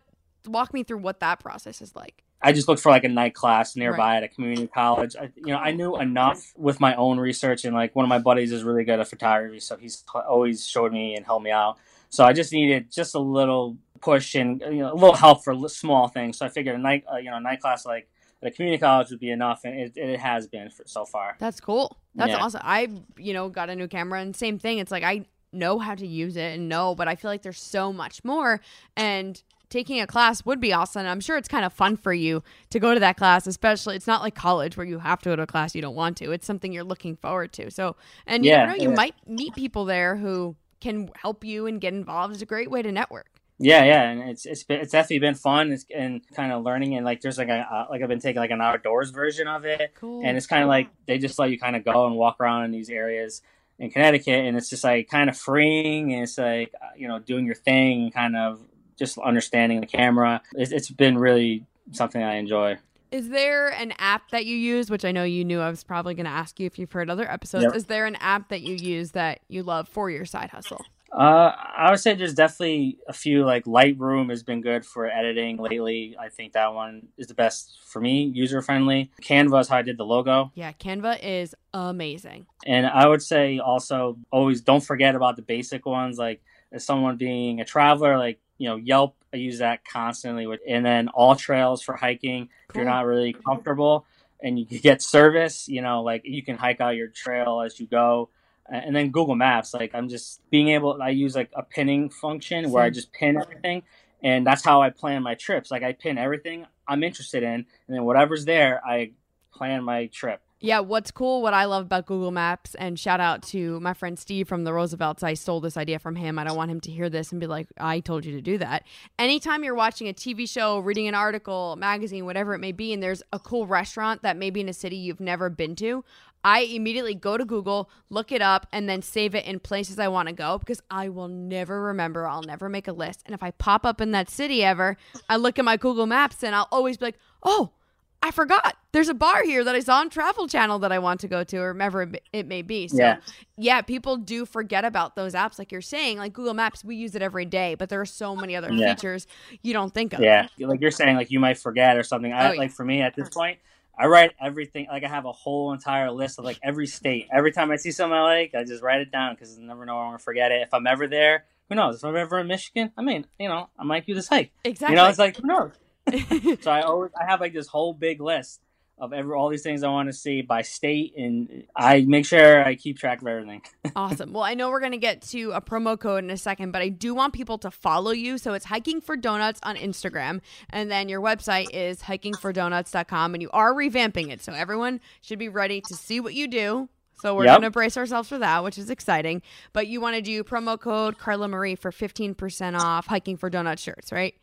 walk 0.47 0.73
me 0.73 0.83
through 0.83 0.99
what 0.99 1.19
that 1.19 1.39
process 1.39 1.81
is 1.81 1.95
like. 1.95 2.23
I 2.41 2.51
just 2.51 2.67
looked 2.67 2.81
for 2.81 2.91
like 2.91 3.03
a 3.03 3.09
night 3.09 3.33
class 3.33 3.75
nearby 3.75 3.97
right. 3.97 4.17
at 4.17 4.23
a 4.23 4.27
community 4.27 4.67
college. 4.67 5.15
I, 5.15 5.31
you 5.35 5.47
know, 5.47 5.57
I 5.57 5.71
knew 5.71 5.97
enough 5.97 6.53
with 6.55 6.79
my 6.79 6.95
own 6.95 7.19
research, 7.19 7.65
and 7.65 7.73
like 7.75 7.95
one 7.95 8.05
of 8.05 8.09
my 8.09 8.19
buddies 8.19 8.51
is 8.51 8.63
really 8.63 8.83
good 8.83 8.99
at 8.99 9.07
photography, 9.07 9.59
so 9.59 9.75
he's 9.75 10.03
always 10.13 10.67
showed 10.67 10.93
me 10.93 11.15
and 11.15 11.25
helped 11.25 11.43
me 11.43 11.51
out. 11.51 11.77
So 12.09 12.23
I 12.23 12.33
just 12.33 12.53
needed 12.53 12.91
just 12.91 13.15
a 13.15 13.19
little 13.19 13.77
push 13.99 14.35
and 14.35 14.61
you 14.61 14.79
know 14.79 14.93
a 14.93 14.95
little 14.95 15.15
help 15.15 15.43
for 15.43 15.55
small 15.67 16.07
things. 16.07 16.37
So 16.37 16.45
I 16.45 16.49
figured 16.49 16.75
a 16.75 16.79
night, 16.79 17.05
uh, 17.11 17.17
you 17.17 17.31
know, 17.31 17.37
a 17.37 17.41
night 17.41 17.59
class 17.59 17.85
like 17.85 18.07
at 18.41 18.49
a 18.49 18.51
community 18.51 18.79
college 18.79 19.09
would 19.09 19.19
be 19.19 19.31
enough, 19.31 19.61
and 19.63 19.79
it, 19.79 19.93
it 19.95 20.19
has 20.19 20.47
been 20.47 20.69
for, 20.69 20.83
so 20.85 21.05
far. 21.05 21.35
That's 21.39 21.59
cool. 21.59 21.97
That's 22.13 22.31
yeah. 22.31 22.37
awesome. 22.37 22.61
I 22.63 22.89
you 23.17 23.33
know 23.33 23.49
got 23.49 23.69
a 23.69 23.75
new 23.75 23.87
camera, 23.87 24.21
and 24.21 24.35
same 24.35 24.59
thing. 24.59 24.77
It's 24.77 24.91
like 24.91 25.03
I 25.03 25.25
know 25.53 25.79
how 25.79 25.95
to 25.95 26.05
use 26.05 26.35
it 26.35 26.53
and 26.53 26.69
know, 26.69 26.93
but 26.93 27.07
I 27.07 27.15
feel 27.15 27.31
like 27.31 27.41
there's 27.41 27.59
so 27.59 27.91
much 27.91 28.23
more 28.23 28.61
and 28.95 29.41
taking 29.69 29.99
a 29.99 30.07
class 30.07 30.45
would 30.45 30.59
be 30.59 30.73
awesome. 30.73 31.05
I'm 31.05 31.19
sure 31.19 31.37
it's 31.37 31.47
kind 31.47 31.65
of 31.65 31.73
fun 31.73 31.97
for 31.97 32.13
you 32.13 32.43
to 32.69 32.79
go 32.79 32.93
to 32.93 32.99
that 32.99 33.17
class, 33.17 33.47
especially 33.47 33.95
it's 33.95 34.07
not 34.07 34.21
like 34.21 34.35
college 34.35 34.77
where 34.77 34.85
you 34.85 34.99
have 34.99 35.21
to 35.23 35.29
go 35.29 35.35
to 35.35 35.43
a 35.43 35.47
class 35.47 35.75
you 35.75 35.81
don't 35.81 35.95
want 35.95 36.17
to. 36.17 36.31
It's 36.31 36.45
something 36.45 36.71
you're 36.71 36.83
looking 36.83 37.15
forward 37.15 37.53
to. 37.53 37.71
So, 37.71 37.95
and 38.25 38.45
yeah, 38.45 38.61
you 38.61 38.67
know, 38.67 38.83
you 38.83 38.89
yeah. 38.89 38.95
might 38.95 39.15
meet 39.27 39.55
people 39.55 39.85
there 39.85 40.15
who 40.15 40.55
can 40.79 41.09
help 41.15 41.43
you 41.43 41.65
and 41.65 41.81
get 41.81 41.93
involved. 41.93 42.33
It's 42.33 42.41
a 42.41 42.45
great 42.45 42.71
way 42.71 42.81
to 42.81 42.91
network. 42.91 43.27
Yeah, 43.59 43.83
yeah, 43.85 44.03
and 44.03 44.29
it's 44.29 44.45
it's 44.45 44.63
been, 44.63 44.81
it's 44.81 44.91
definitely 44.91 45.19
been 45.19 45.33
fun 45.33 45.71
it's, 45.71 45.85
and 45.95 46.21
kind 46.35 46.51
of 46.51 46.63
learning 46.63 46.95
and 46.95 47.03
like 47.03 47.21
there's 47.21 47.39
like 47.39 47.47
a 47.47 47.57
uh, 47.59 47.87
like 47.89 48.03
I've 48.03 48.07
been 48.07 48.19
taking 48.19 48.39
like 48.39 48.51
an 48.51 48.61
outdoors 48.61 49.09
version 49.09 49.47
of 49.47 49.65
it, 49.65 49.95
cool. 49.95 50.21
and 50.23 50.37
it's 50.37 50.45
kind 50.45 50.61
of 50.61 50.69
like 50.69 50.89
they 51.07 51.17
just 51.17 51.39
let 51.39 51.49
you 51.49 51.57
kind 51.57 51.75
of 51.75 51.83
go 51.83 52.05
and 52.05 52.15
walk 52.15 52.39
around 52.39 52.65
in 52.65 52.71
these 52.71 52.91
areas 52.91 53.41
in 53.79 53.89
Connecticut, 53.89 54.45
and 54.45 54.55
it's 54.55 54.69
just 54.69 54.83
like 54.83 55.09
kind 55.09 55.27
of 55.27 55.35
freeing, 55.35 56.13
and 56.13 56.23
it's 56.23 56.37
like 56.37 56.71
uh, 56.79 56.89
you 56.95 57.07
know 57.07 57.17
doing 57.17 57.47
your 57.47 57.55
thing, 57.55 58.11
kind 58.11 58.35
of 58.35 58.61
just 58.97 59.17
understanding 59.17 59.81
the 59.81 59.87
camera. 59.87 60.41
It's, 60.53 60.71
it's 60.71 60.89
been 60.89 61.17
really 61.17 61.65
something 61.91 62.21
I 62.21 62.35
enjoy. 62.35 62.77
Is 63.09 63.29
there 63.29 63.69
an 63.69 63.93
app 63.99 64.31
that 64.31 64.45
you 64.45 64.57
use, 64.57 64.89
which 64.89 65.05
I 65.05 65.11
know 65.11 65.23
you 65.23 65.45
knew 65.45 65.61
I 65.61 65.69
was 65.69 65.83
probably 65.83 66.13
going 66.13 66.25
to 66.25 66.31
ask 66.31 66.59
you 66.59 66.65
if 66.65 66.77
you've 66.77 66.91
heard 66.91 67.09
other 67.09 67.29
episodes? 67.29 67.63
Yep. 67.63 67.75
Is 67.75 67.85
there 67.85 68.05
an 68.05 68.17
app 68.17 68.49
that 68.49 68.61
you 68.61 68.75
use 68.75 69.11
that 69.11 69.39
you 69.47 69.63
love 69.63 69.87
for 69.87 70.09
your 70.09 70.25
side 70.25 70.49
hustle? 70.49 70.83
Uh, 71.11 71.53
I 71.55 71.89
would 71.89 71.99
say 71.99 72.15
there's 72.15 72.33
definitely 72.33 72.97
a 73.07 73.13
few 73.13 73.45
like 73.45 73.63
Lightroom 73.63 74.29
has 74.29 74.43
been 74.43 74.61
good 74.61 74.85
for 74.85 75.05
editing 75.05 75.57
lately. 75.57 76.17
I 76.19 76.27
think 76.27 76.53
that 76.53 76.73
one 76.73 77.07
is 77.17 77.27
the 77.27 77.33
best 77.33 77.79
for 77.85 78.01
me, 78.01 78.23
user 78.23 78.61
friendly. 78.61 79.09
Canva 79.21 79.61
is 79.61 79.69
how 79.69 79.77
I 79.77 79.81
did 79.83 79.97
the 79.97 80.05
logo. 80.05 80.51
Yeah, 80.53 80.73
Canva 80.73 81.23
is 81.23 81.55
amazing. 81.73 82.45
And 82.65 82.85
I 82.85 83.07
would 83.07 83.21
say 83.21 83.59
also 83.59 84.17
always 84.31 84.59
don't 84.61 84.83
forget 84.83 85.15
about 85.15 85.37
the 85.37 85.41
basic 85.41 85.85
ones 85.85 86.17
like 86.17 86.41
as 86.73 86.83
someone 86.85 87.15
being 87.15 87.61
a 87.61 87.65
traveler, 87.65 88.17
like 88.17 88.39
you 88.57 88.67
know 88.69 88.75
Yelp. 88.75 89.15
I 89.33 89.37
use 89.37 89.59
that 89.59 89.85
constantly 89.85 90.47
with, 90.47 90.61
and 90.67 90.85
then 90.85 91.09
All 91.09 91.35
Trails 91.35 91.81
for 91.81 91.95
hiking. 91.95 92.49
If 92.69 92.75
you're 92.75 92.85
not 92.85 93.05
really 93.05 93.33
comfortable 93.33 94.05
and 94.41 94.57
you 94.59 94.65
get 94.65 95.01
service, 95.01 95.67
you 95.67 95.81
know, 95.81 96.03
like 96.03 96.21
you 96.25 96.43
can 96.43 96.57
hike 96.57 96.79
out 96.79 96.95
your 96.95 97.07
trail 97.07 97.61
as 97.61 97.79
you 97.79 97.87
go 97.87 98.29
and 98.69 98.95
then 98.95 99.11
Google 99.11 99.35
Maps. 99.35 99.73
Like 99.73 99.93
I'm 99.93 100.09
just 100.09 100.41
being 100.49 100.69
able. 100.69 101.01
I 101.01 101.09
use 101.09 101.35
like 101.35 101.49
a 101.55 101.63
pinning 101.63 102.09
function 102.09 102.69
where 102.71 102.83
I 102.83 102.89
just 102.89 103.11
pin 103.13 103.37
everything, 103.37 103.83
and 104.21 104.45
that's 104.45 104.63
how 104.63 104.81
I 104.81 104.89
plan 104.89 105.23
my 105.23 105.35
trips. 105.35 105.71
Like 105.71 105.83
I 105.83 105.93
pin 105.93 106.17
everything 106.17 106.65
I'm 106.87 107.03
interested 107.03 107.43
in, 107.43 107.53
and 107.53 107.65
then 107.89 108.03
whatever's 108.03 108.45
there, 108.45 108.81
I 108.85 109.11
plan 109.53 109.83
my 109.83 110.07
trip. 110.07 110.41
Yeah, 110.59 110.79
what's 110.79 111.11
cool, 111.11 111.43
what 111.43 111.53
I 111.53 111.65
love 111.65 111.85
about 111.85 112.07
Google 112.07 112.31
Maps, 112.31 112.73
and 112.73 112.99
shout 112.99 113.19
out 113.19 113.43
to 113.43 113.79
my 113.79 113.93
friend 113.93 114.17
Steve 114.17 114.47
from 114.47 114.63
the 114.63 114.73
Roosevelts. 114.73 115.21
I 115.21 115.35
stole 115.35 115.61
this 115.61 115.77
idea 115.77 115.99
from 115.99 116.15
him. 116.15 116.39
I 116.39 116.43
don't 116.45 116.57
want 116.57 116.71
him 116.71 116.79
to 116.81 116.91
hear 116.91 117.11
this 117.11 117.31
and 117.31 117.39
be 117.39 117.45
like, 117.45 117.67
I 117.77 117.99
told 117.99 118.25
you 118.25 118.31
to 118.31 118.41
do 118.41 118.57
that. 118.57 118.83
Anytime 119.19 119.63
you're 119.63 119.75
watching 119.75 120.07
a 120.09 120.13
TV 120.13 120.49
show, 120.49 120.79
reading 120.79 121.07
an 121.07 121.13
article, 121.13 121.75
magazine, 121.75 122.25
whatever 122.25 122.55
it 122.55 122.59
may 122.59 122.71
be, 122.71 122.91
and 122.91 123.03
there's 123.03 123.21
a 123.31 123.37
cool 123.37 123.67
restaurant 123.67 124.23
that 124.23 124.35
may 124.35 124.49
be 124.49 124.61
in 124.61 124.67
a 124.67 124.73
city 124.73 124.95
you've 124.95 125.19
never 125.19 125.51
been 125.51 125.75
to, 125.75 126.03
I 126.43 126.61
immediately 126.61 127.13
go 127.13 127.37
to 127.37 127.45
Google, 127.45 127.91
look 128.09 128.31
it 128.31 128.41
up, 128.41 128.65
and 128.71 128.89
then 128.89 129.03
save 129.03 129.35
it 129.35 129.45
in 129.45 129.59
places 129.59 129.99
I 129.99 130.07
want 130.07 130.27
to 130.27 130.33
go 130.33 130.57
because 130.57 130.81
I 130.89 131.09
will 131.09 131.27
never 131.27 131.83
remember. 131.83 132.25
I'll 132.25 132.41
never 132.41 132.67
make 132.67 132.87
a 132.87 132.93
list. 132.93 133.21
And 133.27 133.35
if 133.35 133.43
I 133.43 133.51
pop 133.51 133.85
up 133.85 134.01
in 134.01 134.09
that 134.13 134.27
city 134.27 134.63
ever, 134.63 134.97
I 135.29 135.35
look 135.35 135.59
at 135.59 135.65
my 135.65 135.77
Google 135.77 136.07
Maps 136.07 136.43
and 136.43 136.55
I'll 136.55 136.69
always 136.71 136.97
be 136.97 137.05
like, 137.05 137.19
oh, 137.43 137.73
I 138.21 138.31
forgot. 138.31 138.75
There's 138.91 139.09
a 139.09 139.13
bar 139.13 139.43
here 139.43 139.63
that 139.63 139.75
I 139.75 139.79
saw 139.79 139.99
on 139.99 140.09
Travel 140.09 140.47
Channel 140.47 140.79
that 140.79 140.91
I 140.91 140.99
want 140.99 141.19
to 141.21 141.27
go 141.27 141.43
to, 141.43 141.57
or 141.57 141.73
whatever 141.73 142.11
it 142.33 142.47
may 142.47 142.61
be. 142.61 142.87
So, 142.87 142.97
yeah. 142.97 143.17
yeah, 143.57 143.81
people 143.81 144.17
do 144.17 144.45
forget 144.45 144.85
about 144.85 145.15
those 145.15 145.33
apps, 145.33 145.59
like 145.59 145.71
you're 145.71 145.81
saying. 145.81 146.17
Like 146.17 146.33
Google 146.33 146.53
Maps, 146.53 146.83
we 146.83 146.95
use 146.95 147.15
it 147.15 147.21
every 147.21 147.45
day, 147.45 147.75
but 147.75 147.89
there 147.89 148.01
are 148.01 148.05
so 148.05 148.35
many 148.35 148.55
other 148.55 148.71
yeah. 148.71 148.93
features 148.93 149.27
you 149.61 149.73
don't 149.73 149.93
think 149.93 150.13
of. 150.13 150.19
Yeah, 150.19 150.47
like 150.57 150.81
you're 150.81 150.91
saying, 150.91 151.15
like 151.15 151.31
you 151.31 151.39
might 151.39 151.57
forget 151.57 151.95
or 151.95 152.03
something. 152.03 152.33
I, 152.33 152.49
oh, 152.49 152.51
yeah. 152.53 152.59
Like 152.59 152.71
for 152.71 152.83
me 152.83 153.01
at 153.01 153.15
this 153.15 153.29
point, 153.29 153.59
I 153.97 154.07
write 154.07 154.31
everything. 154.41 154.87
Like 154.89 155.03
I 155.03 155.07
have 155.07 155.25
a 155.25 155.31
whole 155.31 155.73
entire 155.73 156.11
list 156.11 156.39
of 156.39 156.45
like 156.45 156.59
every 156.63 156.87
state. 156.87 157.27
Every 157.31 157.51
time 157.51 157.71
I 157.71 157.77
see 157.77 157.91
something 157.91 158.17
I 158.17 158.21
like, 158.21 158.55
I 158.55 158.63
just 158.63 158.83
write 158.83 159.01
it 159.01 159.11
down 159.11 159.35
because 159.35 159.57
I 159.57 159.61
never 159.61 159.85
know 159.85 159.97
I'm 159.97 160.09
gonna 160.09 160.19
forget 160.19 160.51
it. 160.51 160.61
If 160.63 160.73
I'm 160.73 160.87
ever 160.87 161.07
there, 161.07 161.45
who 161.69 161.75
knows? 161.75 161.97
If 161.97 162.05
I'm 162.05 162.15
ever 162.15 162.39
in 162.39 162.47
Michigan, 162.47 162.91
I 162.97 163.01
mean, 163.01 163.25
you 163.39 163.47
know, 163.47 163.69
I 163.77 163.83
might 163.83 164.05
do 164.05 164.13
this 164.13 164.27
hike. 164.27 164.51
Exactly. 164.63 164.95
You 164.95 165.01
know, 165.01 165.07
it's 165.07 165.19
like 165.19 165.37
who 165.37 165.47
knows. 165.47 165.71
so 166.61 166.71
I 166.71 166.81
always 166.81 167.11
I 167.19 167.25
have 167.29 167.39
like 167.41 167.53
this 167.53 167.67
whole 167.67 167.93
big 167.93 168.21
list 168.21 168.61
of 168.99 169.13
every 169.13 169.35
all 169.35 169.49
these 169.49 169.61
things 169.61 169.83
I 169.83 169.89
want 169.89 170.09
to 170.09 170.13
see 170.13 170.41
by 170.41 170.63
state, 170.63 171.13
and 171.17 171.65
I 171.75 172.01
make 172.01 172.25
sure 172.25 172.63
I 172.63 172.75
keep 172.75 172.97
track 172.97 173.21
of 173.21 173.27
everything. 173.27 173.61
awesome. 173.95 174.33
Well, 174.33 174.43
I 174.43 174.55
know 174.55 174.69
we're 174.69 174.79
gonna 174.79 174.97
get 174.97 175.21
to 175.23 175.51
a 175.51 175.61
promo 175.61 175.99
code 175.99 176.23
in 176.23 176.31
a 176.31 176.37
second, 176.37 176.71
but 176.71 176.81
I 176.81 176.89
do 176.89 177.13
want 177.13 177.33
people 177.33 177.57
to 177.59 177.71
follow 177.71 178.11
you. 178.11 178.37
So 178.37 178.53
it's 178.53 178.65
hiking 178.65 179.01
for 179.01 179.15
donuts 179.15 179.59
on 179.63 179.75
Instagram, 179.75 180.41
and 180.71 180.89
then 180.89 181.09
your 181.09 181.21
website 181.21 181.67
is 181.73 182.01
hikingfordonuts.com, 182.01 183.33
and 183.35 183.41
you 183.41 183.49
are 183.51 183.73
revamping 183.73 184.31
it, 184.31 184.41
so 184.41 184.53
everyone 184.53 184.99
should 185.21 185.39
be 185.39 185.49
ready 185.49 185.81
to 185.81 185.93
see 185.95 186.19
what 186.19 186.33
you 186.33 186.47
do. 186.47 186.89
So 187.21 187.35
we're 187.35 187.45
yep. 187.45 187.53
going 187.53 187.63
to 187.63 187.71
brace 187.71 187.97
ourselves 187.97 188.29
for 188.29 188.37
that, 188.37 188.63
which 188.63 188.77
is 188.77 188.91
exciting. 188.91 189.41
But 189.73 189.87
you 189.87 189.99
want 189.99 190.15
to 190.17 190.21
do 190.21 190.43
promo 190.43 190.79
code 190.79 191.17
Carla 191.17 191.47
Marie 191.47 191.75
for 191.75 191.91
15% 191.91 192.79
off 192.79 193.07
hiking 193.07 193.37
for 193.37 193.49
donut 193.49 193.79
shirts, 193.79 194.11
right? 194.11 194.35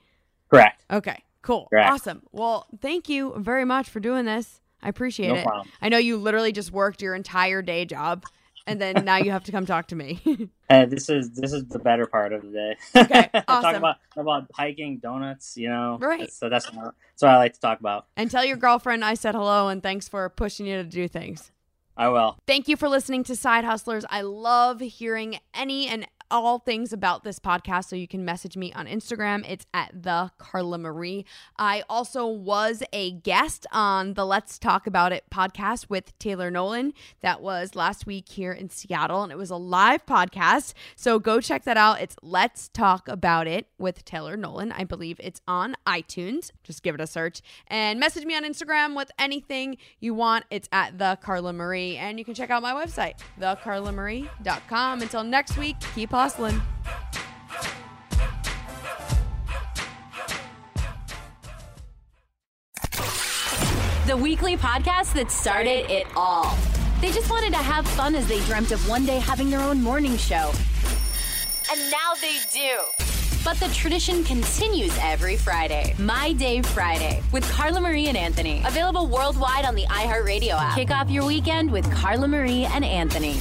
Correct. 0.50 0.82
Okay. 0.90 1.22
Cool. 1.44 1.68
Correct. 1.70 1.90
Awesome. 1.90 2.22
Well, 2.32 2.66
thank 2.80 3.08
you 3.08 3.34
very 3.36 3.64
much 3.64 3.88
for 3.90 4.00
doing 4.00 4.24
this. 4.24 4.60
I 4.82 4.88
appreciate 4.88 5.28
no 5.28 5.34
it. 5.36 5.44
Problem. 5.44 5.68
I 5.80 5.88
know 5.88 5.98
you 5.98 6.16
literally 6.16 6.52
just 6.52 6.72
worked 6.72 7.02
your 7.02 7.14
entire 7.14 7.62
day 7.62 7.84
job 7.84 8.24
and 8.66 8.80
then 8.80 9.04
now 9.04 9.16
you 9.16 9.30
have 9.30 9.44
to 9.44 9.52
come 9.52 9.66
talk 9.66 9.88
to 9.88 9.96
me. 9.96 10.20
uh, 10.70 10.86
this 10.86 11.08
is 11.08 11.30
this 11.30 11.52
is 11.52 11.64
the 11.66 11.78
better 11.78 12.06
part 12.06 12.32
of 12.32 12.42
the 12.42 12.50
day. 12.50 12.76
Okay, 12.96 13.30
awesome. 13.48 13.62
talk 13.62 13.76
about 13.76 13.96
about 14.16 14.46
hiking, 14.54 14.98
donuts, 14.98 15.56
you 15.56 15.68
know. 15.68 15.98
Right. 16.00 16.32
So 16.32 16.48
that's 16.48 16.66
that's 16.66 17.22
what 17.22 17.30
I 17.30 17.36
like 17.36 17.54
to 17.54 17.60
talk 17.60 17.80
about. 17.80 18.06
And 18.16 18.30
tell 18.30 18.44
your 18.44 18.56
girlfriend 18.56 19.04
I 19.04 19.14
said 19.14 19.34
hello 19.34 19.68
and 19.68 19.82
thanks 19.82 20.08
for 20.08 20.28
pushing 20.30 20.66
you 20.66 20.76
to 20.76 20.84
do 20.84 21.08
things. 21.08 21.50
I 21.96 22.08
will. 22.08 22.38
Thank 22.46 22.66
you 22.66 22.76
for 22.76 22.88
listening 22.88 23.22
to 23.24 23.36
Side 23.36 23.64
Hustlers. 23.64 24.04
I 24.10 24.22
love 24.22 24.80
hearing 24.80 25.38
any 25.54 25.86
and 25.86 26.08
all 26.34 26.58
things 26.58 26.92
about 26.92 27.22
this 27.22 27.38
podcast. 27.38 27.84
So 27.84 27.94
you 27.94 28.08
can 28.08 28.24
message 28.24 28.56
me 28.56 28.72
on 28.72 28.88
Instagram. 28.88 29.48
It's 29.48 29.64
at 29.72 30.02
the 30.02 30.32
Carla 30.36 30.78
Marie. 30.78 31.24
I 31.56 31.84
also 31.88 32.26
was 32.26 32.82
a 32.92 33.12
guest 33.12 33.68
on 33.70 34.14
the 34.14 34.26
Let's 34.26 34.58
Talk 34.58 34.88
About 34.88 35.12
It 35.12 35.22
podcast 35.30 35.88
with 35.88 36.18
Taylor 36.18 36.50
Nolan. 36.50 36.92
That 37.22 37.40
was 37.40 37.76
last 37.76 38.04
week 38.04 38.28
here 38.28 38.50
in 38.50 38.68
Seattle, 38.68 39.22
and 39.22 39.30
it 39.30 39.38
was 39.38 39.50
a 39.50 39.56
live 39.56 40.04
podcast. 40.06 40.74
So 40.96 41.20
go 41.20 41.40
check 41.40 41.62
that 41.64 41.76
out. 41.76 42.00
It's 42.00 42.16
Let's 42.20 42.66
Talk 42.66 43.06
About 43.06 43.46
It 43.46 43.68
with 43.78 44.04
Taylor 44.04 44.36
Nolan. 44.36 44.72
I 44.72 44.82
believe 44.82 45.20
it's 45.22 45.40
on 45.46 45.76
iTunes. 45.86 46.50
Just 46.64 46.82
give 46.82 46.96
it 46.96 47.00
a 47.00 47.06
search 47.06 47.42
and 47.68 48.00
message 48.00 48.24
me 48.24 48.34
on 48.34 48.42
Instagram 48.42 48.96
with 48.96 49.12
anything 49.20 49.76
you 50.00 50.14
want. 50.14 50.46
It's 50.50 50.68
at 50.72 50.98
the 50.98 51.16
Carla 51.22 51.52
Marie, 51.52 51.96
and 51.96 52.18
you 52.18 52.24
can 52.24 52.34
check 52.34 52.50
out 52.50 52.60
my 52.60 52.72
website, 52.72 53.20
thecarlamarie.com. 53.40 55.02
Until 55.02 55.22
next 55.22 55.56
week, 55.56 55.76
keep 55.94 56.12
The 64.06 64.16
weekly 64.16 64.56
podcast 64.56 65.12
that 65.12 65.30
started 65.30 65.90
it 65.90 66.06
all. 66.16 66.56
They 67.02 67.12
just 67.12 67.28
wanted 67.28 67.50
to 67.50 67.58
have 67.58 67.86
fun 67.88 68.14
as 68.14 68.26
they 68.26 68.40
dreamt 68.46 68.72
of 68.72 68.88
one 68.88 69.04
day 69.04 69.18
having 69.18 69.50
their 69.50 69.60
own 69.60 69.82
morning 69.82 70.16
show. 70.16 70.50
And 71.70 71.90
now 71.90 72.14
they 72.22 72.38
do. 72.50 72.78
But 73.44 73.58
the 73.60 73.68
tradition 73.74 74.24
continues 74.24 74.96
every 75.02 75.36
Friday. 75.36 75.94
My 75.98 76.32
Day 76.32 76.62
Friday 76.62 77.22
with 77.32 77.46
Carla 77.50 77.82
Marie 77.82 78.06
and 78.06 78.16
Anthony. 78.16 78.62
Available 78.64 79.08
worldwide 79.08 79.66
on 79.66 79.74
the 79.74 79.84
iHeartRadio 79.88 80.52
app. 80.52 80.74
Kick 80.74 80.90
off 80.90 81.10
your 81.10 81.26
weekend 81.26 81.70
with 81.70 81.84
Carla 81.92 82.28
Marie 82.28 82.64
and 82.64 82.82
Anthony. 82.82 83.40